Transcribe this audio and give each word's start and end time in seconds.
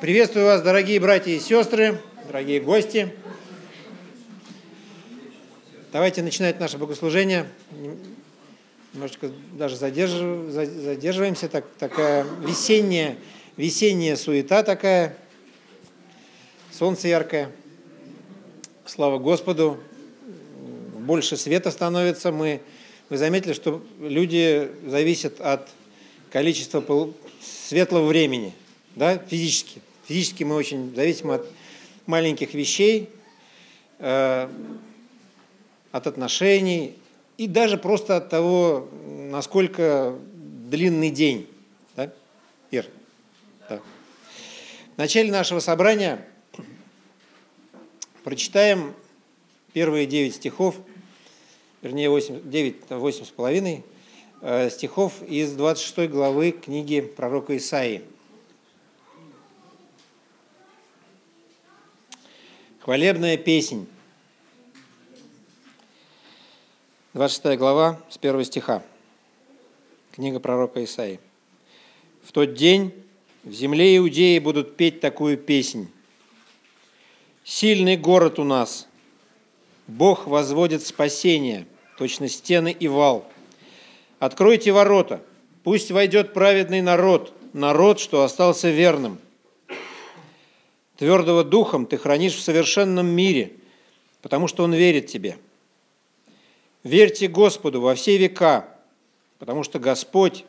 Приветствую 0.00 0.46
вас, 0.46 0.62
дорогие 0.62 0.98
братья 0.98 1.30
и 1.30 1.38
сестры, 1.38 2.00
дорогие 2.26 2.58
гости. 2.58 3.12
Давайте 5.92 6.22
начинать 6.22 6.58
наше 6.58 6.78
богослужение. 6.78 7.46
Немножечко 8.94 9.30
даже 9.52 9.76
задерживаемся. 9.76 11.50
Так, 11.50 11.66
такая 11.78 12.24
весенняя, 12.40 13.18
весенняя 13.58 14.16
суета 14.16 14.62
такая. 14.62 15.18
Солнце 16.72 17.08
яркое. 17.08 17.50
Слава 18.86 19.18
Господу. 19.18 19.78
Больше 20.98 21.36
света 21.36 21.70
становится. 21.70 22.32
Мы, 22.32 22.62
вы 23.10 23.18
заметили, 23.18 23.52
что 23.52 23.84
люди 24.00 24.70
зависят 24.86 25.42
от 25.42 25.68
количества 26.30 26.82
светлого 27.42 28.06
времени, 28.06 28.54
да, 28.96 29.18
физически. 29.18 29.82
Физически 30.10 30.42
мы 30.42 30.56
очень 30.56 30.92
зависим 30.96 31.30
от 31.30 31.46
маленьких 32.06 32.52
вещей, 32.54 33.10
э, 34.00 34.48
от 35.92 36.06
отношений 36.08 36.96
и 37.36 37.46
даже 37.46 37.78
просто 37.78 38.16
от 38.16 38.28
того, 38.28 38.88
насколько 39.30 40.18
длинный 40.68 41.10
день. 41.10 41.46
Да? 41.94 42.12
Ир? 42.72 42.88
Да. 43.68 43.80
В 44.96 44.98
начале 44.98 45.30
нашего 45.30 45.60
собрания 45.60 46.26
прочитаем 48.24 48.92
первые 49.72 50.06
девять 50.06 50.34
стихов, 50.34 50.74
вернее, 51.82 52.10
8, 52.10 52.50
9, 52.50 52.90
8 52.90 53.24
с 53.26 53.28
половиной 53.28 53.84
э, 54.40 54.70
стихов 54.70 55.22
из 55.22 55.52
26 55.52 56.10
главы 56.10 56.50
книги 56.50 57.00
пророка 57.00 57.56
Исаии. 57.56 58.02
Хвалебная 62.80 63.36
песнь. 63.36 63.86
26 67.12 67.58
глава 67.58 68.00
с 68.08 68.16
1 68.16 68.42
стиха. 68.44 68.82
Книга 70.12 70.40
пророка 70.40 70.82
Исаии. 70.82 71.20
В 72.24 72.32
тот 72.32 72.54
день 72.54 72.94
в 73.44 73.52
земле 73.52 73.98
Иудеи 73.98 74.38
будут 74.38 74.78
петь 74.78 74.98
такую 74.98 75.36
песнь. 75.36 75.90
Сильный 77.44 77.98
город 77.98 78.38
у 78.38 78.44
нас. 78.44 78.88
Бог 79.86 80.26
возводит 80.26 80.82
спасение, 80.82 81.66
точно 81.98 82.28
стены 82.28 82.72
и 82.72 82.88
вал. 82.88 83.30
Откройте 84.20 84.72
ворота, 84.72 85.22
пусть 85.64 85.90
войдет 85.90 86.32
праведный 86.32 86.80
народ, 86.80 87.34
народ, 87.52 88.00
что 88.00 88.22
остался 88.22 88.70
верным– 88.70 89.18
Твердого 91.00 91.44
духом 91.44 91.86
ты 91.86 91.96
хранишь 91.96 92.34
в 92.34 92.42
совершенном 92.42 93.06
мире, 93.06 93.52
потому 94.20 94.48
что 94.48 94.64
Он 94.64 94.74
верит 94.74 95.06
тебе. 95.06 95.38
Верьте 96.84 97.26
Господу 97.26 97.80
во 97.80 97.94
все 97.94 98.18
века, 98.18 98.68
потому 99.38 99.62
что 99.62 99.78
Господь, 99.78 100.44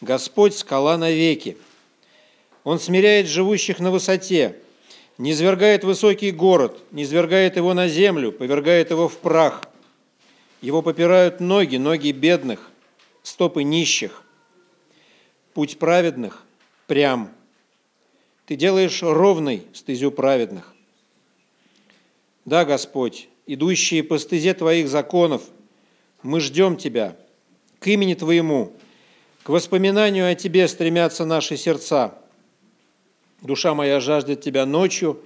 Господь– 0.00 0.56
скала 0.56 0.96
навеки. 0.96 1.58
Он 2.64 2.80
смиряет 2.80 3.26
живущих 3.26 3.78
на 3.78 3.90
высоте, 3.90 4.56
не 5.18 5.34
свергает 5.34 5.84
высокий 5.84 6.30
город, 6.30 6.78
не 6.90 7.04
свергает 7.04 7.56
его 7.56 7.74
на 7.74 7.88
землю, 7.88 8.32
повергает 8.32 8.90
его 8.90 9.06
в 9.06 9.18
прах. 9.18 9.68
Его 10.62 10.80
попирают 10.80 11.40
ноги, 11.40 11.76
ноги 11.76 12.10
бедных, 12.12 12.70
стопы 13.22 13.64
нищих. 13.64 14.22
Путь 15.52 15.78
праведных 15.78 16.42
прям– 16.86 17.30
ты 18.46 18.56
делаешь 18.56 19.02
ровной 19.02 19.66
стезю 19.72 20.10
праведных. 20.10 20.74
Да, 22.44 22.64
Господь, 22.64 23.28
идущие 23.46 24.02
по 24.02 24.18
стезе 24.18 24.54
Твоих 24.54 24.88
законов, 24.88 25.42
мы 26.22 26.40
ждем 26.40 26.76
Тебя. 26.76 27.16
К 27.78 27.88
имени 27.88 28.14
Твоему, 28.14 28.72
к 29.42 29.48
воспоминанию 29.48 30.30
о 30.30 30.34
Тебе 30.34 30.66
стремятся 30.68 31.24
наши 31.24 31.56
сердца. 31.56 32.18
Душа 33.40 33.74
моя 33.74 34.00
жаждет 34.00 34.40
Тебя 34.40 34.66
ночью, 34.66 35.22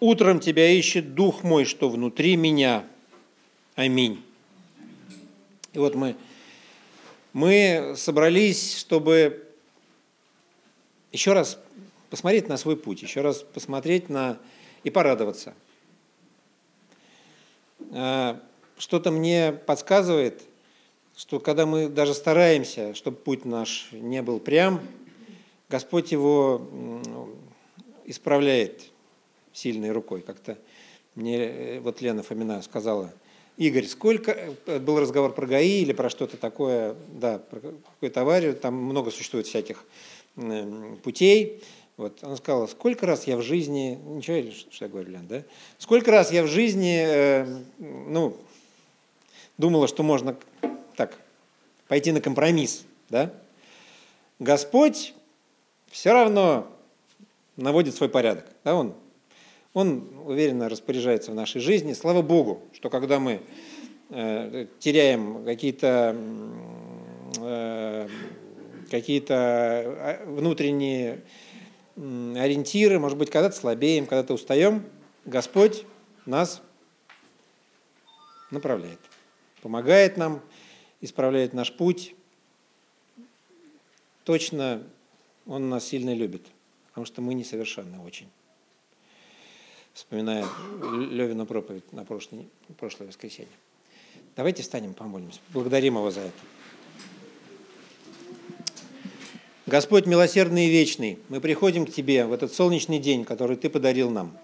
утром 0.00 0.40
Тебя 0.40 0.70
ищет 0.70 1.14
Дух 1.14 1.42
мой, 1.42 1.64
что 1.64 1.88
внутри 1.88 2.36
меня. 2.36 2.84
Аминь. 3.74 4.22
И 5.72 5.78
вот 5.78 5.94
мы, 5.94 6.16
мы 7.32 7.94
собрались, 7.96 8.76
чтобы 8.78 9.46
еще 11.12 11.32
раз 11.32 11.58
посмотреть 12.10 12.48
на 12.48 12.56
свой 12.56 12.76
путь, 12.76 13.02
еще 13.02 13.22
раз 13.22 13.38
посмотреть 13.38 14.08
на 14.08 14.38
и 14.82 14.90
порадоваться. 14.90 15.54
А, 17.92 18.40
что-то 18.78 19.10
мне 19.10 19.52
подсказывает, 19.52 20.42
что 21.16 21.38
когда 21.38 21.66
мы 21.66 21.88
даже 21.88 22.14
стараемся, 22.14 22.94
чтобы 22.94 23.16
путь 23.16 23.44
наш 23.44 23.88
не 23.92 24.22
был 24.22 24.40
прям, 24.40 24.80
Господь 25.68 26.12
его 26.12 26.60
исправляет 28.04 28.90
сильной 29.52 29.92
рукой. 29.92 30.22
Как-то 30.22 30.58
мне 31.14 31.36
э, 31.38 31.80
вот 31.80 32.00
Лена 32.00 32.22
Фомина 32.22 32.62
сказала, 32.62 33.12
Игорь, 33.56 33.86
сколько, 33.86 34.32
э, 34.66 34.78
был 34.78 34.98
разговор 34.98 35.32
про 35.34 35.46
ГАИ 35.46 35.82
или 35.82 35.92
про 35.92 36.08
что-то 36.10 36.36
такое, 36.36 36.96
да, 37.12 37.38
про 37.38 37.60
какую-то 37.60 38.22
аварию, 38.22 38.54
там 38.54 38.74
много 38.74 39.10
существует 39.10 39.46
всяких 39.46 39.84
путей, 41.02 41.62
вот, 42.00 42.18
она 42.22 42.34
сказала, 42.36 42.66
сколько 42.66 43.04
раз 43.04 43.26
я 43.26 43.36
в 43.36 43.42
жизни, 43.42 43.98
ничего, 44.06 44.50
что 44.70 44.86
я 44.86 44.90
говорю, 44.90 45.10
Лен, 45.10 45.26
да? 45.28 45.42
Сколько 45.76 46.10
раз 46.10 46.32
я 46.32 46.42
в 46.42 46.46
жизни, 46.46 46.98
э, 46.98 47.62
ну, 47.78 48.34
думала, 49.58 49.86
что 49.86 50.02
можно 50.02 50.34
так, 50.96 51.18
пойти 51.88 52.10
на 52.12 52.22
компромисс, 52.22 52.84
да? 53.10 53.30
Господь 54.38 55.12
все 55.90 56.12
равно 56.12 56.66
наводит 57.56 57.94
свой 57.94 58.08
порядок, 58.08 58.46
да, 58.64 58.74
Он, 58.74 58.94
он 59.74 60.08
уверенно 60.24 60.70
распоряжается 60.70 61.32
в 61.32 61.34
нашей 61.34 61.60
жизни. 61.60 61.92
Слава 61.92 62.22
Богу, 62.22 62.62
что 62.72 62.88
когда 62.88 63.20
мы 63.20 63.42
э, 64.08 64.66
теряем 64.78 65.44
какие-то 65.44 66.16
э, 67.40 68.08
какие-то 68.90 69.34
а, 69.36 70.24
внутренние 70.26 71.20
ориентиры, 72.00 72.98
может 72.98 73.18
быть, 73.18 73.30
когда-то 73.30 73.54
слабеем, 73.54 74.06
когда-то 74.06 74.34
устаем, 74.34 74.84
Господь 75.26 75.84
нас 76.24 76.62
направляет, 78.50 78.98
помогает 79.62 80.16
нам, 80.16 80.40
исправляет 81.00 81.52
наш 81.52 81.72
путь. 81.72 82.14
Точно 84.24 84.82
Он 85.46 85.68
нас 85.68 85.84
сильно 85.84 86.14
любит, 86.14 86.46
потому 86.88 87.04
что 87.04 87.20
мы 87.20 87.34
несовершенны 87.34 88.00
очень. 88.00 88.28
Вспоминая 89.92 90.46
Левину 91.10 91.46
проповедь 91.46 91.92
на 91.92 92.04
прошлое, 92.04 92.44
прошлое 92.78 93.08
воскресенье. 93.08 93.52
Давайте 94.36 94.62
встанем, 94.62 94.94
помолимся. 94.94 95.40
Благодарим 95.50 95.96
Его 95.96 96.10
за 96.10 96.20
это. 96.20 96.38
Господь 99.70 100.04
милосердный 100.04 100.66
и 100.66 100.68
вечный, 100.68 101.20
мы 101.28 101.40
приходим 101.40 101.86
к 101.86 101.92
Тебе 101.92 102.26
в 102.26 102.32
этот 102.32 102.52
солнечный 102.52 102.98
день, 102.98 103.24
который 103.24 103.56
Ты 103.56 103.70
подарил 103.70 104.10
нам. 104.10 104.36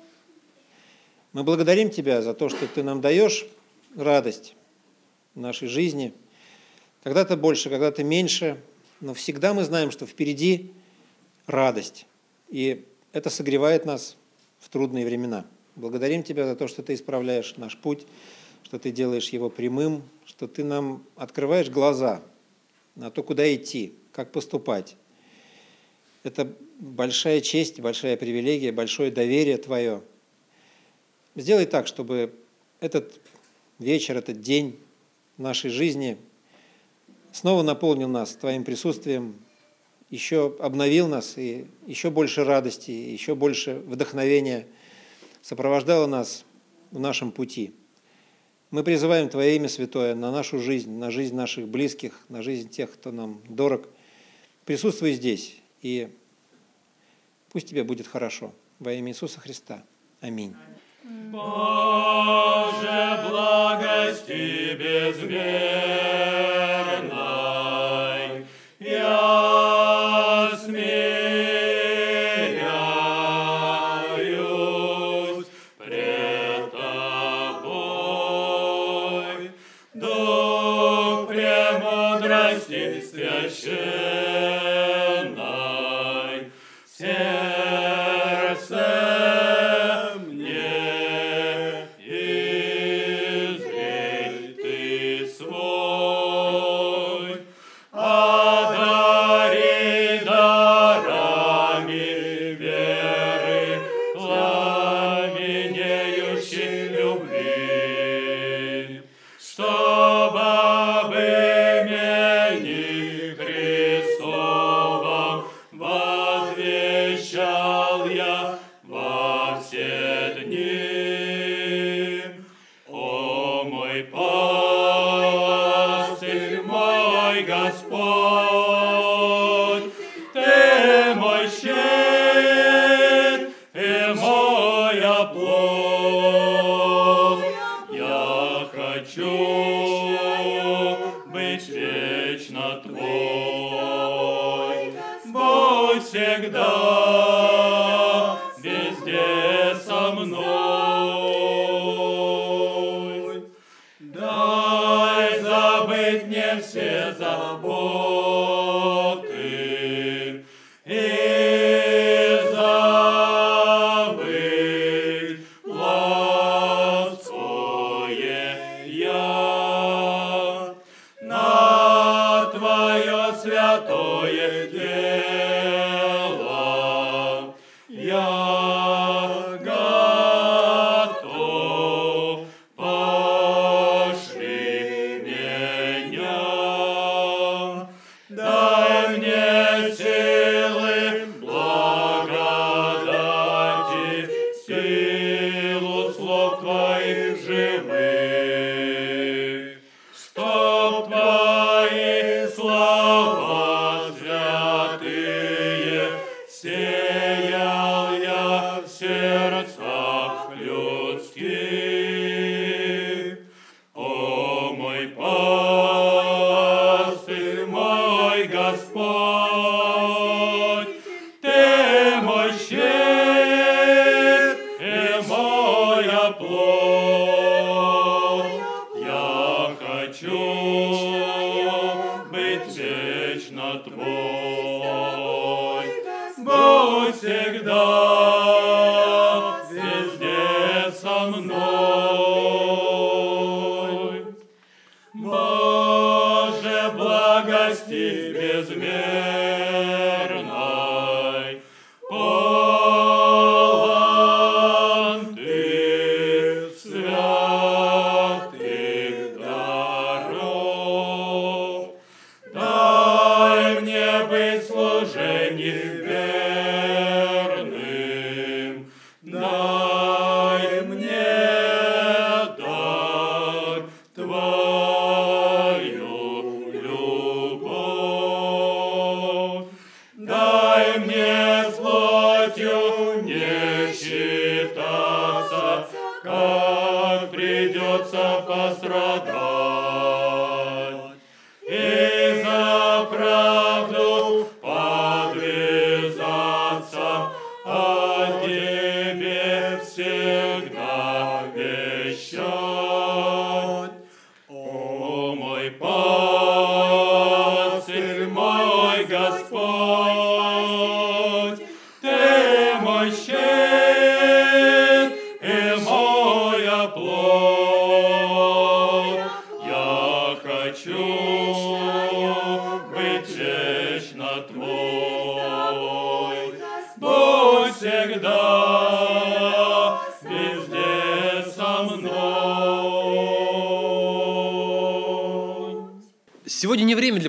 Мы 1.33 1.43
благодарим 1.43 1.91
Тебя 1.91 2.23
за 2.23 2.33
то, 2.33 2.49
что 2.49 2.69
Ты 2.69 2.85
нам 2.85 3.01
даешь 3.01 3.45
радость 3.97 4.55
нашей 5.35 5.67
жизни. 5.67 6.13
Когда-то 7.03 7.37
больше, 7.37 7.71
когда-то 7.71 8.05
меньше, 8.05 8.61
но 9.01 9.15
всегда 9.15 9.53
мы 9.53 9.65
знаем, 9.65 9.91
что 9.91 10.07
впереди 10.07 10.71
радость. 11.49 12.07
И 12.49 12.85
это 13.13 13.29
согревает 13.29 13.85
нас 13.85 14.17
в 14.61 14.69
трудные 14.69 15.05
времена. 15.05 15.45
Благодарим 15.75 16.23
Тебя 16.23 16.47
за 16.47 16.55
то, 16.55 16.69
что 16.69 16.85
Ты 16.85 16.95
исправляешь 16.95 17.57
наш 17.57 17.77
путь, 17.77 18.07
что 18.63 18.79
Ты 18.79 18.93
делаешь 18.93 19.31
его 19.31 19.51
прямым, 19.51 20.05
что 20.25 20.47
Ты 20.47 20.63
нам 20.63 21.03
открываешь 21.17 21.69
глаза 21.69 22.23
на 22.95 23.11
то, 23.11 23.25
куда 23.25 23.53
идти, 23.53 23.93
как 24.13 24.31
поступать. 24.31 24.97
Это 26.27 26.53
большая 26.81 27.41
честь, 27.41 27.79
большая 27.79 28.17
привилегия, 28.17 28.73
большое 28.73 29.13
доверие 29.13 29.59
Твое. 29.59 30.03
Сделай 31.37 31.67
так, 31.67 31.87
чтобы 31.87 32.35
этот 32.81 33.21
вечер, 33.79 34.17
этот 34.17 34.41
день 34.41 34.77
нашей 35.37 35.71
жизни 35.71 36.19
снова 37.31 37.63
наполнил 37.63 38.09
нас 38.09 38.35
Твоим 38.35 38.65
присутствием, 38.65 39.37
еще 40.11 40.57
обновил 40.59 41.07
нас, 41.07 41.39
и 41.39 41.67
еще 41.87 42.11
больше 42.11 42.43
радости, 42.43 42.91
еще 42.91 43.37
больше 43.37 43.77
вдохновения 43.87 44.67
сопровождало 45.43 46.09
нас 46.09 46.45
в 46.91 46.99
нашем 46.99 47.31
пути. 47.31 47.73
Мы 48.73 48.83
призываем 48.83 49.29
Твое 49.29 49.55
имя 49.55 49.69
Святое 49.69 50.17
на 50.17 50.33
нашу 50.33 50.59
жизнь, 50.59 50.91
на 50.91 51.13
жизнь 51.13 51.37
наших 51.37 51.69
близких, 51.69 52.19
на 52.29 52.43
жизнь 52.43 52.69
тех, 52.69 52.93
кто 52.95 53.13
нам 53.13 53.41
дорог. 53.49 53.89
Присутствуй 54.65 55.13
здесь 55.13 55.61
и 55.87 56.11
Пусть 57.57 57.71
тебе 57.71 57.85
будет 57.85 58.07
хорошо. 58.07 58.53
Во 58.81 58.93
имя 58.93 59.13
Иисуса 59.13 59.41
Христа. 59.41 59.83
Аминь. 60.21 60.55
Боже, 61.03 61.41
благости 63.31 64.77
безмерной, 64.77 66.36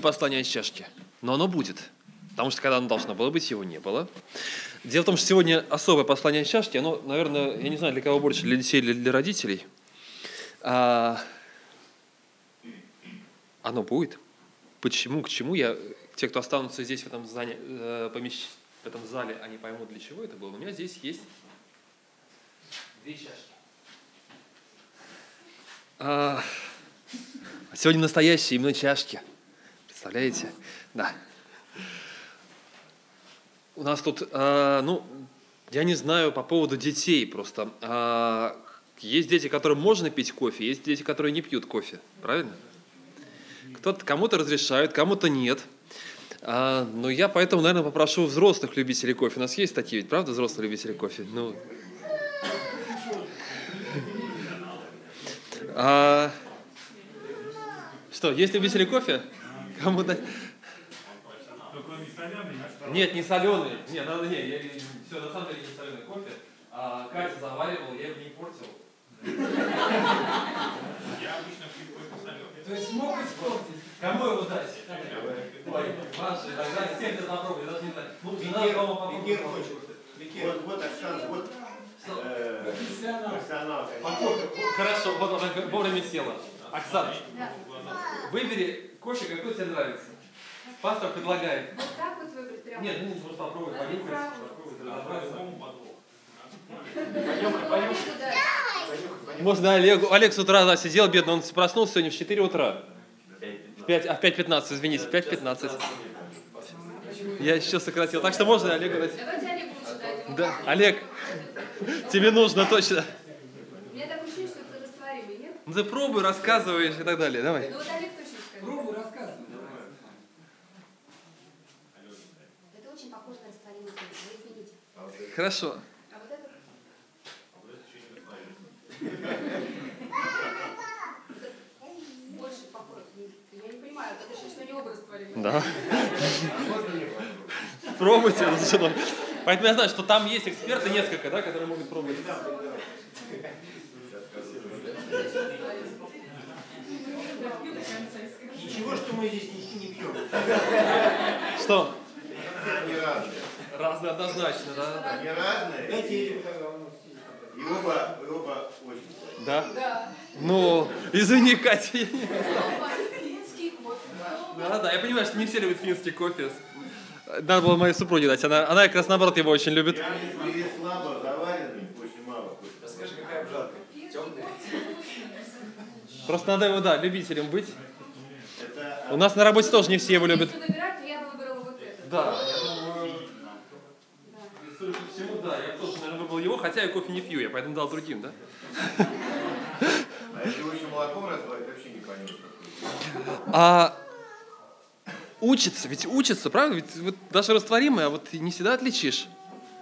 послания 0.07 0.39
из 0.39 0.47
чашки, 0.47 0.87
но 1.21 1.33
оно 1.33 1.49
будет. 1.49 1.89
Потому 2.29 2.49
что 2.49 2.61
когда 2.61 2.77
оно 2.77 2.87
должно 2.87 3.13
было 3.13 3.29
быть, 3.29 3.51
его 3.51 3.65
не 3.65 3.79
было. 3.79 4.07
Дело 4.85 5.03
в 5.03 5.05
том, 5.05 5.17
что 5.17 5.27
сегодня 5.27 5.65
особое 5.69 6.05
послание 6.05 6.43
из 6.43 6.47
чашки, 6.47 6.77
оно, 6.77 7.01
наверное, 7.01 7.57
я 7.57 7.67
не 7.67 7.75
знаю, 7.75 7.91
для 7.91 8.01
кого 8.01 8.21
больше, 8.21 8.43
для 8.43 8.55
детей 8.55 8.79
или 8.79 8.93
для 8.93 9.11
родителей. 9.11 9.65
А, 10.61 11.21
оно 13.63 13.83
будет. 13.83 14.17
Почему, 14.79 15.21
к 15.23 15.27
чему 15.29 15.55
я, 15.55 15.75
те, 16.15 16.29
кто 16.29 16.39
останутся 16.39 16.85
здесь 16.85 17.03
в 17.03 17.07
этом 17.07 17.27
здании, 17.27 17.57
э, 17.59 18.11
помещ- 18.15 18.47
в 18.83 18.87
этом 18.87 19.05
зале 19.05 19.37
они 19.41 19.57
поймут, 19.57 19.89
для 19.89 19.99
чего 19.99 20.23
это 20.23 20.37
было. 20.37 20.51
У 20.55 20.57
меня 20.57 20.71
здесь 20.71 20.99
есть 21.01 21.21
две 23.03 23.13
чашки. 23.13 23.31
А, 25.99 26.41
сегодня 27.73 28.03
настоящие 28.03 28.57
именно 28.57 28.73
чашки. 28.73 29.19
Представляете? 29.97 30.51
Да. 30.93 31.11
У 33.75 33.81
нас 33.81 33.99
тут, 33.99 34.29
а, 34.31 34.83
ну, 34.83 35.03
я 35.71 35.83
не 35.83 35.95
знаю 35.95 36.31
по 36.31 36.43
поводу 36.43 36.77
детей 36.77 37.25
просто. 37.25 37.71
А, 37.81 38.55
есть 38.99 39.27
дети, 39.27 39.47
которым 39.47 39.79
можно 39.79 40.11
пить 40.11 40.33
кофе, 40.33 40.67
есть 40.67 40.83
дети, 40.83 41.01
которые 41.01 41.31
не 41.31 41.41
пьют 41.41 41.65
кофе. 41.65 41.99
Правильно? 42.21 42.51
Кто-то, 43.77 44.05
кому-то 44.05 44.37
разрешают, 44.37 44.93
кому-то 44.93 45.29
нет. 45.29 45.63
А, 46.43 46.87
но 46.93 47.09
я 47.09 47.27
поэтому, 47.27 47.63
наверное, 47.63 47.83
попрошу 47.83 48.27
взрослых 48.27 48.77
любителей 48.77 49.15
кофе. 49.15 49.37
У 49.37 49.39
нас 49.39 49.57
есть 49.57 49.73
такие 49.73 50.03
ведь, 50.03 50.11
правда, 50.11 50.31
взрослые 50.31 50.69
любители 50.69 50.93
кофе? 50.93 51.25
Ну, 51.33 51.55
а, 55.73 56.31
что, 58.11 58.31
есть 58.31 58.53
любители 58.53 58.85
кофе? 58.85 59.23
Кому 59.81 60.03
дать? 60.03 60.19
Нет, 62.89 63.13
не 63.13 63.23
соленый. 63.23 63.77
Нет, 63.89 64.05
надо, 64.05 64.25
не, 64.27 64.47
я, 64.47 64.59
все, 64.59 65.19
на 65.21 65.31
самом 65.31 65.47
деле 65.49 65.61
не 65.61 65.75
соленый 65.77 66.01
кофе. 66.03 66.31
А, 66.71 67.07
Катя 67.11 67.39
заваривал, 67.39 67.93
я 67.93 68.07
его 68.09 68.19
не 68.21 68.29
портил. 68.29 68.67
То 72.65 72.73
есть 72.73 72.93
мог 72.93 73.15
испортить? 73.19 73.81
Кому 74.01 74.25
его 74.25 74.41
дать? 74.43 74.69
Ой, 75.67 75.85
Маша, 76.19 76.47
тогда 76.55 76.95
всем 76.97 77.13
это 77.15 77.23
попробуй, 77.23 77.65
я 77.65 77.71
даже 77.71 77.85
не 77.85 77.91
знаю. 77.91 78.07
Ну, 78.23 78.37
жена 78.39 78.73
дома 78.73 78.95
попробует. 78.95 79.39
Вот, 80.43 80.61
вот 80.65 80.83
Оксана, 80.83 81.27
вот 81.29 81.51
э, 82.07 82.63
Профессионал. 82.65 83.29
профессионал. 83.29 83.89
Хорошо, 84.75 85.17
вот 85.19 85.41
она 85.41 85.67
вовремя 85.69 86.01
села. 86.03 86.33
Оксана, 86.71 87.13
выбери 88.31 88.91
кофе, 88.99 89.35
какой 89.35 89.53
тебе 89.53 89.65
нравится. 89.65 90.05
Пастор 90.81 91.11
предлагает. 91.11 91.73
Вот 91.75 91.85
так 91.97 92.17
вот 92.21 92.33
выбрать 92.33 92.63
прям. 92.63 92.83
Нет, 92.83 92.97
ну, 93.01 93.15
может 93.15 93.37
попробуй, 93.37 93.73
понюхать. 93.73 94.13
Можно 99.39 99.75
Олегу. 99.75 100.11
Олег 100.11 100.33
с 100.33 100.39
утра 100.39 100.65
да, 100.65 100.75
сидел, 100.77 101.07
бедный, 101.07 101.33
он 101.33 101.41
проснулся 101.41 101.93
сегодня 101.93 102.11
в 102.11 102.15
4 102.15 102.41
утра. 102.41 102.83
В 103.77 103.83
5, 103.83 104.05
а 104.07 104.15
в 104.15 104.23
5.15, 104.23 104.73
извините, 104.73 105.05
в 105.05 105.13
5.15. 105.13 105.81
Я 107.39 107.55
еще 107.55 107.79
сократил. 107.79 108.21
Так 108.21 108.33
что 108.33 108.45
можно 108.45 108.73
Олегу 108.73 108.99
дать. 108.99 109.15
Давайте 109.17 109.47
Олегу 109.47 109.75
лучше 109.79 109.99
дадим. 109.99 110.35
Да, 110.35 110.53
Олег, 110.65 111.03
тебе 112.11 112.31
нужно 112.31 112.65
точно. 112.65 113.05
У 113.91 113.95
меня 113.95 114.07
такое 114.07 114.25
ощущение, 114.25 114.49
что 114.49 114.59
это 114.59 114.87
пробуй, 115.83 116.23
рассказываешь 116.23 116.95
и 116.99 117.03
так 117.03 117.17
далее. 117.17 117.41
Давай. 117.43 117.69
Ну 117.69 117.77
вот 117.77 117.87
Олег 117.89 118.11
точно 118.11 118.37
скажет. 118.49 118.65
Пробуй, 118.65 118.95
рассказывай. 118.95 119.37
Это 122.77 122.93
очень 122.93 123.11
похоже 123.11 123.39
на 123.41 123.47
растворимый 123.47 123.91
кофе. 123.91 124.05
Вы 124.25 124.51
извините. 124.51 124.73
Хорошо. 125.35 125.75
А 126.11 126.15
вот 126.19 126.31
это... 126.31 126.49
Больше 132.29 132.63
похоже. 132.71 133.03
Я 133.51 133.71
не 133.73 133.79
понимаю, 133.79 134.15
это 134.15 134.23
ощущение, 134.31 134.51
что 134.51 134.61
они 134.61 134.73
оба 134.73 134.91
растворимые. 134.91 135.37
Да. 135.37 135.63
Пробуйте. 137.97 138.45
что 138.65 138.77
там. 138.77 138.93
Поэтому 139.45 139.67
я 139.69 139.73
знаю, 139.75 139.89
что 139.89 140.03
там 140.03 140.25
есть 140.27 140.47
эксперты 140.47 140.89
несколько, 140.89 141.29
да, 141.31 141.41
которые 141.41 141.67
могут 141.67 141.87
пробовать. 141.89 142.17
Ничего, 148.77 148.95
что 148.95 149.15
мы 149.15 149.27
здесь 149.27 149.49
не, 149.53 149.87
не 149.87 149.93
пьем. 149.95 150.11
Что? 151.59 151.95
Они 152.83 152.95
разные. 152.95 153.33
Разные 153.79 154.11
однозначно, 154.11 154.73
да, 154.75 155.01
да, 155.01 155.09
Они 155.13 155.29
разные. 155.29 156.43
И 157.55 157.63
оба, 157.63 158.19
и 158.23 158.29
оба 158.29 158.71
очень. 158.85 159.45
да. 159.45 159.63
Да? 159.63 159.73
Да. 159.73 160.09
Ну, 160.39 160.87
извини, 161.11 161.55
Катя. 161.55 161.97
Да, 164.59 164.79
да, 164.79 164.91
я 164.91 164.99
понимаю, 164.99 165.25
что 165.25 165.39
не 165.39 165.47
все 165.47 165.59
любят 165.59 165.79
финский 165.79 166.11
кофе. 166.11 166.51
Надо 167.25 167.61
было 167.61 167.77
моей 167.77 167.95
супруге 167.95 168.27
дать. 168.27 168.43
Она, 168.43 168.67
она 168.69 168.83
как 168.85 168.97
раз 168.97 169.07
наоборот 169.07 169.37
его 169.37 169.49
очень 169.49 169.71
любит. 169.71 169.97
Я 169.97 170.05
слабо 170.79 171.19
заваренный, 171.23 171.87
очень 171.99 172.23
мало. 172.27 172.57
Расскажи, 172.83 173.15
какая 173.15 173.41
обжарка? 173.41 173.75
Темная? 174.13 174.45
Просто 176.27 176.47
надо 176.47 176.65
его, 176.67 176.79
да, 176.79 176.97
любителем 176.97 177.47
быть. 177.49 177.69
У 179.11 179.17
нас 179.17 179.35
на 179.35 179.43
работе 179.43 179.69
тоже 179.69 179.89
не 179.89 179.97
все 179.97 180.13
его 180.13 180.25
любят. 180.25 180.49
Если 180.53 180.67
выбирать, 180.67 180.99
то 180.99 181.07
я 181.07 181.19
бы 181.21 181.29
выбрала 181.31 181.59
вот 181.61 181.79
это. 181.81 182.09
Да, 182.09 182.41
я 182.47 182.57
думаю, 182.57 183.13
Да. 183.41 184.39
судя 184.77 184.93
по 184.93 185.13
всему, 185.13 185.41
да, 185.41 185.57
я 185.57 185.77
тоже, 185.77 185.93
наверное, 185.97 186.19
выбрал 186.21 186.39
его, 186.39 186.57
хотя 186.57 186.81
я 186.81 186.87
кофе 186.89 187.11
не 187.11 187.21
пью, 187.21 187.39
я 187.39 187.49
поэтому 187.49 187.75
дал 187.75 187.89
другим, 187.89 188.21
да? 188.21 188.31
а 188.97 190.45
если 190.45 190.59
его 190.59 190.73
еще 190.73 190.87
молоком 190.87 191.27
разбавить, 191.27 191.67
вообще 191.67 191.89
не 191.89 191.99
какой. 191.99 192.15
А 193.53 193.97
учится, 195.39 195.87
ведь 195.87 196.05
учится, 196.05 196.49
правда? 196.49 196.75
Ведь 196.75 196.95
вот 196.97 197.15
даже 197.31 197.53
растворимый, 197.53 198.05
а 198.05 198.09
вот 198.09 198.33
не 198.33 198.51
всегда 198.51 198.73
отличишь. 198.73 199.27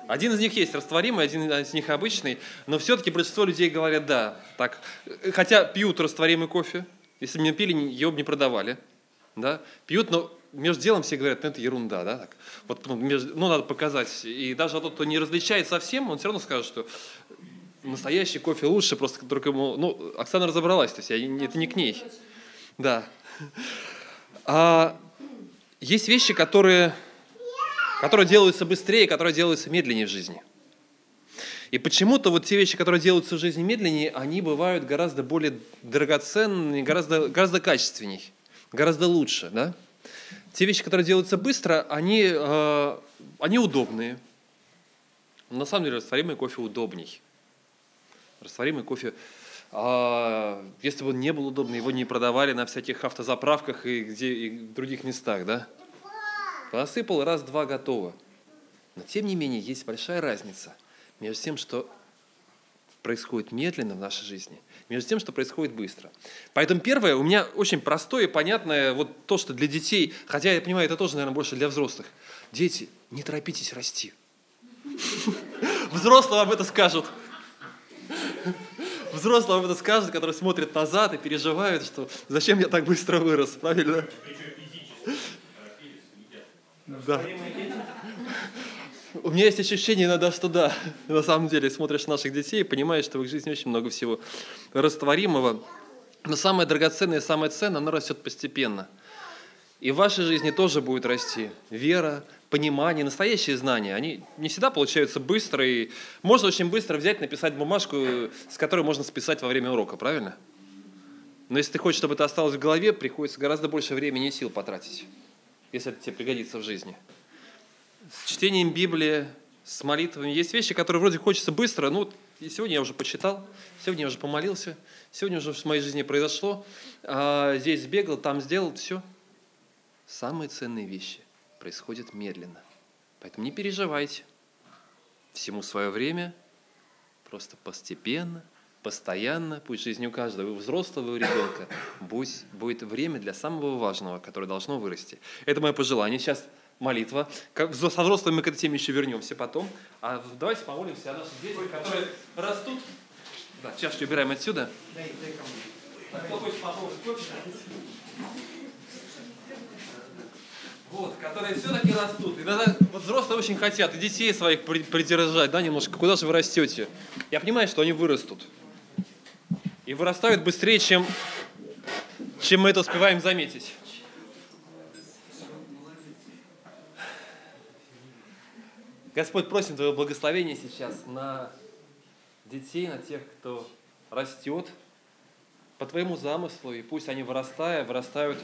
Один 0.07 0.33
из 0.33 0.39
них 0.39 0.53
есть 0.53 0.75
растворимый, 0.75 1.25
один 1.25 1.49
из 1.51 1.73
них 1.73 1.89
обычный, 1.89 2.37
но 2.67 2.77
все-таки 2.77 3.09
большинство 3.09 3.43
людей 3.43 3.71
говорят 3.71 4.05
да. 4.05 4.37
Так, 4.57 4.79
хотя 5.33 5.63
пьют 5.63 5.99
растворимый 5.99 6.47
кофе, 6.47 6.85
если 7.19 7.39
бы 7.39 7.43
не 7.43 7.51
пили, 7.53 7.73
его 7.73 8.11
бы 8.11 8.17
не 8.17 8.23
продавали. 8.23 8.77
Да? 9.35 9.61
Пьют, 9.85 10.11
но 10.11 10.31
между 10.53 10.81
делом 10.81 11.03
все 11.03 11.17
говорят, 11.17 11.43
ну 11.43 11.49
это 11.49 11.61
ерунда, 11.61 12.03
да? 12.03 12.17
Так. 12.17 12.37
Вот, 12.67 12.85
ну, 12.87 12.95
между- 12.95 13.37
ну, 13.37 13.47
надо 13.47 13.63
показать. 13.63 14.23
И 14.23 14.53
даже 14.53 14.79
тот, 14.79 14.93
кто 14.93 15.03
не 15.03 15.19
различает 15.19 15.67
совсем, 15.67 16.09
он 16.09 16.17
все 16.17 16.27
равно 16.27 16.39
скажет, 16.39 16.65
что 16.65 16.87
настоящий 17.83 18.39
кофе 18.39 18.67
лучше, 18.67 18.95
просто 18.95 19.25
только 19.25 19.49
ему... 19.49 19.75
Ну, 19.77 20.13
Оксана 20.17 20.47
разобралась, 20.47 20.91
то 20.91 20.99
есть 20.99 21.09
я, 21.09 21.17
это 21.17 21.57
не 21.57 21.67
к 21.67 21.75
ней. 21.75 22.01
Да. 22.77 23.05
А 24.45 24.97
есть 25.79 26.07
вещи, 26.07 26.33
которые, 26.33 26.95
которые 28.01 28.27
делаются 28.27 28.65
быстрее, 28.65 29.07
которые 29.07 29.33
делаются 29.33 29.69
медленнее 29.69 30.07
в 30.07 30.09
жизни. 30.09 30.41
И 31.71 31.77
почему-то 31.77 32.29
вот 32.29 32.45
те 32.45 32.55
вещи, 32.55 32.77
которые 32.77 33.01
делаются 33.01 33.35
в 33.35 33.39
жизни 33.39 33.61
медленнее, 33.61 34.11
они 34.11 34.41
бывают 34.41 34.85
гораздо 34.85 35.23
более 35.23 35.59
драгоценными, 35.81 36.81
гораздо, 36.81 37.27
гораздо 37.27 37.59
качественней, 37.59 38.31
гораздо 38.75 39.07
лучше. 39.07 39.49
Да? 39.49 39.73
Те 40.53 40.65
вещи, 40.65 40.83
которые 40.83 41.05
делаются 41.05 41.37
быстро, 41.37 41.85
они, 41.89 42.29
э, 42.31 42.97
они 43.39 43.59
удобные. 43.59 44.19
На 45.49 45.65
самом 45.65 45.85
деле 45.85 45.97
растворимый 45.97 46.35
кофе 46.35 46.61
удобней. 46.61 47.21
Растворимый 48.41 48.83
кофе, 48.83 49.13
а, 49.71 50.63
если 50.81 51.03
бы 51.03 51.09
он 51.09 51.19
не 51.19 51.33
был 51.33 51.47
удобный, 51.47 51.77
его 51.77 51.91
не 51.91 52.05
продавали 52.05 52.53
на 52.53 52.65
всяких 52.65 53.03
автозаправках 53.03 53.85
и, 53.85 54.03
где, 54.03 54.31
и 54.31 54.49
в 54.49 54.73
других 54.73 55.03
местах, 55.03 55.45
да? 55.45 55.67
Посыпал, 56.71 57.23
раз-два, 57.23 57.65
готово. 57.65 58.13
Но 58.95 59.03
тем 59.03 59.25
не 59.25 59.35
менее 59.35 59.59
есть 59.59 59.85
большая 59.85 60.21
разница 60.21 60.73
между 61.19 61.43
тем, 61.43 61.57
что 61.57 61.89
происходит 63.01 63.51
медленно 63.51 63.95
в 63.95 63.99
нашей 63.99 64.23
жизни, 64.23 64.59
между 64.89 65.09
тем, 65.09 65.19
что 65.19 65.31
происходит 65.31 65.73
быстро. 65.73 66.11
Поэтому 66.53 66.79
первое, 66.79 67.15
у 67.15 67.23
меня 67.23 67.45
очень 67.55 67.79
простое 67.79 68.25
и 68.25 68.27
понятное, 68.27 68.93
вот 68.93 69.25
то, 69.25 69.37
что 69.37 69.53
для 69.53 69.67
детей, 69.67 70.13
хотя 70.27 70.51
я 70.53 70.61
понимаю, 70.61 70.85
это 70.85 70.95
тоже, 70.97 71.15
наверное, 71.15 71.33
больше 71.33 71.55
для 71.55 71.67
взрослых. 71.67 72.07
Дети, 72.51 72.89
не 73.11 73.23
торопитесь 73.23 73.73
расти. 73.73 74.13
Взрослым 75.91 76.39
об 76.39 76.51
это 76.51 76.63
скажут. 76.63 77.05
Взрослым 79.13 79.59
об 79.59 79.65
это 79.65 79.75
скажут, 79.75 80.11
которые 80.11 80.35
смотрят 80.35 80.75
назад 80.75 81.13
и 81.13 81.17
переживают, 81.17 81.83
что 81.83 82.07
зачем 82.27 82.59
я 82.59 82.67
так 82.67 82.85
быстро 82.85 83.19
вырос, 83.19 83.51
правильно? 83.51 84.07
Да. 86.85 87.23
У 89.23 89.31
меня 89.31 89.45
есть 89.45 89.59
ощущение 89.59 90.07
иногда, 90.07 90.31
что 90.31 90.49
да, 90.49 90.73
на 91.07 91.23
самом 91.23 91.47
деле 91.47 91.69
смотришь 91.69 92.07
наших 92.07 92.33
детей 92.33 92.61
и 92.61 92.63
понимаешь, 92.63 93.05
что 93.05 93.19
в 93.19 93.23
их 93.23 93.29
жизни 93.29 93.51
очень 93.51 93.69
много 93.69 93.89
всего 93.89 94.19
растворимого. 94.73 95.63
Но 96.25 96.35
самое 96.35 96.67
драгоценное 96.67 97.19
и 97.19 97.21
самое 97.21 97.51
ценное, 97.51 97.77
оно 97.77 97.91
растет 97.91 98.23
постепенно. 98.23 98.87
И 99.79 99.91
в 99.91 99.97
вашей 99.97 100.25
жизни 100.25 100.51
тоже 100.51 100.81
будет 100.81 101.05
расти 101.05 101.49
вера, 101.69 102.23
понимание, 102.49 103.05
настоящие 103.05 103.57
знания. 103.57 103.95
Они 103.95 104.23
не 104.37 104.49
всегда 104.49 104.71
получаются 104.71 105.19
быстро, 105.19 105.65
и 105.65 105.91
можно 106.23 106.47
очень 106.47 106.69
быстро 106.69 106.97
взять, 106.97 107.21
написать 107.21 107.53
бумажку, 107.53 107.97
с 108.49 108.57
которой 108.57 108.81
можно 108.81 109.03
списать 109.03 109.41
во 109.41 109.47
время 109.47 109.71
урока, 109.71 109.97
правильно? 109.97 110.35
Но 111.49 111.57
если 111.57 111.73
ты 111.73 111.77
хочешь, 111.77 111.99
чтобы 111.99 112.15
это 112.15 112.25
осталось 112.25 112.55
в 112.55 112.59
голове, 112.59 112.91
приходится 112.91 113.39
гораздо 113.39 113.69
больше 113.69 113.93
времени 113.93 114.29
и 114.29 114.31
сил 114.31 114.49
потратить, 114.49 115.05
если 115.71 115.91
это 115.91 116.01
тебе 116.01 116.15
пригодится 116.15 116.57
в 116.57 116.63
жизни. 116.63 116.95
С 118.11 118.29
чтением 118.29 118.73
Библии, 118.73 119.27
с 119.63 119.83
молитвами. 119.83 120.29
Есть 120.29 120.53
вещи, 120.53 120.73
которые 120.73 120.99
вроде 121.01 121.17
хочется 121.17 121.51
быстро, 121.51 121.89
ну, 121.89 122.11
и 122.39 122.49
сегодня 122.49 122.75
я 122.75 122.81
уже 122.81 122.93
почитал, 122.93 123.45
сегодня 123.83 124.01
я 124.03 124.07
уже 124.07 124.17
помолился, 124.17 124.77
сегодня 125.11 125.37
уже 125.37 125.53
в 125.53 125.65
моей 125.65 125.81
жизни 125.81 126.03
произошло, 126.03 126.65
а 127.03 127.57
здесь 127.57 127.83
сбегал, 127.83 128.17
там 128.17 128.41
сделал, 128.41 128.73
все. 128.75 129.01
Самые 130.05 130.49
ценные 130.49 130.85
вещи 130.85 131.19
происходят 131.59 132.13
медленно. 132.13 132.61
Поэтому 133.21 133.45
не 133.45 133.51
переживайте. 133.51 134.23
Всему 135.33 135.63
свое 135.63 135.89
время, 135.89 136.33
просто 137.29 137.57
постепенно, 137.63 138.43
постоянно, 138.83 139.61
пусть 139.65 139.83
жизнь 139.83 140.05
у 140.05 140.11
каждого, 140.11 140.51
у 140.51 140.55
взрослого, 140.55 141.11
у 141.11 141.15
ребенка, 141.15 141.67
будет, 142.01 142.45
будет 142.53 142.83
время 142.83 143.19
для 143.19 143.33
самого 143.33 143.79
важного, 143.79 144.19
которое 144.19 144.45
должно 144.45 144.79
вырасти. 144.79 145.19
Это 145.45 145.59
мое 145.59 145.73
пожелание. 145.73 146.19
Сейчас 146.19 146.45
молитва. 146.79 147.29
Как, 147.53 147.73
со 147.73 147.87
взрослыми 147.87 148.35
мы 148.37 148.41
к 148.41 148.47
этой 148.47 148.57
теме 148.57 148.75
еще 148.77 148.91
вернемся 148.91 149.35
потом. 149.35 149.69
А 150.01 150.23
давайте 150.39 150.61
помолимся 150.63 151.11
о 151.11 151.13
наших 151.13 151.33
детях, 151.41 151.69
которые 151.71 152.07
растут. 152.35 152.79
Да, 153.63 153.73
чашечку 153.79 154.05
убираем 154.05 154.31
отсюда. 154.31 154.69
Кто 156.27 156.37
хочет 156.37 156.61
попробовать 156.61 156.97
кофе? 157.03 157.23
Вот, 160.91 161.15
которые 161.19 161.55
все-таки 161.55 161.91
растут. 161.91 162.39
Иногда 162.39 162.75
вот 162.93 163.03
взрослые 163.03 163.39
очень 163.39 163.57
хотят 163.57 163.93
и 163.95 163.97
детей 163.97 164.33
своих 164.33 164.63
при- 164.63 164.83
придержать, 164.83 165.51
да, 165.51 165.61
немножко. 165.61 165.97
Куда 165.97 166.15
же 166.15 166.25
вы 166.25 166.31
растете? 166.33 166.87
Я 167.31 167.39
понимаю, 167.41 167.67
что 167.67 167.81
они 167.81 167.91
вырастут. 167.91 168.45
И 169.85 169.93
вырастают 169.93 170.43
быстрее, 170.43 170.79
чем, 170.79 171.05
чем 172.39 172.61
мы 172.61 172.69
это 172.69 172.79
успеваем 172.79 173.19
заметить. 173.19 173.73
Господь, 179.15 179.47
просим 179.47 179.77
Твоего 179.77 179.93
благословения 179.93 180.57
сейчас 180.57 181.05
на 181.05 181.49
детей, 182.43 182.89
на 182.89 182.97
тех, 182.97 183.21
кто 183.39 183.65
растет 184.09 184.69
по 185.77 185.85
Твоему 185.85 186.17
замыслу, 186.17 186.73
и 186.73 186.81
пусть 186.81 187.07
они, 187.07 187.23
вырастая, 187.23 187.85
вырастают 187.85 188.37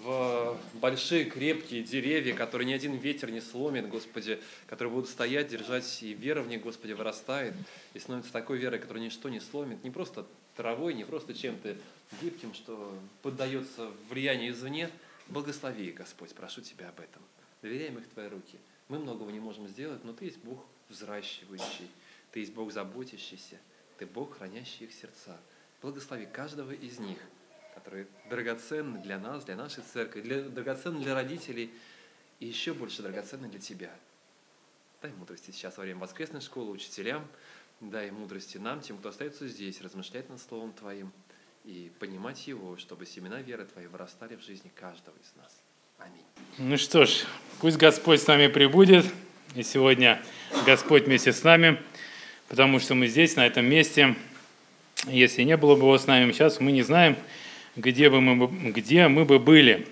в 0.00 0.58
большие 0.74 1.24
крепкие 1.24 1.82
деревья, 1.82 2.34
которые 2.34 2.68
ни 2.68 2.74
один 2.74 2.96
ветер 2.96 3.30
не 3.30 3.40
сломит, 3.40 3.88
Господи, 3.88 4.42
которые 4.66 4.92
будут 4.92 5.08
стоять, 5.08 5.48
держать, 5.48 6.02
и 6.02 6.12
вера 6.12 6.42
в 6.42 6.48
них, 6.48 6.60
Господи, 6.60 6.92
вырастает, 6.92 7.54
и 7.94 7.98
становится 7.98 8.30
такой 8.30 8.58
верой, 8.58 8.80
которая 8.80 9.02
ничто 9.02 9.30
не 9.30 9.40
сломит, 9.40 9.82
не 9.84 9.90
просто 9.90 10.26
травой, 10.54 10.92
не 10.92 11.04
просто 11.04 11.32
чем-то 11.32 11.76
гибким, 12.20 12.52
что 12.52 12.94
поддается 13.22 13.90
влиянию 14.10 14.52
извне. 14.52 14.90
Благослови 15.28 15.92
Господь, 15.92 16.34
прошу 16.34 16.60
Тебя 16.60 16.90
об 16.90 17.00
этом. 17.00 17.22
Доверяем 17.62 17.96
их 17.96 18.04
в 18.04 18.08
Твои 18.10 18.28
руки. 18.28 18.58
Мы 18.88 18.98
многого 18.98 19.30
не 19.30 19.40
можем 19.40 19.66
сделать, 19.66 20.04
но 20.04 20.12
Ты 20.12 20.26
есть 20.26 20.38
Бог 20.38 20.64
взращивающий, 20.88 21.90
Ты 22.32 22.40
есть 22.40 22.52
Бог 22.52 22.72
заботящийся, 22.72 23.58
Ты 23.98 24.06
Бог, 24.06 24.36
хранящий 24.36 24.86
их 24.86 24.92
сердца. 24.92 25.38
Благослови 25.80 26.26
каждого 26.26 26.72
из 26.72 26.98
них, 26.98 27.18
которые 27.74 28.06
драгоценны 28.28 29.00
для 29.00 29.18
нас, 29.18 29.44
для 29.44 29.56
нашей 29.56 29.82
церкви, 29.82 30.20
для, 30.20 30.42
драгоценны 30.42 31.00
для 31.00 31.14
родителей 31.14 31.72
и 32.40 32.46
еще 32.46 32.74
больше 32.74 33.02
драгоценны 33.02 33.48
для 33.48 33.60
Тебя. 33.60 33.94
Дай 35.00 35.12
мудрости 35.12 35.50
сейчас 35.50 35.76
во 35.76 35.82
время 35.82 36.00
воскресной 36.00 36.40
школы 36.40 36.70
учителям, 36.70 37.26
дай 37.80 38.10
мудрости 38.10 38.58
нам, 38.58 38.80
тем, 38.80 38.98
кто 38.98 39.10
остается 39.10 39.48
здесь, 39.48 39.80
размышлять 39.80 40.28
над 40.28 40.40
Словом 40.40 40.72
Твоим 40.72 41.12
и 41.64 41.92
понимать 41.98 42.46
его, 42.46 42.76
чтобы 42.76 43.06
семена 43.06 43.40
веры 43.40 43.64
Твоей 43.64 43.88
вырастали 43.88 44.36
в 44.36 44.42
жизни 44.42 44.70
каждого 44.74 45.16
из 45.16 45.34
нас. 45.36 45.63
Аминь. 45.98 46.12
Ну 46.58 46.76
что 46.76 47.06
ж, 47.06 47.24
пусть 47.60 47.76
Господь 47.76 48.20
с 48.20 48.26
нами 48.26 48.48
прибудет, 48.48 49.06
и 49.54 49.62
сегодня 49.62 50.20
Господь 50.66 51.04
вместе 51.04 51.32
с 51.32 51.42
нами, 51.44 51.78
потому 52.48 52.80
что 52.80 52.94
мы 52.94 53.06
здесь, 53.06 53.36
на 53.36 53.46
этом 53.46 53.64
месте. 53.66 54.14
Если 55.06 55.42
не 55.42 55.56
было 55.56 55.74
бы 55.74 55.82
Его 55.82 55.98
с 55.98 56.06
нами 56.06 56.32
сейчас, 56.32 56.60
мы 56.60 56.72
не 56.72 56.82
знаем, 56.82 57.16
где, 57.76 58.10
бы 58.10 58.20
мы, 58.20 58.46
где 58.72 59.08
мы 59.08 59.24
бы 59.24 59.38
были. 59.38 59.86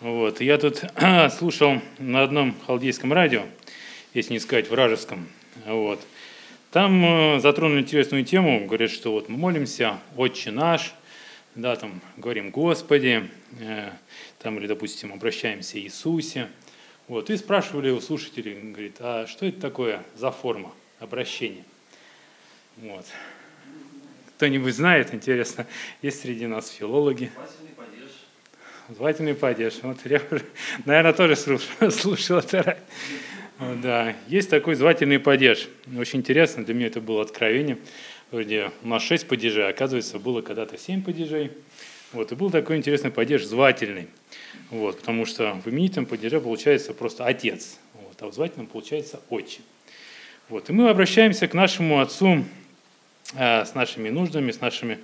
Вот. 0.00 0.40
Я 0.40 0.58
тут 0.58 0.84
слушал 1.38 1.80
на 1.98 2.22
одном 2.22 2.54
халдейском 2.66 3.12
радио, 3.12 3.44
если 4.14 4.34
не 4.34 4.40
сказать 4.40 4.68
вражеском, 4.68 5.28
вот. 5.64 6.00
Там 6.70 7.36
э, 7.36 7.40
затронули 7.40 7.80
интересную 7.80 8.24
тему, 8.24 8.66
говорят, 8.66 8.90
что 8.90 9.12
вот 9.12 9.28
мы 9.28 9.38
молимся 9.38 9.98
«Отче 10.16 10.50
наш», 10.50 10.92
да, 11.54 11.74
там 11.76 12.02
говорим 12.18 12.50
«Господи», 12.50 13.30
э, 13.60 13.90
там, 14.46 14.60
или, 14.60 14.68
допустим, 14.68 15.12
обращаемся 15.12 15.76
Иисусе. 15.80 16.48
Вот, 17.08 17.30
и 17.30 17.36
спрашивали 17.36 17.90
у 17.90 18.00
слушателей, 18.00 18.54
говорит, 18.70 18.94
а 19.00 19.26
что 19.26 19.44
это 19.44 19.60
такое 19.60 20.04
за 20.14 20.30
форма 20.30 20.72
обращения? 21.00 21.64
Вот. 22.76 23.04
Кто-нибудь 24.36 24.72
знает, 24.72 25.12
интересно, 25.12 25.66
есть 26.00 26.20
среди 26.20 26.46
нас 26.46 26.70
филологи? 26.70 27.32
Звательный 28.88 29.34
падеж. 29.34 29.80
Вот 29.82 29.98
я, 30.04 30.22
наверное, 30.84 31.12
тоже 31.12 31.34
слушал, 31.34 31.90
слушал 31.90 32.38
это. 32.38 32.78
Да, 33.58 34.14
есть 34.28 34.48
такой 34.48 34.76
звательный 34.76 35.18
падеж. 35.18 35.66
Очень 35.98 36.20
интересно, 36.20 36.64
для 36.64 36.72
меня 36.72 36.86
это 36.86 37.00
было 37.00 37.22
откровение. 37.22 37.78
Вроде 38.30 38.70
у 38.84 38.86
нас 38.86 39.02
шесть 39.02 39.26
падежей, 39.26 39.66
а 39.66 39.70
оказывается, 39.70 40.20
было 40.20 40.40
когда-то 40.40 40.78
семь 40.78 41.02
падежей. 41.02 41.50
Вот, 42.12 42.32
и 42.32 42.34
был 42.34 42.50
такой 42.50 42.76
интересный 42.76 43.10
падеж 43.10 43.44
звательный. 43.44 44.08
Вот, 44.70 45.00
потому 45.00 45.26
что 45.26 45.54
в 45.64 45.68
именитом 45.68 46.06
падеже 46.06 46.40
получается 46.40 46.94
просто 46.94 47.24
отец, 47.24 47.78
вот, 47.94 48.20
а 48.20 48.26
в 48.26 48.34
звательном 48.34 48.66
получается 48.66 49.20
отче. 49.30 49.60
Вот, 50.48 50.70
и 50.70 50.72
мы 50.72 50.88
обращаемся 50.88 51.48
к 51.48 51.54
нашему 51.54 52.00
отцу 52.00 52.44
э, 53.34 53.64
с 53.64 53.74
нашими 53.74 54.08
нуждами, 54.08 54.50
с 54.50 54.60
нашими 54.60 54.98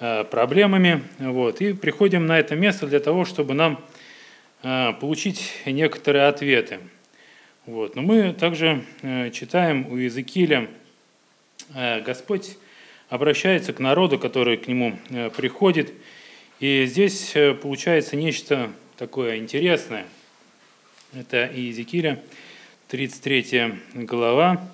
э, 0.00 0.24
проблемами. 0.24 1.02
Вот, 1.18 1.60
и 1.60 1.72
приходим 1.72 2.26
на 2.26 2.38
это 2.38 2.56
место 2.56 2.86
для 2.86 3.00
того, 3.00 3.24
чтобы 3.24 3.54
нам 3.54 3.82
э, 4.62 4.92
получить 5.00 5.52
некоторые 5.66 6.26
ответы. 6.26 6.78
Вот. 7.64 7.94
Но 7.94 8.02
мы 8.02 8.32
также 8.32 8.82
э, 9.02 9.30
читаем 9.30 9.86
у 9.88 9.96
Иезекииля, 9.96 10.68
э, 11.74 12.00
Господь 12.00 12.56
обращается 13.08 13.72
к 13.72 13.78
народу, 13.78 14.18
который 14.18 14.56
к 14.56 14.66
нему 14.66 14.98
э, 15.10 15.30
приходит. 15.30 15.92
И 16.62 16.86
здесь 16.86 17.34
э, 17.34 17.54
получается 17.54 18.14
нечто 18.14 18.70
такое 18.96 19.38
интересное. 19.38 20.06
Это 21.12 21.50
Иезекииля, 21.52 22.22
33 22.86 23.74
глава. 23.94 24.64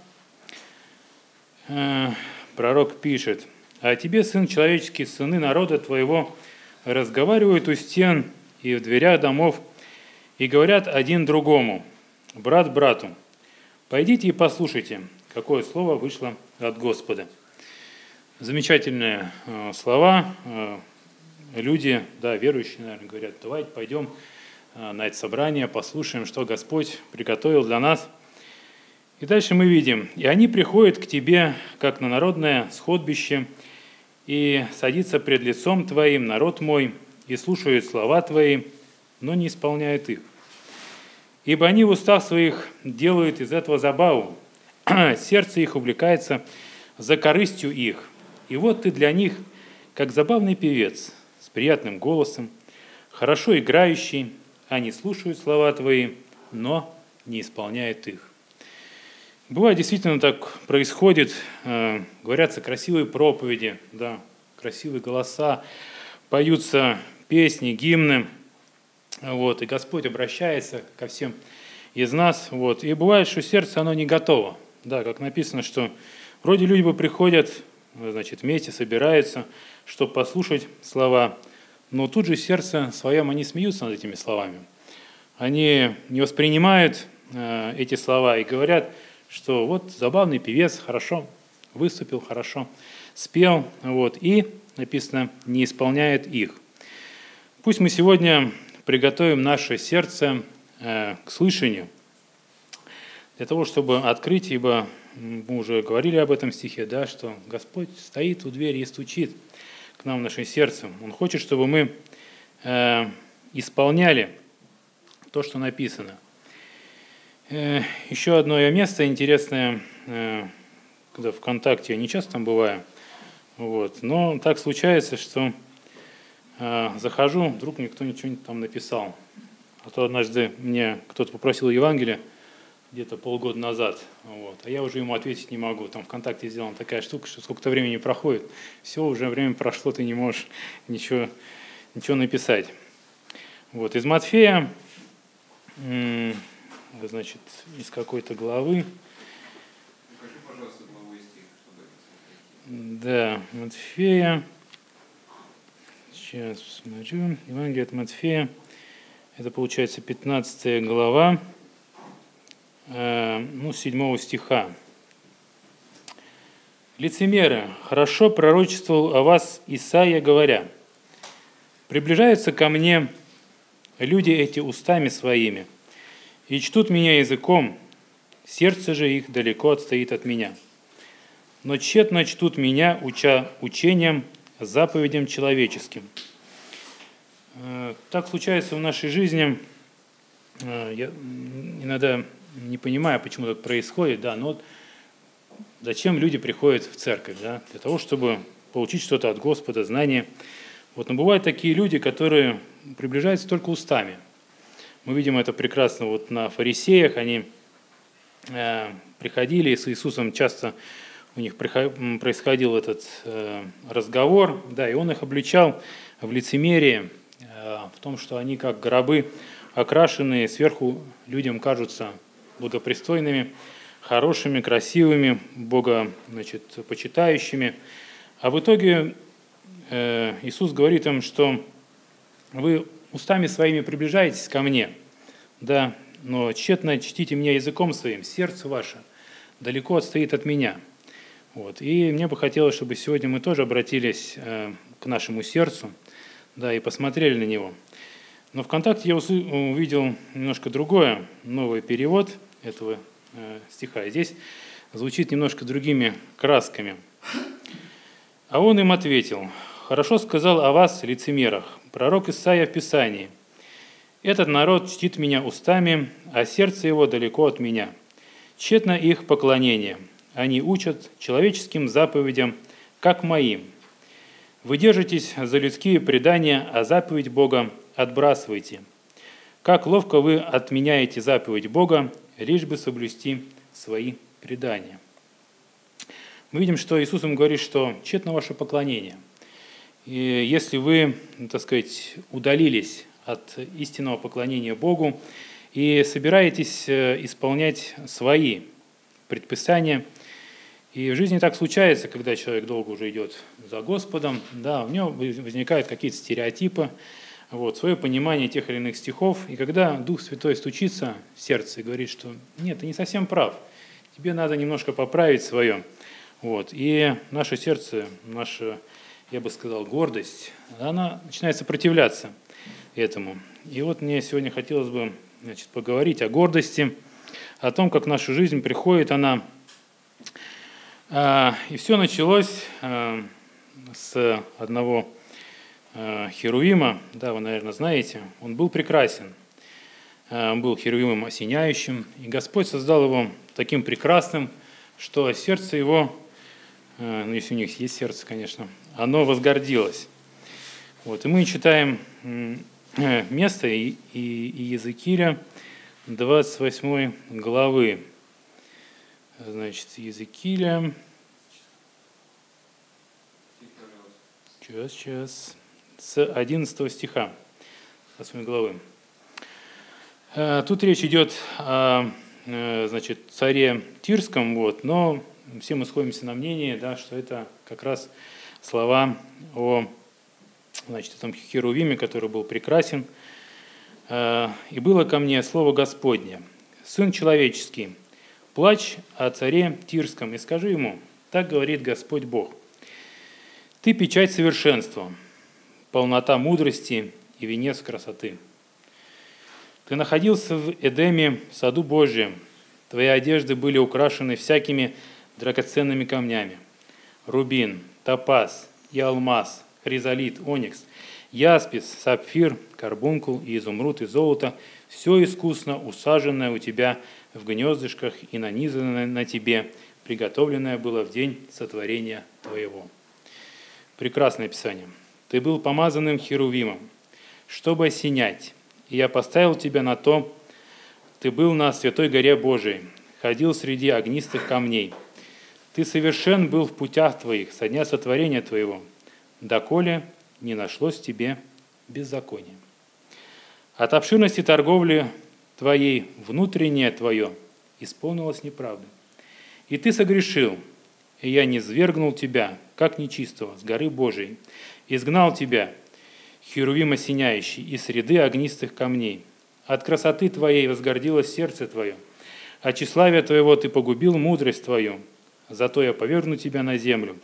Э, 1.68 2.10
Пророк 2.56 3.00
пишет, 3.00 3.46
«А 3.80 3.96
тебе, 3.96 4.22
сын 4.22 4.46
человеческий, 4.46 5.06
сыны 5.06 5.38
народа 5.38 5.78
твоего, 5.78 6.36
разговаривают 6.84 7.68
у 7.68 7.74
стен 7.74 8.30
и 8.60 8.74
в 8.74 8.82
дверях 8.82 9.22
домов, 9.22 9.58
и 10.36 10.46
говорят 10.46 10.88
один 10.88 11.24
другому, 11.24 11.82
брат 12.34 12.70
брату, 12.70 13.14
пойдите 13.88 14.28
и 14.28 14.32
послушайте, 14.32 15.00
какое 15.32 15.62
слово 15.62 15.94
вышло 15.94 16.36
от 16.58 16.76
Господа». 16.76 17.26
Замечательные 18.40 19.32
э, 19.46 19.72
слова. 19.72 20.34
Люди, 21.54 22.04
да, 22.20 22.36
верующие, 22.36 22.80
наверное, 22.80 23.08
говорят, 23.08 23.34
давайте 23.42 23.70
пойдем 23.70 24.10
э, 24.74 24.92
на 24.92 25.06
это 25.06 25.16
собрание, 25.16 25.66
послушаем, 25.66 26.26
что 26.26 26.44
Господь 26.44 26.98
приготовил 27.10 27.64
для 27.64 27.80
нас. 27.80 28.06
И 29.20 29.24
дальше 29.24 29.54
мы 29.54 29.64
видим, 29.64 30.10
и 30.14 30.26
они 30.26 30.46
приходят 30.46 30.98
к 30.98 31.06
тебе, 31.06 31.54
как 31.78 32.02
на 32.02 32.10
народное 32.10 32.68
сходбище, 32.70 33.46
и 34.26 34.66
садится 34.78 35.18
пред 35.20 35.40
лицом 35.40 35.86
твоим 35.86 36.26
народ 36.26 36.60
мой, 36.60 36.94
и 37.28 37.36
слушают 37.36 37.86
слова 37.86 38.20
твои, 38.20 38.64
но 39.22 39.34
не 39.34 39.46
исполняют 39.46 40.10
их. 40.10 40.20
Ибо 41.46 41.66
они 41.66 41.82
в 41.84 41.90
устах 41.90 42.22
своих 42.22 42.68
делают 42.84 43.40
из 43.40 43.54
этого 43.54 43.78
забаву, 43.78 44.36
сердце 45.16 45.60
их 45.60 45.76
увлекается 45.76 46.44
за 46.98 47.16
корыстью 47.16 47.72
их. 47.72 48.06
И 48.50 48.56
вот 48.56 48.82
ты 48.82 48.90
для 48.90 49.12
них, 49.12 49.32
как 49.94 50.12
забавный 50.12 50.54
певец, 50.54 51.14
с 51.48 51.50
приятным 51.50 51.98
голосом, 51.98 52.50
хорошо 53.10 53.58
играющий, 53.58 54.34
они 54.68 54.92
слушают 54.92 55.38
слова 55.38 55.72
твои, 55.72 56.10
но 56.52 56.94
не 57.24 57.40
исполняют 57.40 58.06
их. 58.06 58.30
Бывает, 59.48 59.78
действительно 59.78 60.20
так 60.20 60.58
происходит, 60.66 61.32
э, 61.64 62.02
говорятся 62.22 62.60
красивые 62.60 63.06
проповеди, 63.06 63.78
да, 63.92 64.20
красивые 64.56 65.00
голоса, 65.00 65.64
поются 66.28 66.98
песни, 67.28 67.72
гимны, 67.72 68.26
вот, 69.22 69.62
и 69.62 69.66
Господь 69.66 70.04
обращается 70.04 70.82
ко 70.98 71.06
всем 71.06 71.32
из 71.94 72.12
нас, 72.12 72.48
вот, 72.50 72.84
и 72.84 72.92
бывает, 72.92 73.26
что 73.26 73.40
сердце, 73.40 73.80
оно 73.80 73.94
не 73.94 74.04
готово, 74.04 74.58
да, 74.84 75.02
как 75.02 75.18
написано, 75.18 75.62
что 75.62 75.90
вроде 76.42 76.66
люди 76.66 76.82
бы 76.82 76.92
приходят, 76.92 77.62
значит, 78.00 78.42
вместе 78.42 78.72
собираются, 78.72 79.46
чтобы 79.84 80.12
послушать 80.12 80.66
слова, 80.82 81.38
но 81.90 82.06
тут 82.06 82.26
же 82.26 82.36
сердце 82.36 82.90
своем 82.92 83.30
они 83.30 83.44
смеются 83.44 83.84
над 83.84 83.94
этими 83.94 84.14
словами, 84.14 84.58
они 85.36 85.94
не 86.08 86.20
воспринимают 86.20 87.06
э, 87.32 87.74
эти 87.76 87.94
слова 87.94 88.38
и 88.38 88.44
говорят, 88.44 88.90
что 89.28 89.66
вот 89.66 89.90
забавный 89.90 90.38
певец, 90.38 90.78
хорошо 90.78 91.26
выступил, 91.74 92.20
хорошо 92.20 92.68
спел, 93.14 93.66
вот, 93.82 94.18
и 94.20 94.46
написано, 94.76 95.30
не 95.44 95.64
исполняет 95.64 96.26
их. 96.26 96.54
Пусть 97.62 97.80
мы 97.80 97.90
сегодня 97.90 98.52
приготовим 98.84 99.42
наше 99.42 99.76
сердце 99.76 100.42
э, 100.80 101.16
к 101.24 101.30
слышанию, 101.30 101.88
для 103.36 103.46
того, 103.46 103.64
чтобы 103.64 103.98
открыть, 103.98 104.50
ибо 104.50 104.86
мы 105.20 105.58
уже 105.58 105.82
говорили 105.82 106.16
об 106.16 106.30
этом 106.30 106.52
стихе, 106.52 106.86
да, 106.86 107.06
что 107.06 107.34
Господь 107.46 107.88
стоит 107.98 108.44
у 108.44 108.50
двери 108.50 108.78
и 108.78 108.84
стучит 108.84 109.34
к 109.96 110.04
нам 110.04 110.20
в 110.20 110.22
наше 110.22 110.44
сердце. 110.44 110.88
Он 111.02 111.10
хочет, 111.10 111.40
чтобы 111.40 111.66
мы 111.66 111.92
э, 112.62 113.06
исполняли 113.52 114.30
то, 115.32 115.42
что 115.42 115.58
написано. 115.58 116.16
Э, 117.50 117.80
еще 118.10 118.38
одно 118.38 118.58
место 118.70 119.06
интересное, 119.06 119.80
э, 120.06 120.46
когда 121.12 121.32
ВКонтакте, 121.32 121.94
я 121.94 121.98
не 121.98 122.06
часто 122.06 122.32
там 122.32 122.44
бываю, 122.44 122.84
вот, 123.56 124.02
но 124.02 124.38
так 124.38 124.58
случается, 124.58 125.16
что 125.16 125.52
э, 126.60 126.90
захожу, 126.98 127.48
вдруг 127.48 127.78
мне 127.78 127.88
кто 127.88 128.04
ничего 128.04 128.36
там 128.46 128.60
написал. 128.60 129.16
А 129.84 129.90
то 129.90 130.04
однажды 130.04 130.52
мне 130.58 131.00
кто-то 131.08 131.32
попросил 131.32 131.70
Евангелие, 131.70 132.20
где-то 132.92 133.16
полгода 133.16 133.58
назад. 133.58 134.02
Вот. 134.24 134.60
А 134.64 134.70
я 134.70 134.82
уже 134.82 134.98
ему 134.98 135.14
ответить 135.14 135.50
не 135.50 135.58
могу. 135.58 135.88
Там 135.88 136.04
ВКонтакте 136.04 136.48
сделана 136.48 136.74
такая 136.74 137.02
штука, 137.02 137.26
что 137.26 137.40
сколько-то 137.40 137.70
времени 137.70 137.98
проходит. 137.98 138.50
Все, 138.82 139.04
уже 139.04 139.28
время 139.28 139.54
прошло, 139.54 139.92
ты 139.92 140.04
не 140.04 140.14
можешь 140.14 140.46
ничего, 140.88 141.28
ничего 141.94 142.16
написать. 142.16 142.72
Вот. 143.72 143.94
Из 143.94 144.04
Матфея, 144.06 144.70
значит, 145.76 147.40
из 147.78 147.90
какой-то 147.90 148.34
главы. 148.34 148.84
Покажи, 150.18 150.38
пожалуйста, 150.48 150.84
главу 150.90 151.14
и 151.14 151.18
стих, 151.18 151.44
чтобы 151.62 152.98
Да, 153.00 153.42
Матфея. 153.52 154.42
Сейчас 156.14 156.60
посмотрю. 156.60 157.36
Евангелие 157.46 157.82
от 157.82 157.92
Матфея. 157.92 158.48
Это 159.36 159.50
получается 159.50 160.00
15 160.00 160.84
глава. 160.84 161.40
Э, 162.90 163.38
ну, 163.38 163.72
7 163.72 164.16
стиха. 164.16 164.70
«Лицемеры, 166.96 167.68
хорошо 167.84 168.30
пророчествовал 168.30 169.14
о 169.14 169.22
вас 169.22 169.60
Исаия, 169.66 170.22
говоря, 170.22 170.66
«Приближаются 171.88 172.50
ко 172.50 172.70
мне 172.70 173.08
люди 173.98 174.30
эти 174.30 174.60
устами 174.60 175.08
своими, 175.10 175.66
и 176.48 176.60
чтут 176.60 176.88
меня 176.88 177.18
языком, 177.18 177.78
сердце 178.46 178.94
же 178.94 179.12
их 179.12 179.30
далеко 179.30 179.72
отстоит 179.72 180.10
от 180.10 180.24
меня. 180.24 180.56
Но 181.64 181.76
тщетно 181.76 182.24
чтут 182.24 182.56
меня, 182.56 182.98
уча 183.02 183.50
учением, 183.60 184.24
заповедям 184.60 185.26
человеческим». 185.26 186.08
Э, 187.56 187.94
Так 188.08 188.28
случается 188.28 188.76
в 188.76 188.80
нашей 188.80 189.10
жизни, 189.10 189.58
э, 190.62 190.94
я 190.96 191.06
иногда 191.82 192.24
не 192.56 192.78
понимаю, 192.78 193.20
почему 193.20 193.46
так 193.46 193.62
происходит, 193.62 194.20
да, 194.20 194.36
но 194.36 194.60
зачем 195.80 196.18
люди 196.18 196.38
приходят 196.38 196.84
в 196.84 196.96
церковь, 196.96 197.36
да, 197.42 197.62
для 197.70 197.80
того, 197.80 197.98
чтобы 197.98 198.38
получить 198.72 199.02
что-то 199.02 199.30
от 199.30 199.38
Господа, 199.38 199.84
знания. 199.84 200.26
Вот, 200.94 201.08
но 201.08 201.14
бывают 201.14 201.44
такие 201.44 201.74
люди, 201.74 201.98
которые 201.98 202.60
приближаются 202.96 203.48
только 203.48 203.70
устами. 203.70 204.16
Мы 205.04 205.14
видим 205.14 205.38
это 205.38 205.52
прекрасно 205.52 206.06
вот 206.06 206.30
на 206.30 206.48
фарисеях, 206.50 207.16
они 207.16 207.44
э, 208.50 208.88
приходили 209.18 209.74
с 209.74 209.88
Иисусом, 209.88 210.32
часто 210.32 210.74
у 211.36 211.40
них 211.40 211.56
происходил 211.56 212.76
этот 212.76 213.04
э, 213.24 213.64
разговор, 213.88 214.62
да, 214.70 214.90
и 214.90 214.94
он 214.94 215.10
их 215.10 215.22
обличал 215.22 215.80
в 216.20 216.32
лицемерии, 216.32 217.08
э, 217.40 217.78
в 217.94 218.00
том, 218.00 218.18
что 218.18 218.36
они 218.36 218.56
как 218.56 218.80
гробы 218.80 219.30
окрашенные, 219.74 220.48
сверху 220.48 221.00
людям 221.26 221.60
кажутся 221.60 222.10
благопристойными, 222.58 223.52
хорошими, 224.00 224.60
красивыми, 224.60 225.38
Бога 225.54 226.10
значит, 226.28 226.62
почитающими. 226.88 227.74
А 228.40 228.50
в 228.50 228.58
итоге 228.58 229.14
э, 229.90 230.34
Иисус 230.42 230.72
говорит 230.72 231.06
им, 231.06 231.20
что 231.20 231.64
вы 232.52 232.86
устами 233.12 233.46
своими 233.46 233.80
приближаетесь 233.80 234.48
ко 234.48 234.62
мне, 234.62 234.90
да, 235.60 235.94
но 236.22 236.52
тщетно 236.52 236.98
чтите 236.98 237.34
меня 237.34 237.52
языком 237.52 237.92
своим, 237.92 238.22
сердце 238.22 238.68
ваше 238.68 238.96
далеко 239.60 239.96
отстоит 239.96 240.32
от 240.32 240.44
меня. 240.44 240.80
Вот. 241.54 241.82
И 241.82 242.12
мне 242.12 242.28
бы 242.28 242.36
хотелось, 242.36 242.74
чтобы 242.74 242.94
сегодня 242.94 243.28
мы 243.28 243.40
тоже 243.40 243.62
обратились 243.62 244.34
э, 244.36 244.72
к 245.00 245.06
нашему 245.06 245.42
сердцу, 245.42 245.90
да, 246.56 246.72
и 246.72 246.78
посмотрели 246.78 247.38
на 247.38 247.44
него. 247.44 247.74
Но 248.54 248.62
ВКонтакте 248.62 249.10
я 249.10 249.16
увидел 249.16 250.14
немножко 250.34 250.70
другое, 250.70 251.26
новый 251.44 251.82
перевод– 251.82 252.30
этого 252.62 252.98
э, 253.34 253.60
стиха. 253.70 254.08
Здесь 254.08 254.34
звучит 254.92 255.30
немножко 255.30 255.64
другими 255.64 256.14
красками. 256.36 256.96
А 258.48 258.60
он 258.60 258.80
им 258.80 258.92
ответил, 258.92 259.48
«Хорошо 259.84 260.18
сказал 260.18 260.60
о 260.64 260.72
вас, 260.72 261.02
лицемерах, 261.02 261.78
пророк 261.92 262.28
Исаия 262.28 262.66
в 262.66 262.72
Писании. 262.72 263.28
Этот 264.22 264.48
народ 264.48 264.90
чтит 264.90 265.16
меня 265.18 265.42
устами, 265.42 266.10
а 266.32 266.44
сердце 266.44 266.88
его 266.88 267.06
далеко 267.06 267.46
от 267.46 267.60
меня. 267.60 267.90
Тщетно 268.56 268.92
их 268.96 269.26
поклонение. 269.26 269.98
Они 270.34 270.60
учат 270.60 271.10
человеческим 271.18 271.88
заповедям, 271.88 272.56
как 273.00 273.22
моим. 273.22 273.64
Вы 274.64 274.76
держитесь 274.76 275.34
за 275.36 275.58
людские 275.58 276.00
предания, 276.00 276.68
а 276.72 276.84
заповедь 276.84 277.28
Бога 277.28 277.70
отбрасывайте. 277.94 278.80
Как 279.68 279.86
ловко 279.86 280.22
вы 280.22 280.38
отменяете 280.38 281.20
заповедь 281.20 281.66
Бога 281.66 282.10
лишь 282.38 282.64
бы 282.64 282.78
соблюсти 282.78 283.44
свои 283.74 284.14
предания. 284.40 284.98
Мы 286.52 286.60
видим, 286.60 286.78
что 286.78 286.98
Иисус 286.98 287.22
им 287.22 287.34
говорит, 287.34 287.60
что 287.60 287.94
тщетно 288.02 288.32
ваше 288.32 288.54
поклонение. 288.54 289.16
И 290.06 290.16
если 290.16 290.78
вы, 290.78 291.16
так 291.50 291.60
сказать, 291.60 292.14
удалились 292.30 293.04
от 293.26 293.58
истинного 293.76 294.16
поклонения 294.16 294.74
Богу 294.74 295.20
и 295.74 296.02
собираетесь 296.02 296.88
э, 296.88 297.22
исполнять 297.22 297.94
свои 298.06 298.62
предписания, 299.28 300.06
и 300.94 301.10
в 301.10 301.14
жизни 301.14 301.38
так 301.38 301.54
случается, 301.54 302.08
когда 302.08 302.36
человек 302.36 302.64
долго 302.64 302.88
уже 302.88 303.10
идет 303.10 303.36
за 303.70 303.82
Господом, 303.82 304.40
да, 304.50 304.84
у 304.84 304.88
него 304.88 305.10
возникают 305.10 305.88
какие-то 305.88 306.16
стереотипы, 306.16 306.88
вот, 307.50 307.78
свое 307.78 307.96
понимание 307.96 308.48
тех 308.48 308.68
или 308.68 308.76
иных 308.76 308.96
стихов. 308.96 309.38
И 309.48 309.56
когда 309.56 309.96
Дух 309.96 310.20
Святой 310.20 310.54
стучится 310.54 311.14
в 311.34 311.40
сердце 311.40 311.80
и 311.80 311.82
говорит, 311.82 312.10
что 312.10 312.34
нет, 312.58 312.80
ты 312.80 312.86
не 312.86 312.92
совсем 312.92 313.26
прав, 313.26 313.54
тебе 314.16 314.34
надо 314.34 314.56
немножко 314.56 314.92
поправить 314.92 315.42
свое. 315.42 315.82
Вот, 316.42 316.68
и 316.72 317.14
наше 317.30 317.56
сердце, 317.56 318.06
наша, 318.24 318.78
я 319.30 319.40
бы 319.40 319.50
сказал, 319.50 319.84
гордость, 319.84 320.52
она 320.78 321.20
начинает 321.24 321.56
сопротивляться 321.56 322.30
этому. 322.94 323.38
И 323.70 323.82
вот 323.82 324.02
мне 324.02 324.22
сегодня 324.22 324.50
хотелось 324.50 324.88
бы 324.88 325.12
значит, 325.42 325.68
поговорить 325.68 326.22
о 326.22 326.28
гордости, 326.28 326.94
о 327.60 327.70
том, 327.70 327.90
как 327.90 328.04
в 328.04 328.06
нашу 328.06 328.34
жизнь 328.34 328.62
приходит 328.62 329.10
она. 329.10 329.42
А, 331.10 331.56
и 331.70 331.76
все 331.76 331.96
началось 331.96 332.64
а, 332.82 333.24
с 333.94 334.42
одного 334.58 335.08
Херувима, 335.94 337.00
да, 337.14 337.32
вы, 337.32 337.40
наверное, 337.40 337.72
знаете, 337.72 338.20
он 338.40 338.56
был 338.56 338.68
прекрасен. 338.68 339.32
Э, 340.30 340.52
он 340.52 340.62
был 340.62 340.76
Херувимом 340.76 341.24
осеняющим, 341.24 342.06
и 342.22 342.28
Господь 342.28 342.68
создал 342.68 343.04
его 343.04 343.30
таким 343.54 343.82
прекрасным, 343.82 344.50
что 344.98 345.32
сердце 345.32 345.76
его, 345.76 346.14
э, 346.98 347.24
ну, 347.24 347.32
если 347.32 347.54
у 347.54 347.56
них 347.56 347.80
есть 347.80 347.96
сердце, 347.96 348.26
конечно, 348.26 348.68
оно 348.96 349.24
возгордилось. 349.24 350.08
Вот, 351.04 351.24
и 351.24 351.28
мы 351.28 351.44
читаем 351.44 351.98
место 353.30 353.68
и, 353.68 353.94
и, 354.12 354.48
и 354.48 354.62
Языкиля 354.64 355.38
28 356.06 357.12
главы. 357.30 358.04
Значит, 359.38 359.86
Языкиля... 359.96 360.92
Сейчас, 364.60 364.92
сейчас 364.92 365.57
с 365.98 366.24
11 366.24 366.92
стиха 366.92 367.32
8 368.18 368.44
главы. 368.44 368.78
Э, 370.36 370.62
тут 370.66 370.84
речь 370.84 371.02
идет 371.02 371.32
о 371.58 372.08
э, 372.46 372.86
значит, 372.88 373.18
царе 373.30 373.82
Тирском, 374.00 374.54
вот, 374.54 374.84
но 374.84 375.24
все 375.60 375.74
мы 375.74 375.84
сходимся 375.84 376.24
на 376.24 376.34
мнение, 376.34 376.76
да, 376.76 376.96
что 376.96 377.16
это 377.16 377.48
как 377.64 377.82
раз 377.82 378.08
слова 378.62 379.18
о 379.56 379.86
значит, 380.86 381.16
этом 381.16 381.34
Херувиме, 381.34 381.96
который 381.96 382.28
был 382.28 382.44
прекрасен. 382.44 383.04
Э, 384.08 384.50
«И 384.70 384.78
было 384.78 385.02
ко 385.02 385.18
мне 385.18 385.42
слово 385.42 385.72
Господне, 385.72 386.40
сын 386.84 387.10
человеческий, 387.10 387.96
плачь 388.54 388.98
о 389.16 389.30
царе 389.30 389.76
Тирском 389.88 390.32
и 390.32 390.38
скажи 390.38 390.70
ему, 390.70 391.00
так 391.32 391.48
говорит 391.48 391.82
Господь 391.82 392.22
Бог, 392.22 392.54
ты 393.82 393.94
печать 393.94 394.30
совершенства, 394.30 395.12
полнота 395.92 396.38
мудрости 396.38 397.12
и 397.38 397.46
венец 397.46 397.80
красоты. 397.80 398.38
Ты 399.86 399.96
находился 399.96 400.56
в 400.56 400.74
Эдеме, 400.80 401.40
саду 401.50 401.82
Божьем, 401.82 402.34
твои 402.90 403.06
одежды 403.06 403.54
были 403.56 403.78
украшены 403.78 404.36
всякими 404.36 404.94
драгоценными 405.38 406.04
камнями. 406.04 406.58
Рубин, 407.26 407.80
топаз 408.04 408.68
и 408.92 409.00
алмаз, 409.00 409.64
хризолит, 409.84 410.40
оникс, 410.46 410.84
яспис, 411.32 411.90
сапфир, 411.90 412.56
карбункул 412.76 413.42
и 413.44 413.56
изумруд 413.56 414.02
и 414.02 414.06
золото– 414.06 414.54
все 414.88 415.22
искусно 415.22 415.78
усаженное 415.78 416.50
у 416.50 416.58
тебя 416.58 416.98
в 417.34 417.44
гнездышках 417.44 418.14
и 418.32 418.38
нанизанное 418.38 419.06
на 419.06 419.24
тебе, 419.24 419.70
приготовленное 420.04 420.78
было 420.78 421.04
в 421.04 421.10
день 421.10 421.46
сотворения 421.52 422.24
твоего. 422.42 422.88
Прекрасное 423.98 424.46
описание. 424.46 424.88
Ты 425.28 425.40
был 425.40 425.58
помазанным 425.58 426.18
херувимом, 426.18 426.78
чтобы 427.46 427.88
осенять, 427.88 428.54
и 428.88 428.96
я 428.96 429.08
поставил 429.08 429.54
тебя 429.54 429.82
на 429.82 429.96
то, 429.96 430.34
ты 431.20 431.30
был 431.30 431.52
на 431.52 431.72
святой 431.72 432.08
горе 432.08 432.36
Божией, 432.36 432.82
ходил 433.20 433.52
среди 433.54 433.90
огнистых 433.90 434.46
камней. 434.46 434.94
Ты 435.74 435.84
совершен 435.84 436.48
был 436.48 436.64
в 436.64 436.74
путях 436.74 437.18
твоих 437.18 437.52
со 437.52 437.68
дня 437.68 437.84
сотворения 437.84 438.40
твоего, 438.40 438.82
доколе 439.40 440.04
не 440.40 440.54
нашлось 440.54 441.00
тебе 441.00 441.38
беззакония. 441.88 442.54
От 443.76 443.94
обширности 443.94 444.42
торговли 444.42 445.06
твоей 445.56 446.10
внутреннее 446.26 446.90
твое 446.90 447.32
исполнилось 447.80 448.42
неправдой. 448.42 448.88
И 449.68 449.76
ты 449.76 449.92
согрешил, 449.92 450.58
и 451.20 451.30
я 451.30 451.44
не 451.44 451.60
свергнул 451.60 452.12
тебя, 452.12 452.58
как 452.74 452.98
нечистого, 452.98 453.56
с 453.58 453.64
горы 453.64 453.90
Божией, 453.90 454.36
изгнал 454.88 455.34
тебя, 455.34 455.72
херувим 456.42 456.92
осеняющий, 456.92 457.62
из 457.62 457.84
среды 457.84 458.18
огнистых 458.18 458.74
камней. 458.74 459.24
От 459.66 459.84
красоты 459.84 460.28
твоей 460.28 460.66
возгордилось 460.66 461.32
сердце 461.32 461.66
твое, 461.66 461.96
от 462.62 462.76
тщеславия 462.76 463.22
твоего 463.22 463.54
ты 463.56 463.68
погубил 463.68 464.16
мудрость 464.18 464.64
твою. 464.64 465.00
Зато 465.48 465.82
я 465.82 465.92
поверну 465.92 466.36
тебя 466.36 466.62
на 466.62 466.76
землю 466.76 467.16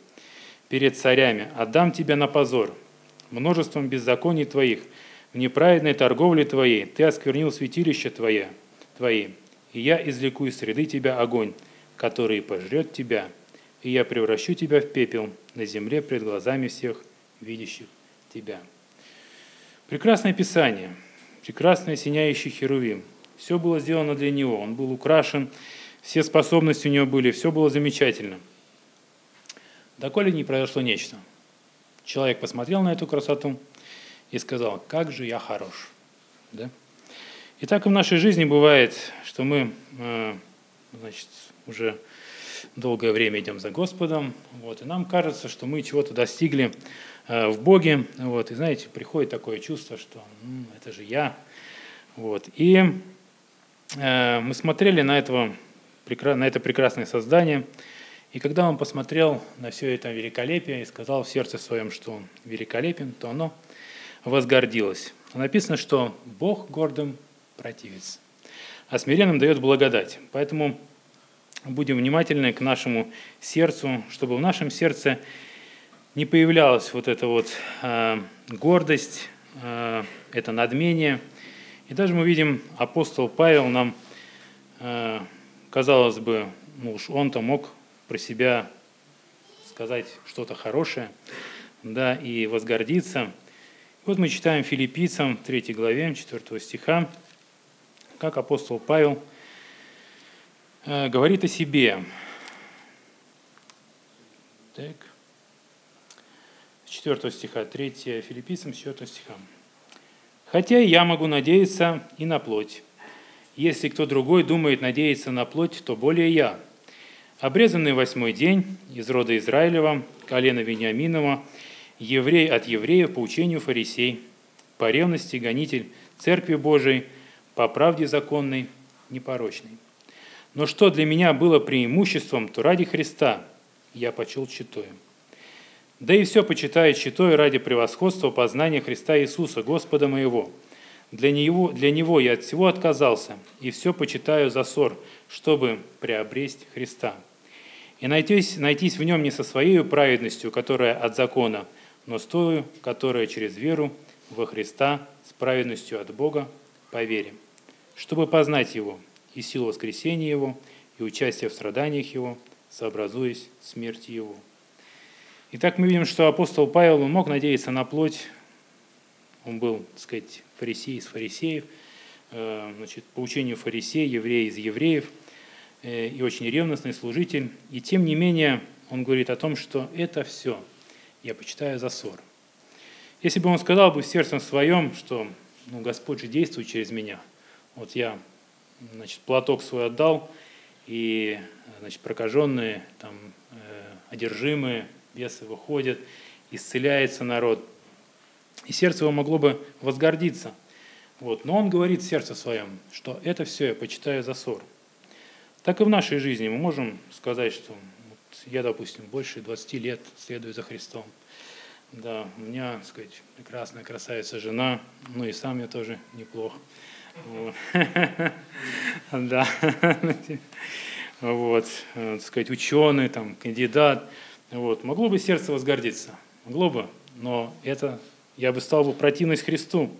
перед 0.68 0.96
царями, 0.96 1.48
отдам 1.56 1.92
тебя 1.92 2.16
на 2.16 2.26
позор, 2.26 2.74
множеством 3.30 3.88
беззаконий 3.88 4.44
твоих– 4.44 4.80
в 5.34 5.36
неправедной 5.36 5.94
торговле 5.94 6.44
твоей 6.44 6.86
ты 6.86 7.02
осквернил 7.02 7.50
святилище 7.50 8.08
твое, 8.08 8.50
твои, 8.96 9.30
и 9.72 9.80
я 9.80 10.00
извлеку 10.08 10.46
из 10.46 10.56
среды 10.56 10.84
тебя 10.84 11.18
огонь, 11.18 11.54
который 11.96 12.40
пожрет 12.40 12.92
тебя, 12.92 13.26
и 13.82 13.90
я 13.90 14.04
превращу 14.04 14.54
тебя 14.54 14.80
в 14.80 14.86
пепел 14.86 15.30
на 15.56 15.66
земле 15.66 16.02
пред 16.02 16.22
глазами 16.22 16.68
всех 16.68 17.02
видящих 17.40 17.86
тебя». 18.32 18.60
Прекрасное 19.88 20.32
Писание, 20.32 20.94
прекрасный 21.44 21.94
осеняющий 21.94 22.50
Херувим. 22.50 23.02
Все 23.36 23.58
было 23.58 23.80
сделано 23.80 24.14
для 24.14 24.30
него, 24.30 24.60
он 24.60 24.74
был 24.74 24.92
украшен, 24.92 25.50
все 26.02 26.22
способности 26.22 26.88
у 26.88 26.90
него 26.90 27.06
были, 27.06 27.30
все 27.30 27.50
было 27.50 27.68
замечательно. 27.68 28.38
Доколе 29.98 30.32
не 30.32 30.44
произошло 30.44 30.82
нечто. 30.82 31.16
Человек 32.04 32.40
посмотрел 32.40 32.82
на 32.82 32.92
эту 32.92 33.06
красоту– 33.06 33.58
и 34.34 34.38
сказал, 34.40 34.82
как 34.88 35.12
же 35.12 35.26
я 35.26 35.38
хорош. 35.38 35.88
Да? 36.50 36.68
И 37.60 37.66
так 37.66 37.86
и 37.86 37.88
в 37.88 37.92
нашей 37.92 38.18
жизни 38.18 38.44
бывает, 38.44 39.12
что 39.24 39.44
мы 39.44 39.72
э, 39.96 40.34
значит, 41.00 41.28
уже 41.68 42.00
долгое 42.74 43.12
время 43.12 43.38
идем 43.38 43.60
за 43.60 43.70
Господом, 43.70 44.34
вот, 44.60 44.82
и 44.82 44.84
нам 44.84 45.04
кажется, 45.04 45.48
что 45.48 45.66
мы 45.66 45.82
чего-то 45.82 46.14
достигли 46.14 46.72
в 47.26 47.56
Боге, 47.60 48.04
вот, 48.18 48.50
и 48.50 48.54
знаете, 48.54 48.88
приходит 48.92 49.30
такое 49.30 49.58
чувство, 49.58 49.96
что 49.96 50.22
это 50.76 50.92
же 50.92 51.02
я. 51.02 51.36
Вот, 52.16 52.48
и 52.56 52.92
э, 53.96 54.40
мы 54.40 54.54
смотрели 54.54 55.00
на, 55.00 55.18
этого, 55.18 55.54
на 56.06 56.46
это 56.46 56.60
прекрасное 56.60 57.06
создание, 57.06 57.64
и 58.32 58.40
когда 58.40 58.68
он 58.68 58.76
посмотрел 58.76 59.42
на 59.58 59.70
все 59.70 59.94
это 59.94 60.12
великолепие 60.12 60.82
и 60.82 60.84
сказал 60.84 61.22
в 61.22 61.28
сердце 61.28 61.56
своем, 61.56 61.90
что 61.90 62.12
он 62.12 62.28
великолепен, 62.44 63.12
то 63.12 63.30
оно 63.30 63.54
возгордилась. 64.24 65.14
Написано, 65.34 65.76
что 65.76 66.16
Бог 66.24 66.70
гордым 66.70 67.16
противится, 67.56 68.18
а 68.88 68.98
смиренным 68.98 69.38
дает 69.38 69.60
благодать. 69.60 70.18
Поэтому 70.32 70.78
будем 71.64 71.96
внимательны 71.96 72.52
к 72.52 72.60
нашему 72.60 73.10
сердцу, 73.40 74.04
чтобы 74.10 74.36
в 74.36 74.40
нашем 74.40 74.70
сердце 74.70 75.18
не 76.14 76.24
появлялась 76.24 76.92
вот 76.92 77.08
эта 77.08 77.26
вот 77.26 77.48
э, 77.82 78.20
гордость, 78.48 79.28
э, 79.62 80.04
это 80.32 80.52
надмение. 80.52 81.20
И 81.88 81.94
даже 81.94 82.14
мы 82.14 82.26
видим, 82.26 82.62
апостол 82.76 83.28
Павел 83.28 83.66
нам, 83.66 83.94
э, 84.80 85.20
казалось 85.70 86.18
бы, 86.18 86.46
ну 86.82 86.94
уж 86.94 87.10
он-то 87.10 87.40
мог 87.40 87.68
про 88.08 88.18
себя 88.18 88.70
сказать 89.68 90.06
что-то 90.26 90.54
хорошее, 90.54 91.10
да, 91.82 92.14
и 92.14 92.46
возгордиться– 92.46 93.30
вот 94.06 94.18
мы 94.18 94.28
читаем 94.28 94.64
филиппийцам 94.64 95.38
3 95.38 95.72
главе 95.72 96.14
4 96.14 96.60
стиха, 96.60 97.08
как 98.18 98.36
апостол 98.36 98.78
Павел 98.78 99.22
э, 100.84 101.08
говорит 101.08 101.42
о 101.44 101.48
себе. 101.48 102.04
Так. 104.74 105.13
4 107.04 107.30
стиха, 107.30 107.64
3 107.66 108.22
филиппийцам 108.26 108.72
4 108.72 109.06
стиха. 109.06 109.34
«Хотя 110.46 110.78
я 110.78 111.04
могу 111.04 111.26
надеяться 111.26 112.02
и 112.16 112.24
на 112.24 112.38
плоть. 112.38 112.82
Если 113.56 113.88
кто 113.90 114.06
другой 114.06 114.42
думает 114.42 114.80
надеяться 114.80 115.30
на 115.30 115.44
плоть, 115.44 115.82
то 115.84 115.96
более 115.96 116.32
я. 116.32 116.58
Обрезанный 117.40 117.92
восьмой 117.92 118.32
день 118.32 118.64
из 118.94 119.10
рода 119.10 119.36
Израилева, 119.36 120.02
колена 120.26 120.60
Вениаминова– 120.60 121.44
еврей 121.98 122.48
от 122.48 122.66
евреев 122.66 123.14
по 123.14 123.20
учению 123.20 123.60
фарисей, 123.60 124.22
по 124.78 124.90
ревности 124.90 125.36
гонитель 125.36 125.88
Церкви 126.18 126.54
Божией, 126.54 127.04
по 127.54 127.68
правде 127.68 128.06
законной, 128.06 128.66
непорочной. 129.10 129.72
Но 130.54 130.66
что 130.66 130.90
для 130.90 131.04
меня 131.04 131.32
было 131.32 131.58
преимуществом, 131.58 132.48
то 132.48 132.62
ради 132.62 132.84
Христа 132.84 133.44
я 133.92 134.10
почел 134.12 134.46
читою. 134.46 134.88
Да 136.00 136.14
и 136.14 136.24
все 136.24 136.42
почитаю 136.42 136.94
читою 136.94 137.36
ради 137.36 137.58
превосходства 137.58 138.30
познания 138.30 138.80
Христа 138.80 139.18
Иисуса, 139.18 139.62
Господа 139.62 140.08
моего. 140.08 140.50
Для 141.12 141.30
него, 141.30 141.70
для 141.70 141.90
него 141.90 142.18
я 142.18 142.32
от 142.32 142.42
всего 142.42 142.66
отказался, 142.66 143.38
и 143.60 143.70
все 143.70 143.94
почитаю 143.94 144.50
за 144.50 144.64
ссор, 144.64 144.96
чтобы 145.28 145.78
приобресть 146.00 146.66
Христа. 146.74 147.14
И 148.00 148.08
найтись, 148.08 148.56
найтись 148.56 148.98
в 148.98 149.04
нем 149.04 149.22
не 149.22 149.30
со 149.30 149.44
своей 149.44 149.82
праведностью, 149.84 150.50
которая 150.50 150.94
от 150.94 151.16
закона– 151.16 151.66
но 152.06 152.18
с 152.18 152.26
той, 152.26 152.64
которая 152.82 153.26
через 153.26 153.56
веру 153.56 153.92
во 154.30 154.46
Христа 154.46 155.06
с 155.28 155.32
праведностью 155.32 156.00
от 156.00 156.14
Бога 156.14 156.48
по 156.90 157.02
вере, 157.02 157.34
чтобы 157.94 158.26
познать 158.26 158.74
Его 158.74 158.98
и 159.34 159.42
силу 159.42 159.66
воскресения 159.66 160.28
Его, 160.28 160.58
и 160.98 161.02
участие 161.02 161.50
в 161.50 161.52
страданиях 161.52 162.12
Его, 162.14 162.38
сообразуясь 162.70 163.48
смерти 163.60 164.10
Его. 164.12 164.36
Итак, 165.56 165.78
мы 165.78 165.86
видим, 165.86 166.04
что 166.04 166.26
апостол 166.26 166.66
Павел 166.66 167.02
он 167.02 167.12
мог 167.12 167.28
надеяться 167.28 167.70
на 167.70 167.84
плоть, 167.84 168.26
он 169.44 169.60
был, 169.60 169.84
так 169.92 170.00
сказать, 170.00 170.42
фарисей 170.58 170.96
из 170.96 171.06
фарисеев, 171.06 171.62
э, 172.32 172.74
значит, 172.76 173.04
по 173.04 173.20
учению 173.20 173.56
фарисея, 173.56 174.04
еврей 174.04 174.48
из 174.48 174.56
евреев, 174.56 175.08
э, 175.84 176.08
и 176.08 176.22
очень 176.22 176.46
ревностный 176.46 176.92
служитель. 176.92 177.50
И 177.70 177.80
тем 177.80 178.04
не 178.04 178.16
менее, 178.16 178.62
он 178.90 179.04
говорит 179.04 179.30
о 179.30 179.36
том, 179.36 179.54
что 179.54 179.88
это 179.94 180.24
все– 180.24 180.60
я 181.22 181.36
почитаю 181.36 181.78
за 181.78 181.88
ссор. 181.88 182.20
Если 183.22 183.38
бы 183.38 183.48
он 183.48 183.60
сказал 183.60 183.92
бы 183.92 184.02
в 184.02 184.06
сердцем 184.06 184.40
своем, 184.40 184.92
что 184.92 185.24
ну, 185.66 185.82
Господь 185.82 186.20
же 186.20 186.26
действует 186.26 186.66
через 186.66 186.90
меня, 186.90 187.20
вот 187.76 187.92
я 187.94 188.18
значит, 188.92 189.20
платок 189.20 189.62
свой 189.62 189.86
отдал, 189.86 190.28
и 190.88 191.38
значит, 191.78 192.00
прокаженные, 192.00 192.84
там, 192.98 193.14
э, 193.52 193.84
одержимые, 194.10 194.88
бесы 195.14 195.44
выходят, 195.44 195.98
исцеляется 196.50 197.24
народ. 197.24 197.66
И 198.66 198.72
сердце 198.72 199.04
его 199.04 199.12
могло 199.12 199.38
бы 199.38 199.64
возгордиться. 199.80 200.52
Вот. 201.20 201.44
Но 201.44 201.56
он 201.56 201.70
говорит 201.70 202.02
в 202.02 202.06
сердце 202.06 202.34
своем, 202.34 202.78
что 202.92 203.20
это 203.24 203.44
все 203.44 203.68
я 203.68 203.74
почитаю 203.74 204.22
за 204.22 204.34
ссор. 204.34 204.62
Так 205.62 205.80
и 205.80 205.84
в 205.84 205.88
нашей 205.88 206.18
жизни 206.18 206.48
мы 206.48 206.58
можем 206.58 206.98
сказать, 207.10 207.52
что 207.52 207.74
я, 208.46 208.62
допустим, 208.62 209.04
больше 209.06 209.40
20 209.40 209.72
лет 209.74 210.00
следую 210.18 210.52
за 210.52 210.62
Христом. 210.62 211.04
Да, 211.92 212.26
у 212.36 212.40
меня, 212.40 212.74
так 212.74 212.84
сказать, 212.84 213.22
прекрасная 213.36 213.84
красавица 213.84 214.40
жена, 214.40 214.80
ну 215.14 215.24
и 215.24 215.32
сам 215.32 215.60
я 215.60 215.68
тоже 215.68 215.98
неплох. 216.14 216.52
Вот. 217.26 217.54
Да. 219.12 219.46
Вот, 221.20 221.66
э, 221.94 222.16
так 222.16 222.26
сказать, 222.26 222.50
ученый, 222.50 223.08
там, 223.08 223.34
кандидат. 223.36 224.10
Вот. 224.50 224.84
Могло 224.84 225.08
бы 225.08 225.18
сердце 225.18 225.52
возгордиться, 225.52 226.10
могло 226.44 226.70
бы, 226.70 226.86
но 227.16 227.52
это 227.64 228.00
я 228.36 228.52
бы 228.52 228.60
стал 228.60 228.84
бы 228.84 228.92
противность 228.92 229.42
Христу. 229.42 229.90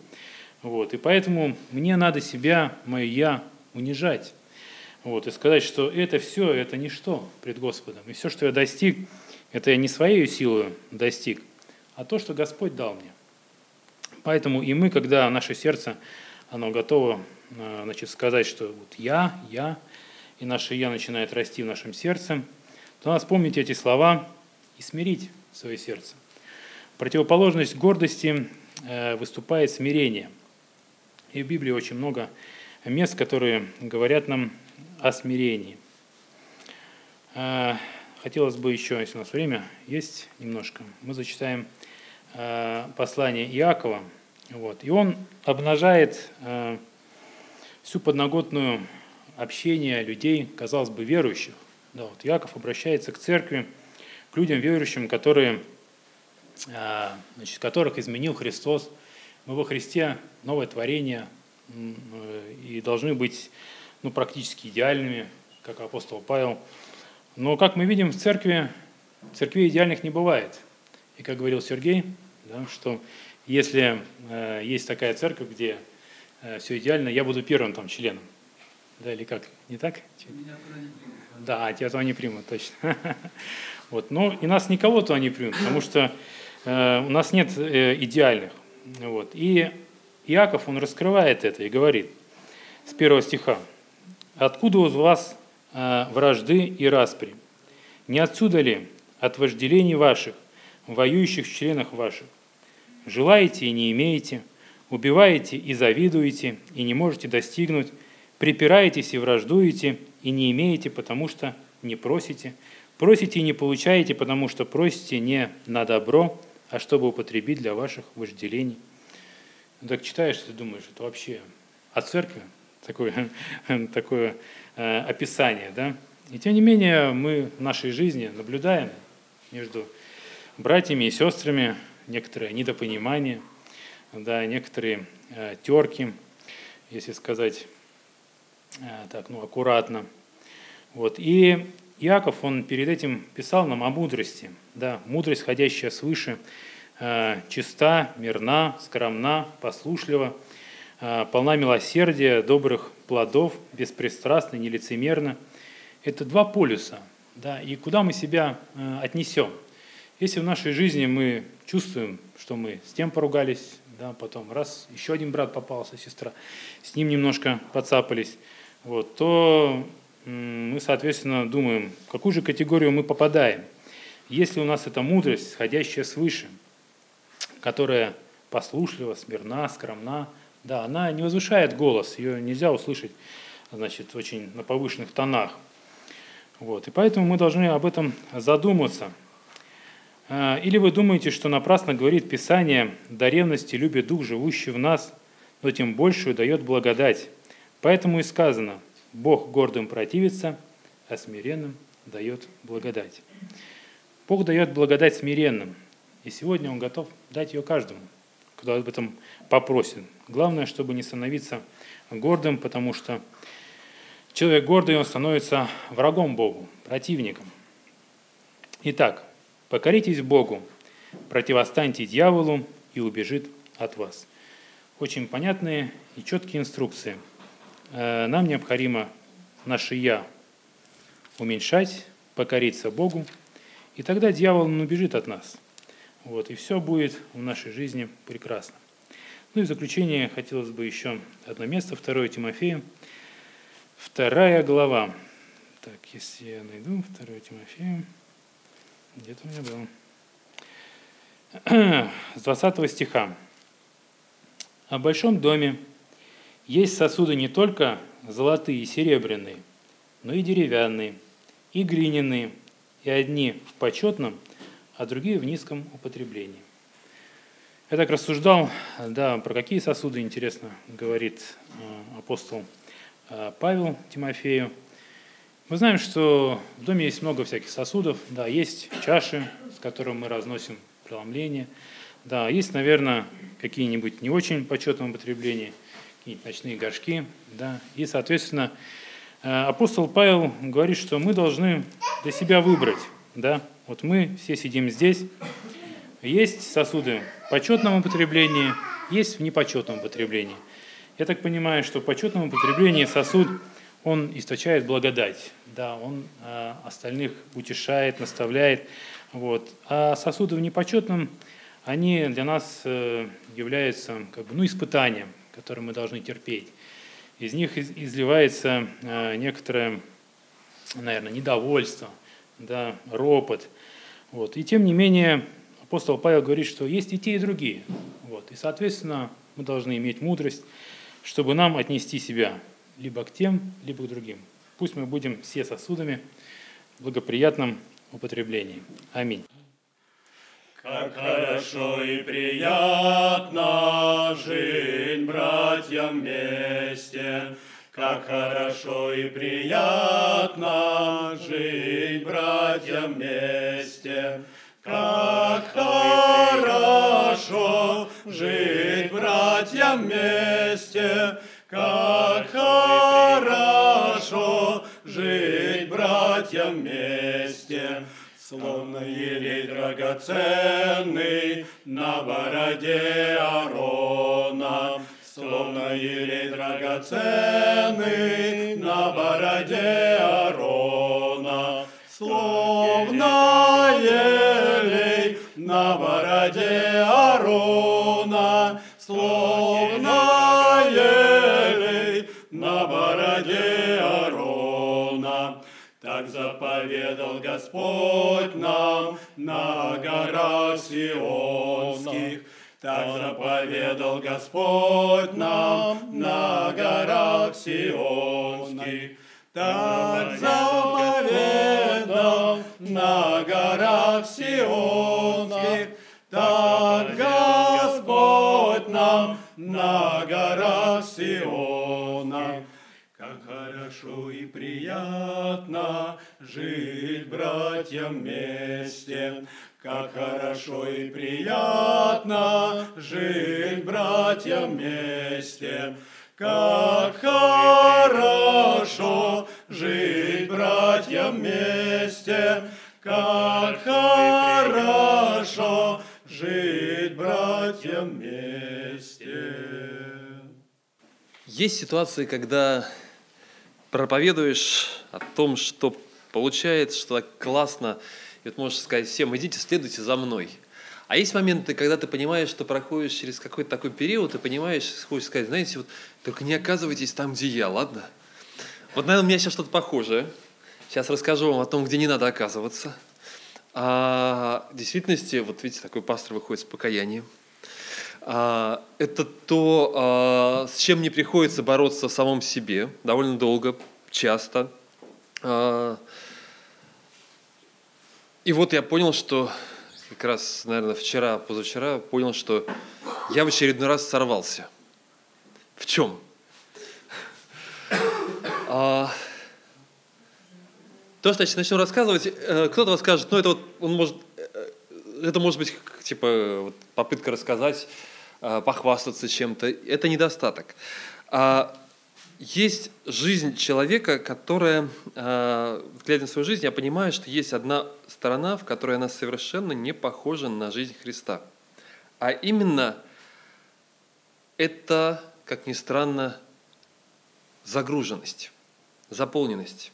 Вот. 0.63 0.95
И 0.95 0.97
поэтому 0.97 1.57
мне 1.73 1.97
надо 1.97 2.21
себя, 2.21 2.77
мое 2.87 3.05
«я» 3.05 3.45
унижать. 3.75 4.33
Вот. 5.03 5.27
И 5.27 5.31
сказать, 5.31 5.63
что 5.63 5.91
это 5.91 6.19
все, 6.19 6.53
это 6.53 6.77
ничто 6.77 7.29
пред 7.43 7.59
Господом. 7.59 8.03
И 8.07 8.13
все, 8.13 8.31
что 8.31 8.47
я 8.47 8.53
достиг, 8.53 8.99
это 9.53 9.71
я 9.71 9.77
не 9.77 9.89
своей 9.89 10.27
силой 10.27 10.73
достиг, 10.91 11.43
а 11.95 12.05
то, 12.05 12.19
что 12.19 12.35
Господь 12.35 12.75
дал 12.75 12.95
мне. 12.95 13.13
Поэтому 14.23 14.63
и 14.63 14.73
мы, 14.75 14.91
когда 14.91 15.29
наше 15.29 15.55
сердце, 15.55 15.97
оно 16.51 16.71
готово 16.71 17.21
э, 17.51 17.81
значит, 17.85 18.09
сказать, 18.09 18.47
что 18.47 18.69
вот 18.69 18.95
я, 18.97 19.39
я, 19.51 19.79
и 20.41 20.47
наше 20.47 20.75
«я» 20.75 20.91
начинает 20.91 21.33
расти 21.35 21.63
в 21.63 21.67
нашем 21.67 21.93
сердце, 21.93 22.43
то 23.05 23.11
надо 23.11 23.21
вспомнить 23.21 23.59
эти 23.59 23.73
слова 23.73 24.27
и 24.79 24.83
смирить 24.83 25.29
свое 25.53 25.77
сердце. 25.77 26.15
Противоположность 26.97 27.77
гордости 27.77 28.49
э, 28.89 29.17
выступает 29.17 29.71
смирение. 29.71 30.31
И 31.35 31.43
в 31.43 31.47
Библии 31.47 31.71
очень 31.71 31.97
много 31.97 32.31
мест, 32.87 33.15
которые 33.15 33.69
говорят 33.83 34.27
нам 34.27 34.53
о 35.01 35.13
смирении. 35.13 35.77
Э, 37.35 37.75
хотелось 38.23 38.57
бы 38.57 38.73
еще, 38.73 38.99
если 38.99 39.17
у 39.17 39.19
нас 39.19 39.35
время 39.35 39.67
есть 39.87 40.31
немножко, 40.39 40.83
мы 41.03 41.13
зачитаем 41.13 41.67
э, 42.33 42.87
послание 42.97 43.45
Иакова. 43.55 44.03
Вот, 44.49 44.83
и 44.83 44.89
он 44.89 45.17
обнажает 45.45 46.31
всю 47.83 48.01
подноготную 48.01 48.81
общения 49.37 50.03
людей, 50.03 50.47
казалось 50.57 50.89
бы, 50.89 51.05
верующих. 51.05 51.53
Да, 51.95 52.07
вот 52.07 52.25
Яков 52.25 52.57
обращается 52.57 53.13
к 53.13 53.19
церкви, 53.19 53.67
к 54.33 54.37
людям 54.37 54.59
верующим, 54.59 55.07
которые, 55.07 55.63
а, 56.75 57.17
значит, 57.37 57.61
которых 57.61 57.99
изменил 57.99 58.35
Христос. 58.35 58.91
Мы 59.47 59.55
во 59.55 59.65
Христе 59.65 60.19
новое 60.43 60.67
творение 60.67 61.29
и 62.69 62.81
должны 62.85 63.15
быть 63.15 63.49
ну, 64.03 64.11
практически 64.11 64.67
идеальными, 64.67 65.29
как 65.63 65.79
апостол 65.79 66.21
Павел. 66.21 66.59
Но, 67.37 67.57
как 67.57 67.77
мы 67.77 67.85
видим, 67.85 68.11
в 68.11 68.17
церкви, 68.17 68.71
в 69.23 69.37
церкви 69.37 69.69
идеальных 69.69 70.03
не 70.03 70.11
бывает. 70.11 70.59
И 71.17 71.23
как 71.23 71.39
говорил 71.39 71.61
Сергей, 71.61 72.05
да, 72.47 72.67
что 72.67 73.01
если 73.47 74.03
э, 74.31 74.63
есть 74.65 74.89
такая 74.89 75.15
церковь, 75.15 75.49
где 75.51 75.79
э, 76.43 76.59
все 76.59 76.77
идеально, 76.79 77.09
я 77.09 77.23
буду 77.23 77.43
первым 77.45 77.73
там 77.73 77.87
членом. 77.87 78.23
Да, 78.99 79.13
или 79.13 79.23
как? 79.23 79.49
Не 79.69 79.79
так? 79.79 80.01
Да, 81.45 81.71
тебя 81.75 81.91
туда 81.91 82.03
не 82.03 82.13
примут, 82.13 82.47
точно. 82.47 82.97
Вот. 83.91 84.11
Но 84.11 84.37
и 84.41 84.47
нас 84.47 84.71
никого 84.71 85.03
туда 85.03 85.19
не 85.19 85.29
примут, 85.31 85.57
потому 85.59 85.81
что 85.81 86.11
э, 86.65 87.05
у 87.07 87.11
нас 87.11 87.33
нет 87.33 87.57
э, 87.59 87.95
идеальных. 88.01 88.51
Вот. 89.01 89.33
И 89.35 89.71
Иаков, 90.27 90.69
он 90.69 90.79
раскрывает 90.79 91.45
это 91.45 91.63
и 91.63 91.69
говорит 91.69 92.11
с 92.87 92.95
первого 92.95 93.21
стиха. 93.21 93.59
«Откуда 94.37 94.79
у 94.79 94.89
вас 94.89 95.37
э, 95.75 96.07
вражды 96.13 96.65
и 96.65 96.87
распри? 96.87 97.35
Не 98.09 98.21
отсюда 98.21 98.63
ли 98.63 98.89
от 99.21 99.39
вожделений 99.39 99.95
ваших, 99.95 100.35
воюющих 100.87 101.47
в 101.47 101.55
членах 101.55 101.93
ваших? 101.93 102.27
Желаете 103.07 103.67
и 103.67 103.71
не 103.71 103.93
имеете, 103.93 104.43
убиваете 104.89 105.59
и 105.59 105.75
завидуете, 105.75 106.57
и 106.75 106.83
не 106.83 106.95
можете 106.95 107.29
достигнуть, 107.29 107.93
Припираетесь 108.39 109.15
и 109.15 109.19
враждуете, 109.19 109.99
и 110.23 110.31
не 110.31 110.51
имеете, 110.51 110.91
потому 110.91 111.29
что 111.29 111.55
не 111.83 111.97
просите. 111.97 112.55
Просите 112.99 113.41
и 113.41 113.43
не 113.43 113.53
получаете, 113.53 114.15
потому 114.15 114.49
что 114.49 114.65
просите 114.65 115.19
не 115.19 115.51
на 115.67 115.85
добро, 115.85 116.41
а 116.71 116.79
чтобы 116.79 117.09
употребить 117.09 117.59
для 117.59 117.75
ваших 117.75 118.05
вожделений. 118.15 118.77
Ну, 119.81 119.89
так 119.89 120.03
читаешь, 120.03 120.39
ты 120.39 120.53
думаешь, 120.53 120.85
это 120.93 121.03
вообще 121.03 121.41
от 121.93 122.09
церкви 122.09 122.41
такое, 122.87 123.29
такое 123.93 124.37
э, 124.77 124.99
описание, 125.01 125.73
да? 125.75 125.97
И 126.31 126.39
тем 126.39 126.55
не 126.55 126.61
менее 126.61 127.13
мы 127.13 127.51
в 127.59 127.63
нашей 127.63 127.91
жизни 127.91 128.31
наблюдаем 128.35 128.91
между 129.53 129.87
братьями 130.57 131.05
и 131.05 131.11
сестрами 131.11 131.77
некоторое 132.07 132.53
недопонимание, 132.53 133.41
да, 134.13 134.47
некоторые 134.47 135.07
э, 135.31 135.57
терки, 135.63 136.13
если 136.91 137.13
сказать 137.13 137.67
так, 139.11 139.29
ну, 139.31 139.43
аккуратно. 139.43 140.05
Вот. 140.95 141.17
И 141.19 141.67
Яков, 141.99 142.43
он 142.43 142.65
перед 142.65 142.89
этим 142.89 143.25
писал 143.35 143.67
нам 143.67 143.83
о 143.83 143.91
мудрости. 143.91 144.51
Да, 144.75 145.01
мудрость, 145.07 145.43
ходящая 145.43 145.91
свыше, 145.91 146.39
э, 146.99 147.41
чиста, 147.49 148.13
мирна, 148.17 148.77
скромна, 148.81 149.49
послушлива, 149.61 150.37
э, 151.01 151.27
полна 151.31 151.57
милосердия, 151.57 152.43
добрых 152.43 152.91
плодов, 153.07 153.55
беспристрастна, 153.73 154.57
нелицемерна. 154.57 155.37
Это 156.03 156.25
два 156.25 156.45
полюса. 156.45 156.99
Да, 157.37 157.61
и 157.61 157.77
куда 157.77 158.03
мы 158.03 158.13
себя 158.13 158.59
отнесем? 159.03 159.51
Если 160.21 160.39
в 160.39 160.45
нашей 160.45 160.73
жизни 160.73 161.07
мы 161.07 161.45
чувствуем, 161.67 162.21
что 162.39 162.55
мы 162.55 162.81
с 162.87 162.93
тем 162.93 163.11
поругались, 163.11 163.79
да, 163.99 164.13
потом 164.13 164.53
раз, 164.53 164.87
еще 164.93 165.13
один 165.13 165.33
брат 165.33 165.53
попался, 165.53 165.97
сестра, 165.97 166.33
с 166.83 166.95
ним 166.95 167.09
немножко 167.09 167.61
подцапались, 167.73 168.37
вот, 168.85 169.17
то 169.17 169.87
мы, 170.25 170.79
соответственно, 170.81 171.49
думаем, 171.49 171.93
в 172.07 172.13
какую 172.13 172.33
же 172.33 172.43
категорию 172.43 172.93
мы 172.93 173.03
попадаем. 173.03 173.63
Если 174.29 174.61
у 174.61 174.65
нас 174.65 174.87
эта 174.87 175.03
мудрость, 175.03 175.53
сходящая 175.53 176.05
свыше, 176.05 176.47
которая 177.61 178.15
послушлива, 178.51 179.15
смирна, 179.15 179.69
скромна, 179.69 180.29
да, 180.63 180.85
она 180.85 181.11
не 181.13 181.23
возвышает 181.23 181.77
голос, 181.77 182.19
ее 182.19 182.41
нельзя 182.41 182.73
услышать 182.73 183.11
значит, 183.71 184.15
очень 184.15 184.51
на 184.55 184.63
повышенных 184.63 185.13
тонах. 185.13 185.53
Вот, 186.61 186.89
и 186.89 186.91
поэтому 186.91 187.27
мы 187.27 187.37
должны 187.37 187.67
об 187.67 187.85
этом 187.85 188.13
задуматься. 188.33 189.11
А, 190.29 190.59
или 190.63 190.79
вы 190.79 190.91
думаете, 190.91 191.31
что 191.31 191.49
напрасно 191.49 191.93
говорит 191.93 192.29
Писание, 192.29 192.95
до 193.11 193.29
ревности 193.29 193.77
любит 193.77 194.07
Дух, 194.07 194.25
живущий 194.25 194.71
в 194.71 194.79
нас, 194.79 195.13
но 195.63 195.71
тем 195.71 195.95
большую 195.95 196.35
дает 196.35 196.63
благодать. 196.63 197.29
Поэтому 197.85 198.19
и 198.19 198.23
сказано, 198.23 198.81
Бог 199.13 199.51
гордым 199.51 199.89
противится, 199.89 200.59
а 201.11 201.19
смиренным 201.19 201.77
дает 202.07 202.49
благодать. 202.63 203.21
Бог 204.27 204.47
дает 204.47 204.73
благодать 204.73 205.17
смиренным, 205.17 205.75
и 206.23 206.31
сегодня 206.31 206.71
Он 206.71 206.79
готов 206.79 207.11
дать 207.29 207.53
ее 207.53 207.61
каждому, 207.61 208.01
кто 208.57 208.77
об 208.77 208.89
этом 208.89 209.15
попросит. 209.51 209.99
Главное, 210.29 210.65
чтобы 210.65 210.95
не 210.95 211.03
становиться 211.03 211.61
гордым, 212.11 212.57
потому 212.57 212.95
что 212.95 213.21
человек 214.33 214.65
гордый, 214.65 214.97
он 214.97 215.05
становится 215.05 215.69
врагом 215.91 216.37
Богу, 216.37 216.67
противником. 216.85 217.45
Итак, 218.83 219.27
покоритесь 219.69 220.23
Богу, 220.23 220.63
противостаньте 221.29 222.07
дьяволу 222.07 222.67
и 222.95 223.01
убежит 223.01 223.47
от 223.77 223.99
вас. 223.99 224.27
Очень 225.01 225.29
понятные 225.29 225.93
и 226.17 226.25
четкие 226.25 226.63
инструкции– 226.63 227.19
нам 227.95 228.47
необходимо 228.47 229.09
наше 229.67 229.95
«я» 229.95 230.27
уменьшать, 231.39 232.07
покориться 232.35 232.91
Богу, 232.91 233.25
и 233.97 234.03
тогда 234.03 234.33
дьявол 234.33 234.67
не 234.69 234.83
убежит 234.83 235.15
от 235.15 235.27
нас. 235.27 235.57
Вот, 236.25 236.51
и 236.51 236.55
все 236.55 236.81
будет 236.81 237.17
в 237.33 237.39
нашей 237.39 237.71
жизни 237.71 238.09
прекрасно. 238.27 238.75
Ну 239.55 239.63
и 239.63 239.65
в 239.65 239.69
заключение 239.69 240.29
хотелось 240.29 240.71
бы 240.71 240.85
еще 240.85 241.21
одно 241.47 241.67
место, 241.67 241.97
2 241.97 242.29
Тимофея, 242.29 242.83
вторая 243.97 244.65
глава. 244.65 245.15
Так, 245.81 245.95
если 246.13 246.47
я 246.47 246.65
найду 246.65 247.05
2 247.21 247.41
Тимофея, 247.41 248.05
где-то 249.17 249.41
у 249.45 249.49
меня 249.49 249.63
было. 251.63 252.11
С 252.35 252.43
20 252.43 252.91
стиха. 252.91 253.37
«О 254.89 254.99
большом 254.99 255.41
доме 255.41 255.79
есть 256.67 256.97
сосуды 256.97 257.35
не 257.35 257.49
только 257.49 257.99
золотые 258.27 258.81
и 258.81 258.87
серебряные, 258.87 259.57
но 260.23 260.33
и 260.33 260.43
деревянные, 260.43 261.15
и 261.73 261.83
глиняные, 261.83 262.53
и 263.03 263.11
одни 263.11 263.61
в 263.69 263.75
почетном, 263.75 264.39
а 264.97 265.07
другие 265.07 265.39
в 265.39 265.45
низком 265.45 265.85
употреблении. 265.93 266.61
Я 267.91 267.99
так 267.99 268.09
рассуждал, 268.09 268.71
да, 269.09 269.37
про 269.39 269.53
какие 269.53 269.79
сосуды, 269.79 270.21
интересно, 270.21 270.71
говорит 270.89 271.57
э, 271.81 272.19
апостол 272.19 272.65
э, 273.29 273.53
Павел 273.61 273.99
Тимофею. 274.13 274.73
Мы 275.69 275.77
знаем, 275.77 275.99
что 275.99 276.61
в 276.79 276.85
доме 276.85 277.05
есть 277.05 277.21
много 277.21 277.45
всяких 277.45 277.69
сосудов, 277.69 278.17
да, 278.31 278.47
есть 278.47 278.89
чаши, 279.05 279.47
с 279.77 279.79
которыми 279.81 280.21
мы 280.21 280.29
разносим 280.29 280.79
преломление, 281.05 281.67
да, 282.25 282.49
есть, 282.49 282.73
наверное, 282.73 283.27
какие-нибудь 283.61 284.23
не 284.23 284.31
очень 284.31 284.65
почетном 284.65 285.11
употреблении– 285.11 285.75
какие-нибудь 286.25 286.47
ночные 286.47 286.77
горшки, 286.77 287.27
да, 287.53 287.79
и, 287.97 288.07
соответственно, 288.07 288.73
э, 289.43 289.65
апостол 289.65 290.09
Павел 290.09 290.55
говорит, 290.63 290.97
что 290.97 291.19
мы 291.19 291.35
должны 291.35 291.85
для 292.23 292.33
себя 292.33 292.63
выбрать, 292.63 292.97
да, 293.35 293.61
вот 293.87 294.03
мы 294.03 294.35
все 294.43 294.57
сидим 294.57 294.89
здесь, 294.89 295.27
есть 296.23 296.73
сосуды 296.73 297.21
в 297.47 297.51
почетном 297.51 297.99
употреблении, 297.99 298.73
есть 299.11 299.39
в 299.39 299.43
непочетном 299.43 299.99
употреблении. 299.99 300.57
Я 301.19 301.27
так 301.27 301.43
понимаю, 301.43 301.85
что 301.85 302.01
в 302.01 302.05
почетном 302.07 302.49
употреблении 302.49 303.05
сосуд, 303.05 303.47
он 304.03 304.33
источает 304.35 304.87
благодать, 304.87 305.53
да, 305.77 305.95
он 305.95 306.25
э, 306.43 306.73
остальных 306.85 307.33
утешает, 307.55 308.19
наставляет, 308.19 308.89
вот. 309.35 309.69
А 309.91 310.17
сосуды 310.17 310.57
в 310.57 310.61
непочетном, 310.61 311.29
они 311.85 312.29
для 312.29 312.45
нас 312.45 312.81
э, 312.85 313.29
являются 313.55 314.25
как 314.33 314.47
бы, 314.47 314.55
ну, 314.55 314.65
испытанием, 314.65 315.29
которое 315.55 315.81
мы 315.81 315.93
должны 315.93 316.21
терпеть. 316.21 316.69
Из 317.39 317.53
них 317.53 317.77
из, 317.77 317.91
изливается 317.91 318.89
э, 319.03 319.37
некоторое, 319.37 320.01
наверное, 320.95 321.33
недовольство, 321.33 322.09
да, 322.59 322.97
ропот. 323.11 323.69
Вот. 324.33 324.57
И 324.57 324.65
тем 324.65 324.85
не 324.85 324.93
менее, 324.93 325.45
апостол 325.83 326.19
Павел 326.19 326.43
говорит, 326.43 326.67
что 326.67 326.87
есть 326.87 327.13
и 327.13 327.19
те, 327.19 327.37
и 327.37 327.39
другие. 327.39 327.83
Вот. 328.29 328.51
И, 328.51 328.57
соответственно, 328.57 329.31
мы 329.57 329.65
должны 329.65 329.97
иметь 329.97 330.21
мудрость, 330.21 330.63
чтобы 331.23 331.55
нам 331.55 331.77
отнести 331.77 332.19
себя 332.19 332.59
либо 332.99 333.25
к 333.25 333.33
тем, 333.33 333.73
либо 333.85 334.05
к 334.05 334.09
другим. 334.09 334.39
Пусть 334.79 334.97
мы 334.97 335.07
будем 335.07 335.41
все 335.43 335.65
сосудами 335.65 336.21
в 336.99 337.05
благоприятном 337.05 337.79
употреблении. 338.13 338.83
Аминь. 339.13 339.45
Как 340.85 341.15
хорошо 341.15 342.03
и 342.03 342.19
приятно 342.19 343.65
жить 344.45 345.25
братьям 345.25 346.21
вместе, 346.21 347.57
как 347.91 348.27
хорошо 348.27 349.15
и 349.15 349.31
приятно 349.31 350.69
жить 351.49 352.23
братьям 352.25 353.15
вместе, 353.15 354.43
как 354.83 355.73
хорошо 355.73 356.91
жить 358.27 359.11
братьям 359.11 360.03
вместе, 360.03 361.39
как 361.71 362.51
хорошо 362.51 363.65
жить 365.07 365.89
братьям 365.89 366.83
вместе. 366.83 368.05
Словно 368.47 368.99
елей 368.99 369.67
драгоценный 369.69 371.65
на 371.87 372.23
бороде 372.25 373.39
Арона, 373.41 375.01
Словно 375.35 375.95
елей 375.95 376.51
драгоценный 376.51 377.17
на 378.77 379.13
бороде 379.13 380.19
Арона, 380.21 381.87
Словно 382.07 383.95
елей 383.99 385.39
на 385.57 385.97
бороде 385.97 387.03
Арона, 387.03 388.79
Словно 388.99 389.54
Господь 397.75 398.55
нам 398.55 399.19
на 399.37 399.99
горах 400.01 400.79
Сионских. 400.79 402.43
Так 402.81 403.09
заповедал 403.21 404.21
Господь 404.21 405.37
нам 405.37 405.99
на 406.13 406.71
горах 406.71 407.57
Сионских. 407.57 409.19
Так 409.53 410.39
заповедал 410.39 411.79
на 412.79 413.43
горах 413.43 414.25
Сионских. 414.25 415.89
Так 416.31 417.17
Господь 417.17 418.89
нам 418.89 419.37
на 419.57 420.25
горах 420.27 421.05
Сиона. 421.05 422.63
Как 423.19 423.45
хорошо 423.47 424.31
и 424.31 424.45
приятно 424.47 426.19
жить 426.49 427.29
братьям 427.29 428.21
вместе, 428.21 429.47
как 429.83 430.13
хорошо 430.13 430.89
и 430.89 431.11
приятно 431.11 432.87
жить 432.97 433.85
братьям 433.85 434.77
вместе, 434.77 435.97
как 436.37 437.17
хорошо 437.17 438.55
жить 439.69 440.49
братьям 440.49 441.37
вместе, 441.37 442.71
как 443.01 443.83
хорошо 443.83 445.15
жить 446.27 447.15
братьям 447.17 448.11
вместе. 448.11 449.55
Есть 451.47 451.79
ситуации, 451.79 452.25
когда 452.25 452.89
проповедуешь 453.91 455.05
о 455.13 455.21
том, 455.37 455.57
что 455.57 455.97
получается, 456.35 456.99
что 456.99 457.21
так 457.21 457.39
классно, 457.39 457.97
и 458.43 458.49
вот 458.49 458.59
можешь 458.59 458.81
сказать 458.81 459.07
всем, 459.07 459.35
идите, 459.37 459.61
следуйте 459.61 460.03
за 460.03 460.17
мной. 460.17 460.51
А 461.07 461.17
есть 461.17 461.33
моменты, 461.33 461.75
когда 461.75 461.97
ты 461.97 462.09
понимаешь, 462.09 462.49
что 462.49 462.65
проходишь 462.65 463.13
через 463.13 463.39
какой-то 463.39 463.71
такой 463.71 463.91
период, 463.91 464.35
и 464.35 464.39
понимаешь, 464.39 464.91
хочешь 465.09 465.29
сказать, 465.29 465.47
знаете, 465.47 465.79
вот 465.79 465.87
только 466.25 466.43
не 466.43 466.55
оказывайтесь 466.55 467.13
там, 467.13 467.35
где 467.35 467.47
я, 467.47 467.69
ладно? 467.69 468.05
Вот, 468.97 469.07
наверное, 469.07 469.25
у 469.25 469.29
меня 469.29 469.39
сейчас 469.39 469.53
что-то 469.53 469.71
похожее. 469.71 470.29
Сейчас 470.89 471.09
расскажу 471.09 471.53
вам 471.53 471.61
о 471.61 471.67
том, 471.67 471.85
где 471.85 471.99
не 471.99 472.09
надо 472.09 472.27
оказываться. 472.27 472.97
А 473.73 474.69
в 474.73 474.77
действительности, 474.77 475.37
вот 475.37 475.63
видите, 475.63 475.83
такой 475.83 476.03
пастор 476.03 476.35
выходит 476.35 476.63
с 476.63 476.65
покаянием. 476.65 477.25
А, 478.23 478.83
это 478.99 479.25
то, 479.25 479.93
а, 479.95 480.67
с 480.67 480.79
чем 480.79 480.99
мне 480.99 481.13
приходится 481.13 481.63
бороться 481.63 482.09
в 482.09 482.13
самом 482.13 482.43
себе 482.43 482.89
довольно 483.05 483.39
долго, 483.39 483.77
часто. 484.11 484.73
А, 485.47 485.99
и 488.45 488.53
вот 488.55 488.73
я 488.73 488.83
понял, 488.83 489.13
что 489.13 489.53
как 490.09 490.25
раз, 490.25 490.65
наверное, 490.65 490.95
вчера, 490.95 491.39
позавчера, 491.39 491.99
понял, 491.99 492.33
что 492.33 492.67
я 493.35 493.45
в 493.45 493.49
очередной 493.49 493.89
раз 493.89 494.09
сорвался. 494.09 494.67
В 495.77 495.85
чем? 495.85 496.19
А, 498.69 499.13
то, 501.21 501.35
что 501.35 501.43
я 501.43 501.49
начну 501.57 501.77
рассказывать, 501.77 502.27
э, 502.27 502.69
кто-то 502.73 502.93
вас 502.93 503.01
скажет, 503.01 503.31
ну 503.31 503.37
это 503.37 503.51
вот, 503.51 503.59
он 503.81 503.93
может, 503.93 504.17
э, 504.39 504.71
это 505.25 505.41
может 505.41 505.59
быть 505.59 505.75
типа 506.03 506.73
попытка 506.95 507.31
рассказать, 507.31 507.87
э, 508.41 508.63
похвастаться 508.65 509.29
чем-то. 509.29 509.67
Это 509.67 510.09
недостаток. 510.09 510.75
А 511.29 511.77
есть 512.39 512.91
жизнь 513.07 513.57
человека, 513.57 514.19
которая, 514.19 514.89
глядя 515.15 516.23
на 516.23 516.27
свою 516.27 516.45
жизнь, 516.45 516.65
я 516.65 516.73
понимаю, 516.73 517.13
что 517.13 517.31
есть 517.31 517.53
одна 517.53 517.87
сторона, 518.09 518.57
в 518.57 518.65
которой 518.65 518.97
она 518.97 519.09
совершенно 519.09 519.73
не 519.73 519.93
похожа 519.93 520.49
на 520.49 520.71
жизнь 520.71 520.95
Христа. 521.01 521.43
А 522.19 522.31
именно 522.31 522.97
это, 524.57 525.23
как 525.45 525.67
ни 525.67 525.73
странно, 525.73 526.41
загруженность, 527.65 528.53
заполненность. 529.11 529.93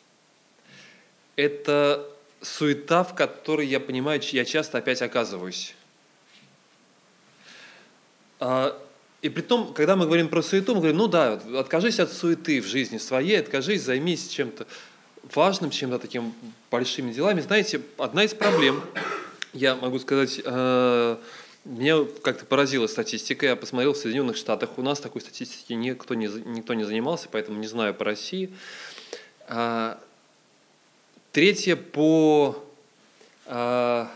Это 1.36 2.06
суета, 2.40 3.04
в 3.04 3.14
которой, 3.14 3.66
я 3.66 3.80
понимаю, 3.80 4.20
я 4.22 4.44
часто 4.44 4.78
опять 4.78 5.02
оказываюсь. 5.02 5.74
И 9.22 9.28
при 9.28 9.42
том, 9.42 9.74
когда 9.74 9.96
мы 9.96 10.06
говорим 10.06 10.28
про 10.28 10.42
суету, 10.42 10.74
мы 10.74 10.80
говорим, 10.80 10.96
ну 10.96 11.06
да, 11.06 11.40
откажись 11.58 12.00
от 12.00 12.12
суеты 12.12 12.60
в 12.60 12.66
жизни 12.66 12.96
своей, 12.96 13.38
откажись, 13.38 13.82
займись 13.82 14.28
чем-то 14.28 14.66
важным, 15.34 15.70
чем-то 15.70 15.98
таким 15.98 16.32
большими 16.70 17.12
делами. 17.12 17.40
Знаете, 17.40 17.82
одна 17.98 18.24
из 18.24 18.32
проблем, 18.32 18.82
я 19.52 19.76
могу 19.76 19.98
сказать, 19.98 20.40
э, 20.42 21.16
меня 21.66 22.06
как-то 22.22 22.46
поразила 22.46 22.86
статистика. 22.86 23.44
Я 23.44 23.56
посмотрел 23.56 23.92
в 23.92 23.98
Соединенных 23.98 24.36
Штатах. 24.36 24.78
У 24.78 24.82
нас 24.82 25.00
такой 25.00 25.20
статистики 25.20 25.74
никто 25.74 26.14
не, 26.14 26.26
никто 26.26 26.72
не 26.72 26.84
занимался, 26.84 27.28
поэтому 27.30 27.58
не 27.58 27.66
знаю 27.66 27.92
по 27.92 28.06
России. 28.06 28.50
А, 29.46 30.00
третье 31.32 31.76
по 31.76 32.64
а, 33.44 34.10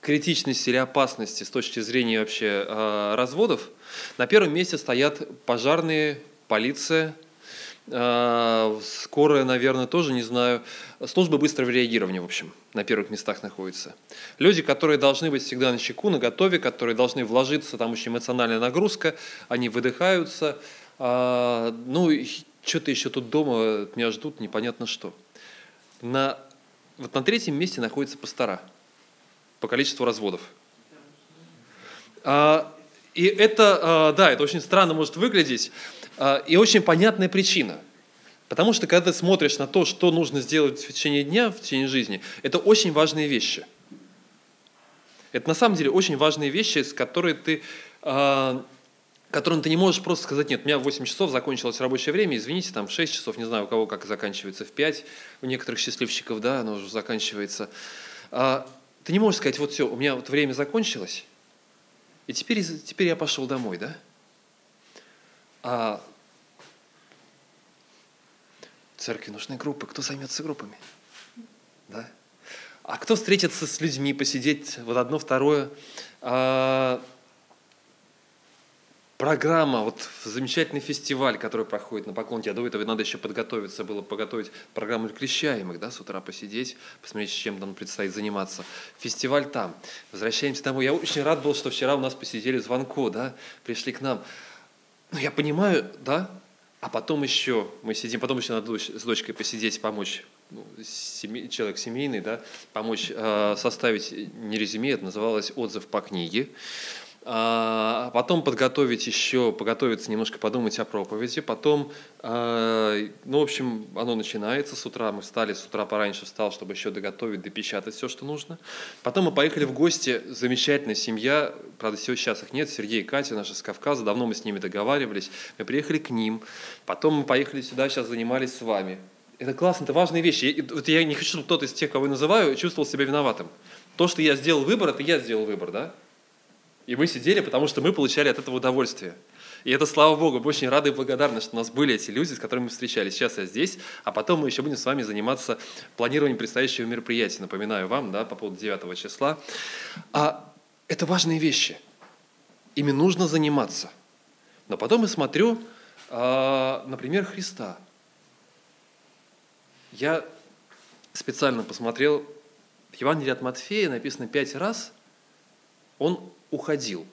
критичности 0.00 0.70
или 0.70 0.76
опасности 0.76 1.44
с 1.44 1.50
точки 1.50 1.80
зрения 1.80 2.20
вообще 2.20 2.64
разводов. 3.16 3.68
На 4.18 4.26
первом 4.26 4.54
месте 4.54 4.78
стоят 4.78 5.26
пожарные, 5.44 6.20
полиция, 6.48 7.14
а, 7.90 8.78
скорая, 8.82 9.44
наверное, 9.44 9.86
тоже, 9.86 10.12
не 10.12 10.22
знаю. 10.22 10.62
Служба 11.06 11.36
быстрого 11.38 11.70
реагирования, 11.70 12.20
в 12.20 12.24
общем, 12.24 12.52
на 12.74 12.84
первых 12.84 13.10
местах 13.10 13.42
находится. 13.42 13.94
Люди, 14.38 14.62
которые 14.62 14.98
должны 14.98 15.30
быть 15.30 15.42
всегда 15.42 15.72
на 15.72 15.78
чеку, 15.78 16.08
на 16.10 16.18
готове, 16.18 16.58
которые 16.58 16.94
должны 16.94 17.24
вложиться, 17.24 17.76
там 17.76 17.92
очень 17.92 18.12
эмоциональная 18.12 18.60
нагрузка, 18.60 19.16
они 19.48 19.68
выдыхаются, 19.68 20.58
А, 20.98 21.74
ну, 21.86 22.10
что-то 22.62 22.90
еще 22.92 23.10
тут 23.10 23.28
дома 23.28 23.88
меня 23.96 24.12
ждут, 24.12 24.38
непонятно 24.38 24.86
что. 24.86 25.12
На, 26.00 26.38
вот 26.98 27.12
на 27.14 27.22
третьем 27.24 27.56
месте 27.56 27.80
находится 27.80 28.16
пастора 28.16 28.62
по 29.58 29.66
количеству 29.66 30.04
разводов. 30.04 30.40
А, 32.22 32.72
и 33.14 33.26
это, 33.26 33.78
а, 33.82 34.12
да, 34.12 34.30
это 34.30 34.42
очень 34.42 34.60
странно 34.60 34.94
может 34.94 35.16
выглядеть, 35.16 35.70
а, 36.16 36.42
и 36.46 36.56
очень 36.56 36.80
понятная 36.80 37.28
причина. 37.28 37.78
Потому 38.48 38.72
что 38.72 38.86
когда 38.86 39.12
ты 39.12 39.16
смотришь 39.16 39.58
на 39.58 39.66
то, 39.66 39.84
что 39.84 40.10
нужно 40.10 40.40
сделать 40.40 40.82
в 40.82 40.92
течение 40.92 41.24
дня, 41.24 41.50
в 41.50 41.60
течение 41.60 41.88
жизни, 41.88 42.22
это 42.42 42.58
очень 42.58 42.92
важные 42.92 43.28
вещи. 43.28 43.66
Это 45.32 45.48
на 45.48 45.54
самом 45.54 45.76
деле 45.76 45.90
очень 45.90 46.16
важные 46.16 46.50
вещи, 46.50 46.82
с 46.82 46.92
которыми 46.92 47.38
ты, 47.38 47.62
а, 48.02 48.64
которым 49.30 49.62
ты 49.62 49.70
не 49.70 49.76
можешь 49.76 50.02
просто 50.02 50.24
сказать, 50.24 50.50
нет, 50.50 50.62
у 50.64 50.66
меня 50.66 50.78
в 50.78 50.82
8 50.82 51.04
часов 51.04 51.30
закончилось 51.30 51.80
рабочее 51.80 52.12
время, 52.12 52.36
извините, 52.36 52.72
там 52.72 52.86
в 52.86 52.92
6 52.92 53.12
часов, 53.12 53.36
не 53.36 53.44
знаю, 53.44 53.64
у 53.64 53.66
кого 53.66 53.86
как 53.86 54.04
заканчивается, 54.04 54.64
в 54.64 54.70
5, 54.72 55.04
у 55.42 55.46
некоторых 55.46 55.80
счастливчиков, 55.80 56.40
да, 56.40 56.60
оно 56.60 56.74
уже 56.74 56.90
заканчивается. 56.90 57.70
Ты 58.30 59.12
не 59.12 59.18
можешь 59.18 59.38
сказать, 59.38 59.58
вот 59.58 59.72
все, 59.72 59.88
у 59.88 59.96
меня 59.96 60.14
вот 60.14 60.28
время 60.28 60.52
закончилось, 60.52 61.24
и 62.26 62.32
теперь, 62.32 62.64
теперь 62.64 63.08
я 63.08 63.16
пошел 63.16 63.46
домой, 63.46 63.78
да? 63.78 63.96
А 65.62 66.02
церкви 68.96 69.30
нужны 69.30 69.56
группы. 69.56 69.86
Кто 69.86 70.02
займется 70.02 70.42
группами? 70.42 70.76
Да? 71.88 72.08
А 72.84 72.98
кто 72.98 73.16
встретится 73.16 73.66
с 73.66 73.80
людьми, 73.80 74.12
посидеть 74.12 74.78
вот 74.78 74.96
одно, 74.96 75.18
второе? 75.18 75.70
А, 76.20 77.02
программа, 79.22 79.84
вот 79.84 80.08
замечательный 80.24 80.80
фестиваль, 80.80 81.38
который 81.38 81.64
проходит 81.64 82.08
на 82.08 82.12
Поклонке, 82.12 82.50
этого 82.50 82.84
надо 82.84 83.04
еще 83.04 83.18
подготовиться, 83.18 83.84
было 83.84 84.02
подготовить 84.02 84.50
программу 84.74 85.08
крещаемых, 85.10 85.78
да, 85.78 85.92
с 85.92 86.00
утра 86.00 86.20
посидеть, 86.20 86.76
посмотреть, 87.00 87.30
чем 87.30 87.60
там 87.60 87.76
предстоит 87.76 88.12
заниматься. 88.12 88.64
Фестиваль 88.98 89.48
там. 89.48 89.76
Возвращаемся 90.10 90.64
домой. 90.64 90.86
Я 90.86 90.92
очень 90.92 91.22
рад 91.22 91.40
был, 91.40 91.54
что 91.54 91.70
вчера 91.70 91.94
у 91.94 92.00
нас 92.00 92.14
посидели 92.14 92.58
звонко, 92.58 93.10
да, 93.10 93.32
пришли 93.62 93.92
к 93.92 94.00
нам. 94.00 94.24
Ну, 95.12 95.20
я 95.20 95.30
понимаю, 95.30 95.88
да, 96.04 96.28
а 96.80 96.88
потом 96.88 97.22
еще 97.22 97.70
мы 97.84 97.94
сидим, 97.94 98.18
потом 98.18 98.38
еще 98.38 98.54
надо 98.54 98.76
с 98.76 99.04
дочкой 99.04 99.36
посидеть, 99.36 99.80
помочь 99.80 100.24
ну, 100.50 100.66
семей, 100.82 101.48
человек 101.48 101.78
семейный, 101.78 102.22
да, 102.22 102.40
помочь 102.72 103.12
э, 103.14 103.54
составить 103.56 104.10
не 104.10 104.58
резюме, 104.58 104.90
это 104.90 105.04
называлось 105.04 105.52
отзыв 105.54 105.86
по 105.86 106.00
книге. 106.00 106.48
А 107.24 108.10
потом 108.14 108.42
подготовить 108.42 109.06
еще, 109.06 109.52
подготовиться 109.52 110.10
немножко, 110.10 110.38
подумать 110.38 110.78
о 110.80 110.84
проповеди. 110.84 111.40
Потом, 111.40 111.92
а, 112.18 112.98
ну, 113.24 113.38
в 113.38 113.42
общем, 113.42 113.86
оно 113.94 114.16
начинается 114.16 114.74
с 114.74 114.84
утра. 114.84 115.12
Мы 115.12 115.22
встали, 115.22 115.52
с 115.52 115.64
утра 115.64 115.86
пораньше 115.86 116.24
встал, 116.24 116.50
чтобы 116.50 116.72
еще 116.72 116.90
доготовить, 116.90 117.42
допечатать 117.42 117.94
все, 117.94 118.08
что 118.08 118.24
нужно. 118.24 118.58
Потом 119.04 119.26
мы 119.26 119.32
поехали 119.32 119.64
в 119.64 119.72
гости. 119.72 120.20
Замечательная 120.28 120.96
семья. 120.96 121.54
Правда, 121.78 121.96
сейчас 121.96 122.42
их 122.42 122.52
нет. 122.52 122.68
Сергей 122.68 123.02
и 123.02 123.04
Катя, 123.04 123.34
наши 123.34 123.54
с 123.54 123.62
Кавказа. 123.62 124.04
Давно 124.04 124.26
мы 124.26 124.34
с 124.34 124.44
ними 124.44 124.58
договаривались. 124.58 125.30
Мы 125.58 125.64
приехали 125.64 125.98
к 125.98 126.10
ним. 126.10 126.42
Потом 126.86 127.14
мы 127.14 127.22
поехали 127.22 127.60
сюда, 127.60 127.88
сейчас 127.88 128.08
занимались 128.08 128.56
с 128.56 128.62
вами. 128.62 128.98
Это 129.38 129.54
классно, 129.54 129.84
это 129.84 129.92
важные 129.92 130.22
вещи. 130.22 130.46
Я, 130.46 130.64
вот 130.74 130.88
я 130.88 131.02
не 131.04 131.14
хочу, 131.14 131.30
чтобы 131.30 131.44
кто-то 131.44 131.66
из 131.66 131.72
тех, 131.72 131.90
кого 131.90 132.06
я 132.06 132.10
называю, 132.10 132.54
чувствовал 132.56 132.88
себя 132.88 133.04
виноватым. 133.04 133.48
То, 133.96 134.08
что 134.08 134.22
я 134.22 134.34
сделал 134.36 134.62
выбор, 134.62 134.90
это 134.90 135.02
я 135.02 135.18
сделал 135.18 135.44
выбор, 135.44 135.70
да? 135.70 135.94
И 136.86 136.96
мы 136.96 137.06
сидели, 137.06 137.40
потому 137.40 137.68
что 137.68 137.80
мы 137.80 137.92
получали 137.92 138.28
от 138.28 138.38
этого 138.38 138.56
удовольствие. 138.56 139.14
И 139.64 139.70
это, 139.70 139.86
слава 139.86 140.16
Богу, 140.16 140.40
мы 140.40 140.46
очень 140.46 140.68
рады 140.68 140.88
и 140.90 140.92
благодарны, 140.92 141.40
что 141.40 141.54
у 141.54 141.58
нас 141.58 141.70
были 141.70 141.94
эти 141.94 142.10
люди, 142.10 142.32
с 142.34 142.38
которыми 142.38 142.64
мы 142.64 142.70
встречались. 142.70 143.14
Сейчас 143.14 143.38
я 143.38 143.46
здесь, 143.46 143.78
а 144.02 144.10
потом 144.10 144.40
мы 144.40 144.48
еще 144.48 144.62
будем 144.62 144.76
с 144.76 144.84
вами 144.84 145.02
заниматься 145.02 145.58
планированием 145.96 146.36
предстоящего 146.36 146.86
мероприятия. 146.86 147.40
Напоминаю 147.42 147.86
вам, 147.86 148.10
да, 148.10 148.24
по 148.24 148.34
поводу 148.34 148.58
9 148.58 148.98
числа. 148.98 149.38
А 150.12 150.52
это 150.88 151.06
важные 151.06 151.38
вещи. 151.38 151.78
Ими 152.74 152.90
нужно 152.90 153.28
заниматься. 153.28 153.90
Но 154.66 154.76
потом 154.76 155.02
я 155.02 155.08
смотрю, 155.08 155.62
а, 156.10 156.84
например, 156.88 157.24
Христа. 157.24 157.78
Я 159.92 160.24
специально 161.12 161.62
посмотрел, 161.62 162.26
в 162.90 162.96
Евангелии 162.96 163.30
от 163.30 163.42
Матфея 163.42 163.88
написано 163.88 164.26
пять 164.26 164.54
раз, 164.54 164.92
он 165.98 166.32
уходил. 166.52 167.04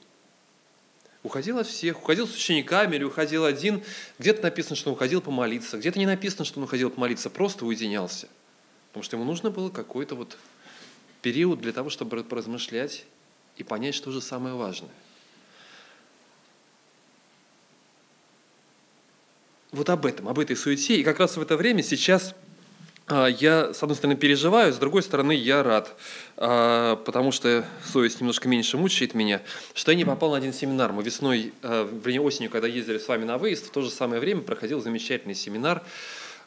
Уходил 1.24 1.58
от 1.58 1.68
всех, 1.68 1.98
уходил 1.98 2.28
с 2.28 2.36
учениками 2.36 2.96
или 2.96 3.04
уходил 3.04 3.46
один. 3.46 3.84
Где-то 4.20 4.44
написано, 4.44 4.76
что 4.76 4.90
он 4.90 4.94
уходил 4.94 5.22
помолиться, 5.22 5.78
где-то 5.78 5.98
не 5.98 6.06
написано, 6.06 6.46
что 6.46 6.60
он 6.60 6.66
уходил 6.66 6.92
помолиться, 6.92 7.32
просто 7.32 7.66
уединялся. 7.66 8.30
Потому 8.90 9.04
что 9.04 9.18
ему 9.18 9.26
нужно 9.26 9.50
было 9.50 9.70
какой-то 9.70 10.16
вот 10.16 10.38
период 11.22 11.60
для 11.60 11.74
того, 11.74 11.90
чтобы 11.90 12.24
поразмышлять 12.24 13.06
и 13.58 13.64
понять, 13.64 13.96
что 13.96 14.12
же 14.12 14.22
самое 14.22 14.56
важное. 14.56 14.92
Вот 19.72 19.90
об 19.90 20.06
этом, 20.06 20.28
об 20.28 20.40
этой 20.40 20.56
суете. 20.56 20.96
И 20.96 21.04
как 21.04 21.20
раз 21.20 21.38
в 21.38 21.42
это 21.42 21.56
время 21.56 21.84
сейчас 21.84 22.34
я, 23.10 23.74
с 23.74 23.82
одной 23.82 23.96
стороны, 23.96 24.16
переживаю, 24.16 24.72
с 24.72 24.78
другой 24.78 25.02
стороны, 25.02 25.32
я 25.32 25.64
рад, 25.64 25.96
а, 26.38 26.96
потому 26.98 27.32
что 27.32 27.66
совесть 27.92 28.22
немножко 28.22 28.48
меньше 28.48 28.78
мучает 28.78 29.14
меня, 29.16 29.42
что 29.74 29.92
я 29.92 29.98
не 29.98 30.06
попал 30.06 30.32
на 30.32 30.38
один 30.38 30.54
семинар. 30.54 30.92
Мы 30.94 31.02
весной, 31.02 31.54
а, 31.64 31.90
вернее, 32.04 32.22
осенью, 32.22 32.52
когда 32.52 32.68
ездили 32.68 32.98
с 33.00 33.08
вами 33.08 33.26
на 33.26 33.38
выезд, 33.38 33.68
в 33.68 33.72
то 33.72 33.82
же 33.82 33.90
самое 33.90 34.22
время 34.22 34.42
проходил 34.42 34.82
замечательный 34.82 35.36
семинар 35.36 35.84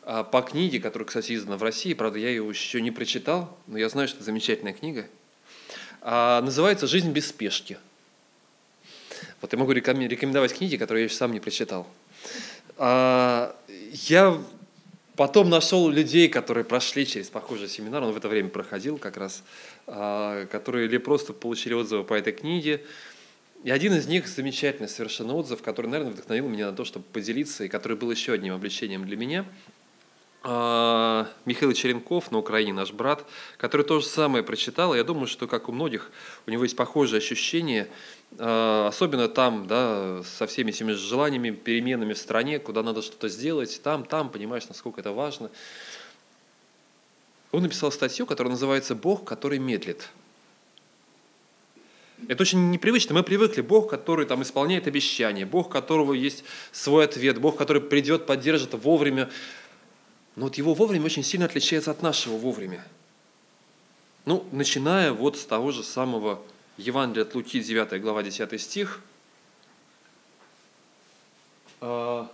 по 0.04 0.42
книге, 0.42 0.80
которая, 0.80 1.06
кстати, 1.06 1.34
издана 1.34 1.56
в 1.56 1.62
России. 1.62 1.94
Правда, 1.94 2.18
я 2.18 2.28
ее 2.28 2.48
еще 2.48 2.80
не 2.80 2.90
прочитал, 2.90 3.56
но 3.68 3.78
я 3.78 3.88
знаю, 3.88 4.08
что 4.08 4.16
это 4.16 4.24
замечательная 4.24 4.72
книга. 4.72 5.06
Называется 6.02 6.88
«Жизнь 6.88 7.12
без 7.12 7.28
спешки». 7.28 7.78
Вот 9.40 9.52
я 9.52 9.58
могу 9.58 9.70
рекомендовать 9.70 10.54
книги, 10.56 10.76
которые 10.76 11.02
я 11.02 11.06
еще 11.06 11.14
сам 11.14 11.32
не 11.32 11.38
прочитал. 11.38 11.86
Я 12.78 14.42
Потом 15.16 15.50
нашел 15.50 15.90
людей, 15.90 16.28
которые 16.28 16.64
прошли 16.64 17.06
через 17.06 17.28
похожий 17.28 17.68
семинар, 17.68 18.02
он 18.02 18.12
в 18.12 18.16
это 18.16 18.28
время 18.28 18.48
проходил 18.48 18.96
как 18.96 19.18
раз, 19.18 19.42
а, 19.86 20.46
которые 20.46 20.86
или 20.86 20.96
просто 20.96 21.34
получили 21.34 21.74
отзывы 21.74 22.02
по 22.02 22.14
этой 22.14 22.32
книге. 22.32 22.82
И 23.62 23.70
один 23.70 23.92
из 23.94 24.06
них 24.06 24.26
замечательный 24.26 24.88
совершенно 24.88 25.34
отзыв, 25.34 25.62
который, 25.62 25.86
наверное, 25.86 26.14
вдохновил 26.14 26.48
меня 26.48 26.70
на 26.70 26.76
то, 26.76 26.84
чтобы 26.84 27.04
поделиться, 27.12 27.64
и 27.64 27.68
который 27.68 27.96
был 27.96 28.10
еще 28.10 28.32
одним 28.32 28.54
облегчением 28.54 29.04
для 29.04 29.16
меня. 29.16 29.44
А, 30.44 31.28
Михаил 31.44 31.72
Черенков 31.72 32.30
на 32.30 32.38
Украине, 32.38 32.72
наш 32.72 32.92
брат, 32.92 33.24
который 33.58 33.86
то 33.86 34.00
же 34.00 34.06
самое 34.06 34.42
прочитал. 34.42 34.94
Я 34.94 35.04
думаю, 35.04 35.26
что, 35.26 35.46
как 35.46 35.68
у 35.68 35.72
многих, 35.72 36.10
у 36.46 36.50
него 36.50 36.64
есть 36.64 36.76
похожие 36.76 37.18
ощущения– 37.18 37.88
а, 38.38 38.88
особенно 38.88 39.28
там, 39.28 39.66
да, 39.66 40.22
со 40.22 40.46
всеми 40.46 40.70
этими 40.70 40.92
желаниями, 40.92 41.50
переменами 41.50 42.14
в 42.14 42.18
стране, 42.18 42.58
куда 42.58 42.82
надо 42.82 43.02
что-то 43.02 43.28
сделать, 43.28 43.80
там, 43.82 44.04
там, 44.04 44.30
понимаешь, 44.30 44.68
насколько 44.68 45.00
это 45.00 45.12
важно. 45.12 45.50
Он 47.50 47.62
написал 47.62 47.92
статью, 47.92 48.24
которая 48.24 48.50
называется 48.50 48.94
«Бог, 48.94 49.24
который 49.24 49.58
медлит». 49.58 50.08
Это 52.28 52.42
очень 52.42 52.70
непривычно. 52.70 53.14
Мы 53.14 53.24
привыкли. 53.24 53.62
Бог, 53.62 53.90
который 53.90 54.26
там 54.26 54.42
исполняет 54.42 54.86
обещания, 54.86 55.44
Бог, 55.44 55.70
которого 55.70 56.12
есть 56.12 56.44
свой 56.70 57.04
ответ, 57.04 57.38
Бог, 57.40 57.56
который 57.56 57.82
придет, 57.82 58.26
поддержит 58.26 58.74
вовремя. 58.74 59.28
Но 60.36 60.44
вот 60.44 60.56
его 60.56 60.74
вовремя 60.74 61.06
очень 61.06 61.22
сильно 61.22 61.46
отличается 61.46 61.90
от 61.90 62.02
нашего 62.02 62.36
вовремя. 62.36 62.84
Ну, 64.24 64.44
начиная 64.52 65.12
вот 65.12 65.36
с 65.36 65.44
того 65.44 65.72
же 65.72 65.82
самого 65.82 66.40
Евангелие 66.78 67.22
от 67.22 67.34
Луки, 67.34 67.60
9 67.60 68.00
глава, 68.00 68.22
10 68.22 68.60
стих. 68.60 69.00
А, 71.80 72.30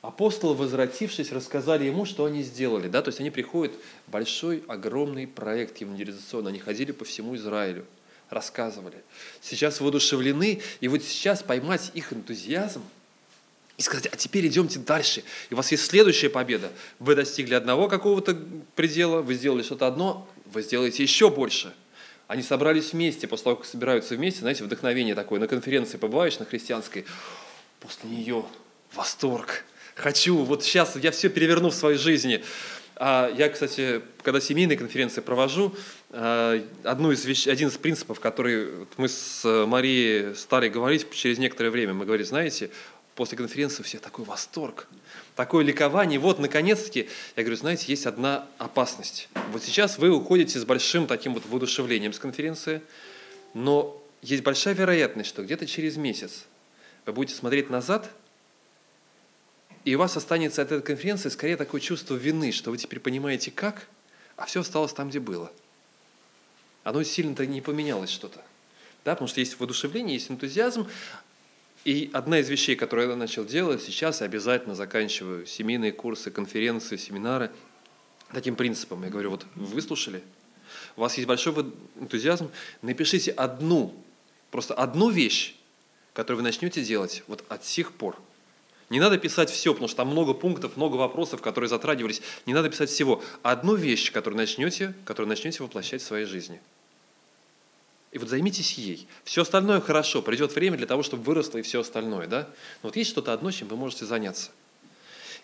апостолы, 0.00 0.54
возвратившись, 0.54 1.32
рассказали 1.32 1.84
ему, 1.84 2.06
что 2.06 2.24
они 2.24 2.42
сделали. 2.42 2.88
Да? 2.88 3.02
То 3.02 3.08
есть 3.08 3.20
они 3.20 3.30
приходят, 3.30 3.74
большой, 4.06 4.62
огромный 4.68 5.26
проект 5.26 5.78
евангелизационный. 5.78 6.50
Они 6.50 6.60
ходили 6.60 6.92
по 6.92 7.04
всему 7.04 7.36
Израилю, 7.36 7.84
рассказывали. 8.30 9.02
Сейчас 9.42 9.80
воодушевлены, 9.80 10.62
и 10.80 10.88
вот 10.88 11.02
сейчас 11.02 11.42
поймать 11.42 11.90
их 11.94 12.12
энтузиазм 12.12 12.82
и 13.76 13.82
сказать, 13.82 14.06
а 14.06 14.16
теперь 14.16 14.46
идемте 14.46 14.78
дальше. 14.78 15.24
И 15.50 15.54
у 15.54 15.56
вас 15.56 15.70
есть 15.72 15.84
следующая 15.84 16.30
победа. 16.30 16.70
Вы 16.98 17.14
достигли 17.14 17.54
одного 17.54 17.88
какого-то 17.88 18.38
предела, 18.76 19.20
вы 19.20 19.34
сделали 19.34 19.62
что-то 19.62 19.86
одно, 19.86 20.28
вы 20.46 20.62
сделаете 20.62 21.02
еще 21.02 21.30
больше– 21.30 21.72
они 22.26 22.42
собрались 22.42 22.92
вместе, 22.92 23.26
после 23.26 23.44
того, 23.44 23.56
как 23.56 23.66
собираются 23.66 24.14
вместе, 24.14 24.40
знаете, 24.40 24.64
вдохновение 24.64 25.14
такое, 25.14 25.40
на 25.40 25.46
конференции 25.46 25.98
побываешь, 25.98 26.38
на 26.38 26.46
христианской, 26.46 27.04
после 27.80 28.08
нее 28.08 28.44
восторг. 28.94 29.64
Хочу, 29.94 30.38
вот 30.38 30.64
сейчас 30.64 30.96
я 30.96 31.10
все 31.10 31.28
переверну 31.28 31.70
в 31.70 31.74
своей 31.74 31.98
жизни. 31.98 32.42
А 32.96 33.30
я, 33.36 33.48
кстати, 33.48 34.02
когда 34.22 34.40
семейные 34.40 34.78
конференции 34.78 35.20
провожу, 35.20 35.74
а, 36.10 36.60
одну 36.84 37.12
из 37.12 37.24
вещ... 37.24 37.46
один 37.46 37.68
из 37.68 37.76
принципов, 37.76 38.20
который 38.20 38.68
мы 38.96 39.08
с 39.08 39.44
Марией 39.66 40.34
стали 40.34 40.68
говорить 40.68 41.10
через 41.12 41.38
некоторое 41.38 41.70
время, 41.70 41.92
мы 41.92 42.06
говорим, 42.06 42.24
знаете, 42.24 42.70
после 43.14 43.38
конференции 43.38 43.82
у 43.82 43.84
всех 43.84 44.00
такой 44.00 44.24
восторг, 44.24 44.88
такое 45.36 45.64
ликование. 45.64 46.18
Вот, 46.18 46.38
наконец-таки, 46.38 47.08
я 47.36 47.42
говорю, 47.42 47.56
знаете, 47.56 47.86
есть 47.88 48.06
одна 48.06 48.46
опасность. 48.58 49.28
Вот 49.52 49.62
сейчас 49.62 49.98
вы 49.98 50.10
уходите 50.10 50.58
с 50.58 50.64
большим 50.64 51.06
таким 51.06 51.34
вот 51.34 51.46
воодушевлением 51.46 52.12
с 52.12 52.18
конференции, 52.18 52.82
но 53.52 54.02
есть 54.22 54.42
большая 54.42 54.74
вероятность, 54.74 55.28
что 55.28 55.44
где-то 55.44 55.66
через 55.66 55.96
месяц 55.96 56.44
вы 57.06 57.12
будете 57.12 57.36
смотреть 57.36 57.70
назад, 57.70 58.10
и 59.84 59.94
у 59.94 59.98
вас 59.98 60.16
останется 60.16 60.62
от 60.62 60.72
этой 60.72 60.82
конференции 60.82 61.28
скорее 61.28 61.56
такое 61.56 61.80
чувство 61.80 62.14
вины, 62.14 62.52
что 62.52 62.70
вы 62.70 62.78
теперь 62.78 63.00
понимаете 63.00 63.50
как, 63.50 63.86
а 64.36 64.46
все 64.46 64.60
осталось 64.60 64.92
там, 64.92 65.10
где 65.10 65.20
было. 65.20 65.52
Оно 66.82 67.02
сильно-то 67.02 67.46
не 67.46 67.60
поменялось 67.60 68.10
что-то. 68.10 68.42
Да, 69.04 69.12
потому 69.12 69.28
что 69.28 69.40
есть 69.40 69.58
воодушевление, 69.60 70.14
есть 70.14 70.30
энтузиазм, 70.30 70.88
и 71.84 72.10
одна 72.14 72.38
из 72.38 72.48
вещей, 72.48 72.76
которую 72.76 73.10
я 73.10 73.16
начал 73.16 73.44
делать, 73.44 73.82
сейчас 73.82 74.20
я 74.20 74.26
обязательно 74.26 74.74
заканчиваю 74.74 75.46
семейные 75.46 75.92
курсы, 75.92 76.30
конференции, 76.30 76.96
семинары 76.96 77.50
таким 78.32 78.56
принципом. 78.56 79.04
Я 79.04 79.10
говорю, 79.10 79.30
вот 79.30 79.46
вы 79.54 79.66
выслушали, 79.66 80.22
у 80.96 81.02
вас 81.02 81.16
есть 81.16 81.28
большой 81.28 81.54
энтузиазм, 82.00 82.50
напишите 82.80 83.32
одну, 83.32 83.94
просто 84.50 84.74
одну 84.74 85.10
вещь, 85.10 85.54
которую 86.14 86.38
вы 86.38 86.44
начнете 86.44 86.82
делать 86.82 87.22
вот 87.26 87.44
от 87.48 87.64
сих 87.64 87.92
пор. 87.92 88.16
Не 88.88 89.00
надо 89.00 89.18
писать 89.18 89.50
все, 89.50 89.72
потому 89.72 89.88
что 89.88 89.98
там 89.98 90.08
много 90.08 90.32
пунктов, 90.32 90.76
много 90.76 90.96
вопросов, 90.96 91.42
которые 91.42 91.68
затрагивались. 91.68 92.22
Не 92.46 92.54
надо 92.54 92.70
писать 92.70 92.90
всего. 92.90 93.22
Одну 93.42 93.74
вещь, 93.74 94.12
которую 94.12 94.36
начнете, 94.38 94.94
которую 95.04 95.28
начнете 95.28 95.62
воплощать 95.62 96.02
в 96.02 96.06
своей 96.06 96.26
жизни– 96.26 96.60
и 98.14 98.18
вот 98.18 98.28
займитесь 98.28 98.78
ей. 98.78 99.08
Все 99.24 99.42
остальное 99.42 99.80
хорошо, 99.80 100.22
придет 100.22 100.54
время 100.54 100.78
для 100.78 100.86
того, 100.86 101.02
чтобы 101.02 101.24
выросло 101.24 101.58
и 101.58 101.62
все 101.62 101.80
остальное. 101.80 102.28
Да? 102.28 102.48
Но 102.82 102.88
вот 102.88 102.96
есть 102.96 103.10
что-то 103.10 103.32
одно, 103.32 103.50
чем 103.50 103.66
вы 103.66 103.76
можете 103.76 104.06
заняться. 104.06 104.52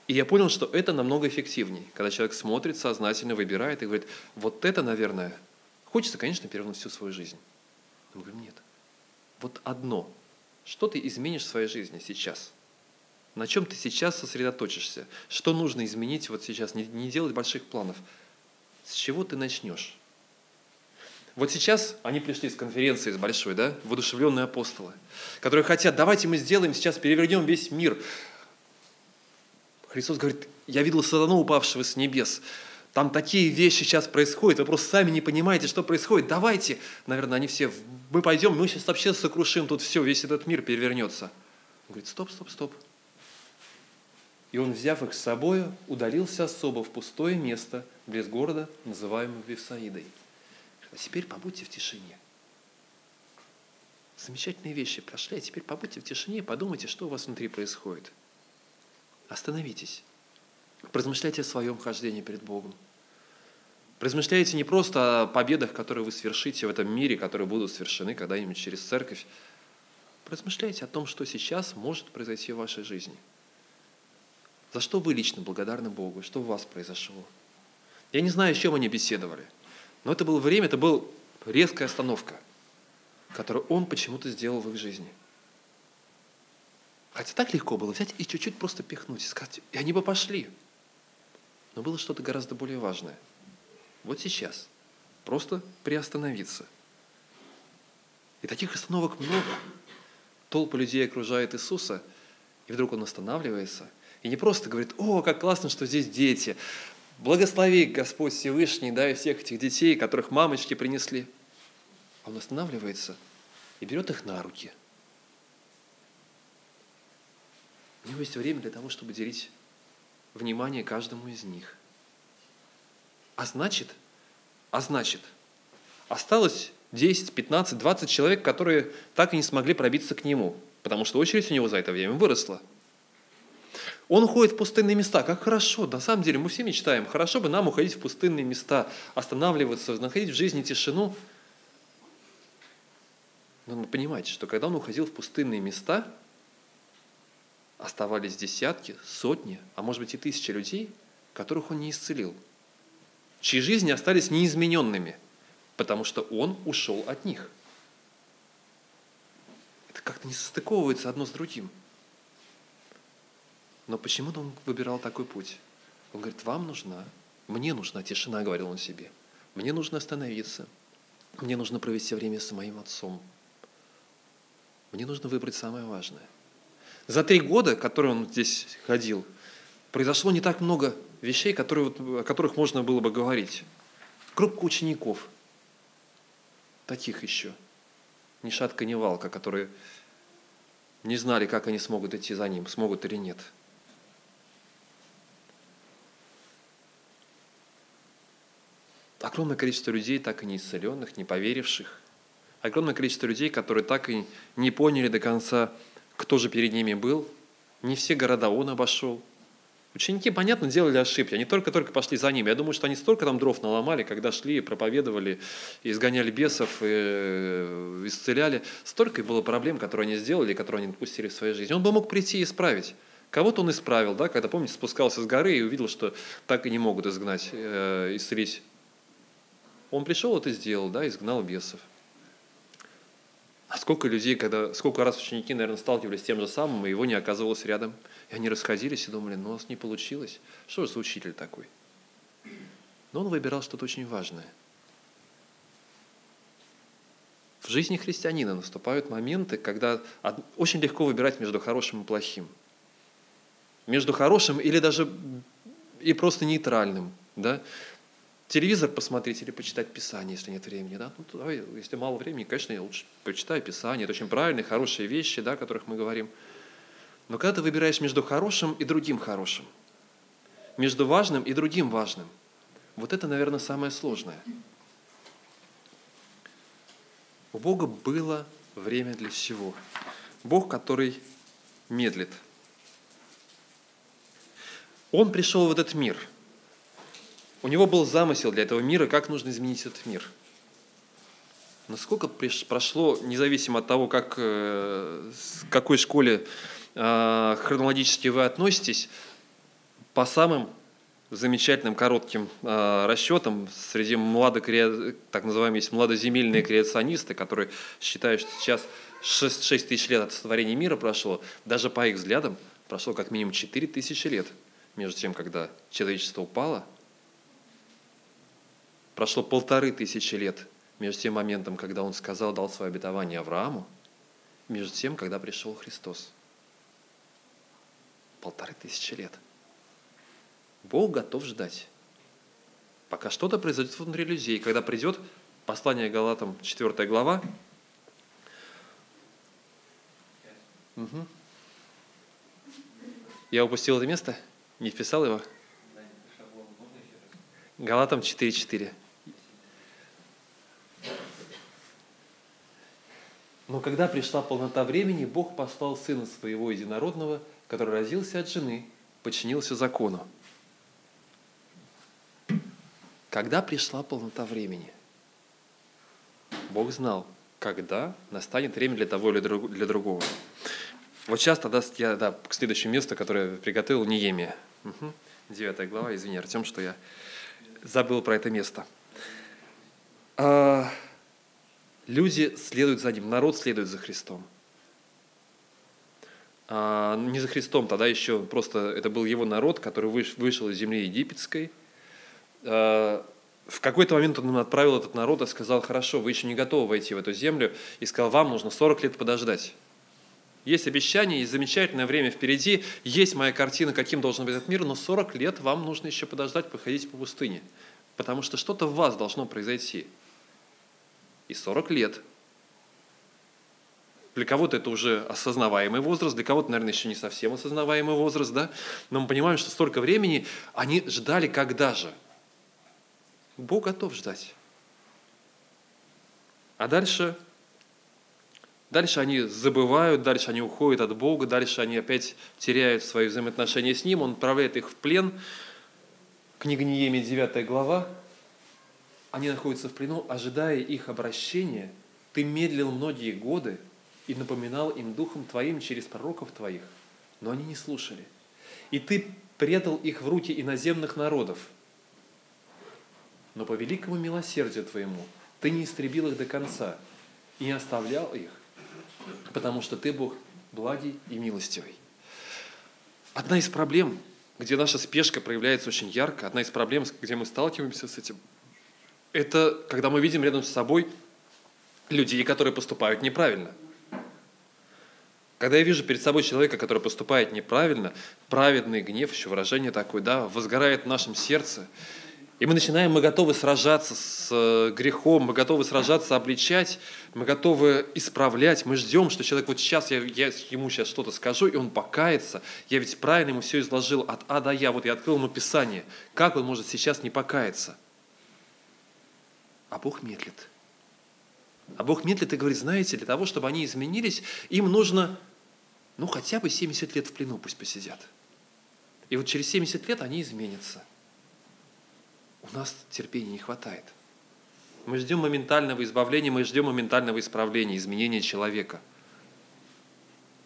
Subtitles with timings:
[0.07, 4.07] И я понял, что это намного эффективнее, когда человек смотрит, сознательно выбирает и говорит,
[4.37, 5.37] вот это, наверное,
[5.85, 7.37] хочется, конечно, перевернуть всю свою жизнь.
[8.15, 8.55] Мы говорим, нет.
[9.41, 10.09] Вот одно.
[10.65, 12.53] Что ты изменишь в своей жизни сейчас?
[13.35, 15.09] На чем ты сейчас сосредоточишься?
[15.29, 16.77] Что нужно изменить вот сейчас?
[16.77, 17.97] Не, не делать больших планов.
[18.85, 19.97] С чего ты начнешь?
[21.41, 24.93] Вот сейчас они пришли с конференции, с большой, да, воодушевленные апостолы,
[25.41, 27.97] которые хотят, давайте мы сделаем, сейчас перевернем весь мир.
[29.89, 32.43] Христос говорит, я видел сатану, упавшего с небес.
[32.93, 36.29] Там такие вещи сейчас происходят, вы просто сами не понимаете, что происходит.
[36.29, 36.77] Давайте,
[37.07, 37.73] наверное, они все,
[38.11, 41.31] мы пойдем, мы сейчас вообще сокрушим тут все, весь этот мир перевернется.
[41.89, 42.75] Он говорит, стоп, стоп, стоп.
[44.53, 50.05] И он, взяв их с собой, удалился особо в пустое место, близ города, называемого Вифсаидой.
[50.93, 52.19] А теперь побудьте в тишине.
[54.17, 58.13] Замечательные вещи прошли, а теперь побудьте в тишине и подумайте, что у вас внутри происходит.
[59.29, 60.03] Остановитесь.
[60.93, 62.75] Размышляйте о своем хождении перед Богом.
[64.01, 68.57] Размышляйте не просто о победах, которые вы совершите в этом мире, которые будут совершены когда-нибудь
[68.57, 69.27] через церковь.
[70.27, 73.17] Размышляйте о том, что сейчас может произойти в вашей жизни.
[74.73, 77.25] За что вы лично благодарны Богу, что у вас произошло.
[78.13, 79.47] Я не знаю, о чем они беседовали–
[80.05, 81.03] но это было время, это была
[81.47, 82.39] резкая остановка,
[83.33, 85.09] которую он почему-то сделал в их жизни.
[87.13, 90.49] Хотя так легко было взять и чуть-чуть просто пихнуть и сказать, и они бы пошли.
[91.75, 93.17] Но было что-то гораздо более важное.
[94.05, 94.69] Вот сейчас.
[95.25, 96.67] Просто приостановиться.
[98.43, 99.45] И таких остановок много.
[100.49, 102.03] Толпа людей окружает Иисуса,
[102.67, 103.89] и вдруг он останавливается
[104.23, 106.57] и не просто говорит, о, как классно, что здесь дети,
[107.21, 111.27] Благослови, Господь Всевышний, да, и всех этих детей, которых мамочки принесли.
[112.25, 113.15] Он останавливается
[113.81, 114.73] и берет их на руки.
[118.07, 119.51] У него есть время для того, чтобы делить
[120.33, 121.77] внимание каждому из них.
[123.37, 123.89] А значит,
[124.71, 125.21] а значит,
[126.09, 131.19] осталось 10, 15, 20 человек, которые так и не смогли пробиться к нему, потому что
[131.19, 132.63] очередь у него за это время выросла.
[134.11, 135.23] Он уходит в пустынные места.
[135.23, 135.87] Как хорошо.
[135.87, 137.07] На самом деле мы все мечтаем.
[137.07, 141.15] Хорошо бы нам уходить в пустынные места, останавливаться, находить в жизни тишину.
[143.67, 146.13] Но надо понимать, что когда он уходил в пустынные места,
[147.79, 150.91] оставались десятки, сотни, а может быть и тысячи людей,
[151.33, 152.35] которых он не исцелил,
[153.41, 155.17] чьи жизни остались неизмененными,
[155.77, 157.49] потому что он ушел от них.
[159.91, 161.71] Это как-то не состыковывается одно с другим–
[163.91, 165.59] но почему он выбирал такой путь?
[166.13, 167.05] Он говорит, вам нужна,
[167.49, 169.11] мне нужна тишина, говорил он себе.
[169.57, 170.69] Мне нужно остановиться.
[171.41, 173.21] Мне нужно провести время с моим отцом.
[174.93, 176.23] Мне нужно выбрать самое важное.
[177.09, 179.27] За три года, которые он здесь ходил,
[179.91, 183.65] произошло не так много вещей, которые, о которых можно было бы говорить.
[184.37, 185.29] Группа учеников,
[186.87, 187.53] таких еще,
[188.45, 189.69] ни шатка, ни валка, которые
[191.03, 193.39] не знали, как они смогут идти за ним, смогут или нет–
[199.21, 202.01] огромное количество людей, так и не исцеленных, не поверивших.
[202.63, 204.25] Огромное количество людей, которые так и
[204.57, 205.73] не поняли до конца,
[206.17, 207.27] кто же перед ними был.
[207.83, 209.23] Не все города он обошел.
[209.95, 211.35] Ученики, понятно, делали ошибки.
[211.35, 212.49] Они только-только пошли за ними.
[212.49, 215.41] Я думаю, что они столько там дров наломали, когда шли, проповедовали,
[215.83, 218.63] изгоняли бесов, э, исцеляли.
[218.85, 221.73] Столько было проблем, которые они сделали, которые они допустили в своей жизни.
[221.73, 222.95] Он бы мог прийти и исправить.
[223.31, 226.15] Кого-то он исправил, да, когда, помните, спускался с горы и увидел, что
[226.47, 228.63] так и не могут изгнать, э, исцелить
[229.91, 231.81] он пришел, это сделал, да, изгнал бесов.
[233.77, 237.15] Сколько людей, когда, сколько раз ученики, наверное, сталкивались с тем же самым, и его не
[237.15, 237.95] оказывалось рядом.
[238.31, 240.41] И они расходились и думали, ну у нас не получилось.
[240.67, 241.67] Что же за учитель такой?
[243.13, 244.47] Но он выбирал что-то очень важное.
[247.61, 250.01] В жизни христианина наступают моменты, когда
[250.57, 252.49] очень легко выбирать между хорошим и плохим.
[253.87, 255.09] Между хорошим или даже
[256.01, 257.13] и просто нейтральным.
[257.37, 257.63] Да?
[258.51, 260.97] Телевизор посмотреть или почитать Писание, если нет времени.
[260.97, 261.13] Да?
[261.17, 264.03] Ну, давай, если мало времени, конечно, я лучше почитаю Писание.
[264.07, 266.29] Это очень правильные, хорошие вещи, да, о которых мы говорим.
[267.29, 269.65] Но когда ты выбираешь между хорошим и другим хорошим,
[270.77, 272.27] между важным и другим важным,
[272.97, 274.43] вот это, наверное, самое сложное.
[277.53, 278.45] У Бога было
[278.75, 279.77] время для всего.
[280.43, 281.15] Бог, который
[281.89, 282.31] медлит.
[285.13, 286.17] Он пришел в этот мир.
[287.63, 290.25] У него был замысел для этого мира, как нужно изменить этот мир.
[291.89, 295.31] Насколько прошло, независимо от того, как, э,
[295.69, 296.47] к какой школе
[296.95, 299.09] э, хронологически вы относитесь,
[300.15, 300.71] по самым
[301.31, 304.61] замечательным коротким э, расчетам среди младо
[305.31, 308.87] так называемые есть младоземельные креационисты, которые считают, что сейчас
[309.23, 312.57] 6, 6 тысяч лет от сотворения мира прошло, даже по их взглядам
[312.89, 314.47] прошло как минимум 4 тысячи лет
[314.97, 316.85] между тем, когда человечество упало.
[319.15, 320.67] Прошло полторы тысячи лет
[320.99, 323.87] между тем моментом, когда он сказал, дал свое обетование Аврааму,
[324.69, 326.31] между тем, когда пришел Христос.
[328.41, 329.33] Полторы тысячи лет–
[330.85, 331.89] Бог готов ждать,
[333.09, 334.59] пока что-то произойдет внутри людей.
[334.59, 335.19] Когда придет
[335.67, 337.43] послание Галатам, 4 глава,
[340.97, 341.27] угу.
[343.51, 344.37] я упустил это место?
[344.79, 345.41] Не вписал его?
[347.81, 348.93] Галатам 4.4.
[353.69, 358.85] Но когда пришла полнота времени, Бог послал Сына Своего Единородного, который родился от жены,
[359.23, 360.29] подчинился закону.
[363.31, 364.93] Когда пришла полнота времени?
[366.73, 367.27] Бог знал,
[367.61, 370.23] когда настанет время для того или для другого.
[371.29, 374.55] Вот сейчас тогда я да, к следующему месту, которое приготовил, Неемия.
[374.85, 375.15] Угу.
[375.49, 376.95] Девятая глава, извини, Артем, что я
[377.83, 378.87] забыл про это место.
[380.37, 380.91] А,
[382.07, 384.43] люди следуют за ним, народ следует за Христом.
[386.69, 391.05] А, не за Христом, тогда еще просто это был его народ, который вышел из земли
[391.05, 391.71] египетской–
[392.63, 393.23] Э,
[393.67, 397.15] в какой-то момент он отправил этот народ и сказал, хорошо, вы еще не готовы войти
[397.15, 399.75] в эту землю, и сказал, вам нужно 40 лет подождать.
[400.65, 404.95] Есть обещание, есть замечательное время впереди, есть моя картина, каким должен быть этот мир, но
[404.95, 407.63] 40 лет вам нужно еще подождать, походить по пустыне,
[408.17, 410.07] потому что что-то в вас должно произойти.
[411.49, 412.21] И 40 лет.
[414.35, 418.71] Для кого-то это уже осознаваемый возраст, для кого-то, наверное, еще не совсем осознаваемый возраст, да?
[419.11, 422.13] но мы понимаем, что столько времени они ждали когда же–
[423.61, 424.55] Бог готов ждать.
[426.79, 427.37] А дальше,
[428.91, 434.05] дальше они забывают, дальше они уходят от Бога, дальше они опять теряют свои взаимоотношения с
[434.05, 435.33] Ним, Он отправляет их в плен.
[436.59, 438.09] Книга Неемия, 9 глава.
[439.31, 441.91] Они находятся в плену, ожидая их обращения.
[442.33, 443.79] Ты медлил многие годы
[444.27, 446.83] и напоминал им духом Твоим через пророков Твоих,
[447.41, 448.25] но они не слушали.
[448.91, 449.27] И Ты
[449.57, 451.59] предал их в руки иноземных народов–
[453.55, 455.27] но по великому милосердию Твоему
[455.61, 456.97] Ты не истребил их до конца
[457.59, 458.51] и не оставлял их,
[459.53, 460.35] потому что Ты Бог
[460.73, 461.95] благий и милостивый.
[463.35, 464.19] Одна из проблем,
[464.59, 468.37] где наша спешка проявляется очень ярко, одна из проблем, где мы сталкиваемся с этим,
[469.33, 471.07] это когда мы видим рядом с собой
[472.09, 473.71] людей, которые поступают неправильно.
[475.59, 478.15] Когда я вижу перед собой человека, который поступает неправильно,
[478.49, 481.87] праведный гнев, еще выражение такое, да, возгорает в нашем сердце,
[482.61, 486.99] и мы начинаем, мы готовы сражаться с э, грехом, мы готовы сражаться, обличать,
[487.33, 491.69] мы готовы исправлять, мы ждем, что человек вот сейчас, я, я ему сейчас что-то скажу,
[491.69, 492.61] и он покается.
[492.91, 496.05] Я ведь правильно ему все изложил от А до Я, вот я открыл ему Писание.
[496.35, 497.97] Как он может сейчас не покаяться?
[499.89, 500.69] А Бог медлит.
[501.97, 505.41] А Бог медлит и говорит, знаете, для того, чтобы они изменились, им нужно,
[506.19, 508.21] ну, хотя бы 70 лет в плену пусть посидят.
[509.31, 511.03] И вот через 70 лет они изменятся
[512.63, 514.05] у нас терпения не хватает.
[515.07, 519.01] Мы ждем моментального избавления, мы ждем моментального исправления, изменения человека.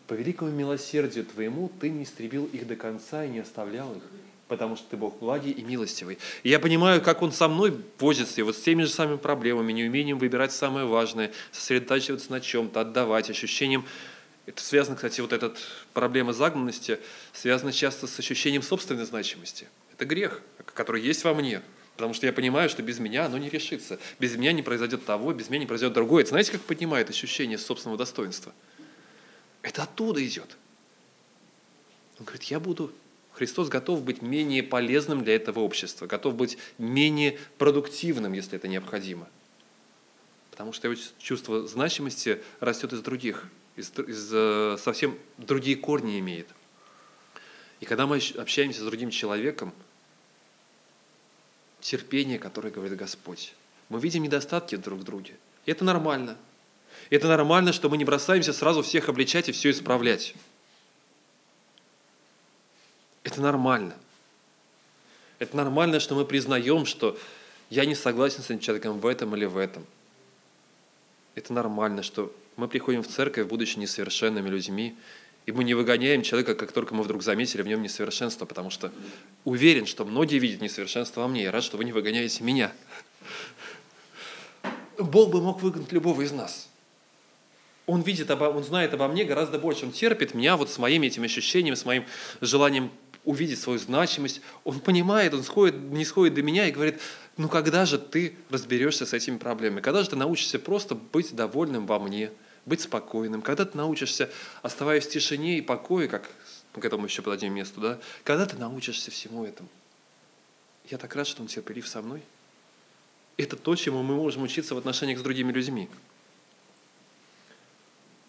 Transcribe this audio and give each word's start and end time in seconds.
По 0.07 0.15
великому 0.15 0.51
милосердию 0.51 1.25
Твоему 1.25 1.71
Ты 1.81 1.89
не 1.89 2.05
истребил 2.05 2.45
их 2.47 2.67
до 2.67 2.77
конца 2.77 3.25
и 3.25 3.29
не 3.29 3.39
оставлял 3.39 3.95
их, 3.95 4.03
потому 4.49 4.77
что 4.77 4.87
ты 4.91 4.97
Бог 4.97 5.19
благий 5.19 5.53
и 5.53 5.63
милостивый. 5.63 6.19
И 6.43 6.51
я 6.51 6.59
понимаю, 6.59 7.01
как 7.01 7.23
Он 7.23 7.33
со 7.33 7.49
мной 7.49 7.75
возится, 7.99 8.41
и 8.41 8.45
вот 8.45 8.57
с 8.57 8.61
теми 8.61 8.83
же 8.83 8.91
самыми 8.91 9.17
проблемами, 9.17 9.73
неумением 9.73 10.19
выбирать 10.19 10.53
самое 10.53 10.85
важное, 10.85 11.33
сосредотачиваться 11.53 12.31
на 12.33 12.41
чем-то, 12.41 12.81
отдавать, 12.81 13.31
ощущением 13.31 13.85
это 14.47 14.63
связано, 14.63 14.97
кстати, 14.97 15.21
вот 15.21 15.33
эта 15.33 15.55
проблема 15.95 16.33
загнанности 16.33 16.99
связана 17.33 17.73
часто 17.73 18.07
с 18.07 18.19
ощущением 18.19 18.63
собственной 18.63 19.07
значимости. 19.07 19.69
Это 19.93 20.05
грех, 20.05 20.43
который 20.75 21.01
есть 21.01 21.25
во 21.25 21.33
мне. 21.35 21.63
Потому 21.97 22.15
что 22.15 22.27
я 22.27 22.33
понимаю, 22.33 22.69
что 22.69 22.83
без 22.83 22.99
меня 22.99 23.27
оно 23.27 23.39
не 23.39 23.49
решится. 23.49 23.99
Без 24.19 24.37
меня 24.37 24.53
не 24.53 24.63
произойдет 24.63 25.05
того, 25.05 25.33
без 25.33 25.49
меня 25.49 25.61
не 25.61 25.67
произойдет 25.67 25.95
другое. 25.95 26.23
Это 26.23 26.31
знаете, 26.31 26.53
как 26.53 26.63
поднимает 26.63 27.09
ощущение 27.09 27.57
собственного 27.57 27.97
достоинства? 27.97 28.53
Это 29.63 29.85
оттуда 29.85 30.25
идет. 30.25 30.57
Он 32.19 32.25
говорит, 32.25 32.45
я 32.45 32.59
буду 32.61 32.93
Христос 33.35 33.69
готов 33.69 34.03
быть 34.03 34.23
менее 34.23 34.63
полезным 34.63 35.25
для 35.25 35.35
этого 35.35 35.61
общества, 35.61 36.07
готов 36.07 36.37
быть 36.37 36.57
менее 36.79 37.39
продуктивным, 37.59 38.33
если 38.33 38.57
это 38.57 38.69
необходимо. 38.69 39.29
Потому 40.53 40.73
что 40.73 40.89
его 40.89 41.01
чувство 41.19 41.67
значимости 41.67 42.41
растет 42.61 42.93
из 42.93 43.01
других, 43.01 43.45
из, 43.75 43.91
из, 43.99 44.31
э, 44.33 44.77
совсем 44.79 45.19
другие 45.37 45.77
корни 45.77 46.21
имеет. 46.21 46.47
И 47.81 47.87
когда 47.87 48.07
мы 48.07 48.21
общаемся 48.39 48.81
с 48.81 48.85
другим 48.85 49.11
человеком, 49.11 49.75
терпение, 51.85 52.39
которое 52.39 52.71
говорит 52.71 52.97
Господь, 52.97 53.53
мы 53.91 54.01
видим 54.01 54.23
недостатки 54.23 54.75
друг 54.77 55.01
в 55.01 55.05
друге. 55.05 55.37
И 55.67 55.71
это 55.71 55.85
нормально. 55.85 56.39
Это 57.11 57.29
нормально, 57.29 57.75
что 57.75 57.91
мы 57.91 57.99
не 57.99 58.07
бросаемся 58.07 58.55
сразу 58.55 58.83
всех 58.83 59.11
обличать 59.11 59.51
и 59.51 59.53
все 59.53 59.71
исправлять. 59.71 60.35
Это 63.23 63.43
нормально. 63.43 63.95
Это 65.39 65.57
нормально, 65.59 66.01
что 66.01 66.15
мы 66.15 66.25
признаем, 66.25 66.87
что 66.87 67.19
я 67.69 67.85
не 67.85 67.95
согласен 67.95 68.43
с 68.43 68.47
этим 68.47 68.61
человеком 68.61 68.99
в 68.99 69.07
этом 69.07 69.37
или 69.37 69.45
в 69.45 69.59
этом. 69.59 69.85
Это 71.35 71.53
нормально, 71.53 72.03
что 72.03 72.35
мы 72.57 72.67
приходим 72.67 73.03
в 73.03 73.09
церковь, 73.09 73.47
будучи 73.47 73.79
несовершенными 73.79 74.49
людьми, 74.49 74.97
и 75.47 75.53
мы 75.53 75.65
не 75.65 75.75
выгоняем 75.75 76.23
человека, 76.23 76.55
как 76.55 76.73
только 76.73 76.95
мы 76.95 77.03
вдруг 77.03 77.23
заметили 77.23 77.63
в 77.63 77.67
нем 77.67 77.83
несовершенство, 77.83 78.47
потому 78.47 78.71
что 78.71 78.91
уверен, 79.45 79.87
что 79.87 80.05
многие 80.05 80.39
видят 80.39 80.63
несовершенство 80.63 81.21
во 81.21 81.29
мне. 81.29 81.43
Я 81.43 81.53
рад, 81.53 81.63
что 81.63 81.77
вы 81.77 81.85
не 81.85 81.93
выгоняете 81.93 82.43
меня. 82.45 82.73
Бог 84.99 85.31
бы 85.31 85.43
мог 85.43 85.61
выгнать 85.61 85.93
любого 85.93 86.23
из 86.23 86.33
нас. 86.33 86.69
Он 87.87 88.01
видит, 88.01 88.31
он 88.31 88.65
знает 88.65 88.95
обо 88.95 89.09
мне 89.09 89.25
гораздо 89.25 89.59
больше. 89.59 89.85
Он 89.85 89.93
терпит 89.93 90.33
меня 90.33 90.57
вот 90.57 90.71
с 90.71 90.79
моим 90.79 91.03
этим 91.03 91.25
ощущением, 91.25 91.77
с 91.77 91.85
моим 91.85 92.07
желанием 92.41 92.91
увидеть 93.25 93.61
свою 93.61 93.79
значимость. 93.79 94.41
Он 94.65 94.81
понимает, 94.81 95.35
он 95.35 95.43
сходит, 95.43 95.77
не 95.77 96.07
сходит 96.07 96.35
до 96.35 96.43
меня 96.43 96.67
и 96.69 96.73
говорит, 96.73 97.01
ну 97.37 97.51
когда 97.51 97.85
же 97.85 97.99
ты 97.99 98.37
разберешься 98.49 99.05
с 99.05 99.13
этими 99.13 99.37
проблемами? 99.37 99.83
Когда 99.83 100.03
же 100.03 100.11
ты 100.11 100.17
научишься 100.17 100.59
просто 100.59 100.95
быть 100.95 101.35
довольным 101.35 101.87
во 101.87 101.99
мне, 101.99 102.31
быть 102.67 102.81
спокойным? 102.81 103.43
Когда 103.43 103.65
ты 103.65 103.77
научишься, 103.77 104.31
оставаясь 104.63 105.07
в 105.07 105.11
тишине 105.11 105.59
и 105.59 105.63
покое, 105.63 106.09
как 106.09 106.29
мы 106.75 106.83
к 106.83 106.85
этому 106.85 107.07
еще 107.07 107.23
подадим 107.23 107.55
месту, 107.55 107.81
да? 107.81 107.99
Когда 108.25 108.47
ты 108.47 108.57
научишься 108.57 109.11
всему 109.11 109.45
этому? 109.45 109.69
Я 110.91 110.99
так 110.99 111.15
рад, 111.17 111.27
что 111.27 111.43
он 111.43 111.49
терпелив 111.49 111.87
со 111.89 112.03
мной. 112.03 112.23
Это 113.37 113.57
то, 113.57 113.75
чему 113.75 114.03
мы 114.03 114.15
можем 114.17 114.43
учиться 114.43 114.75
в 114.75 114.79
отношениях 114.79 115.19
с 115.19 115.23
другими 115.23 115.53
людьми. 115.53 115.89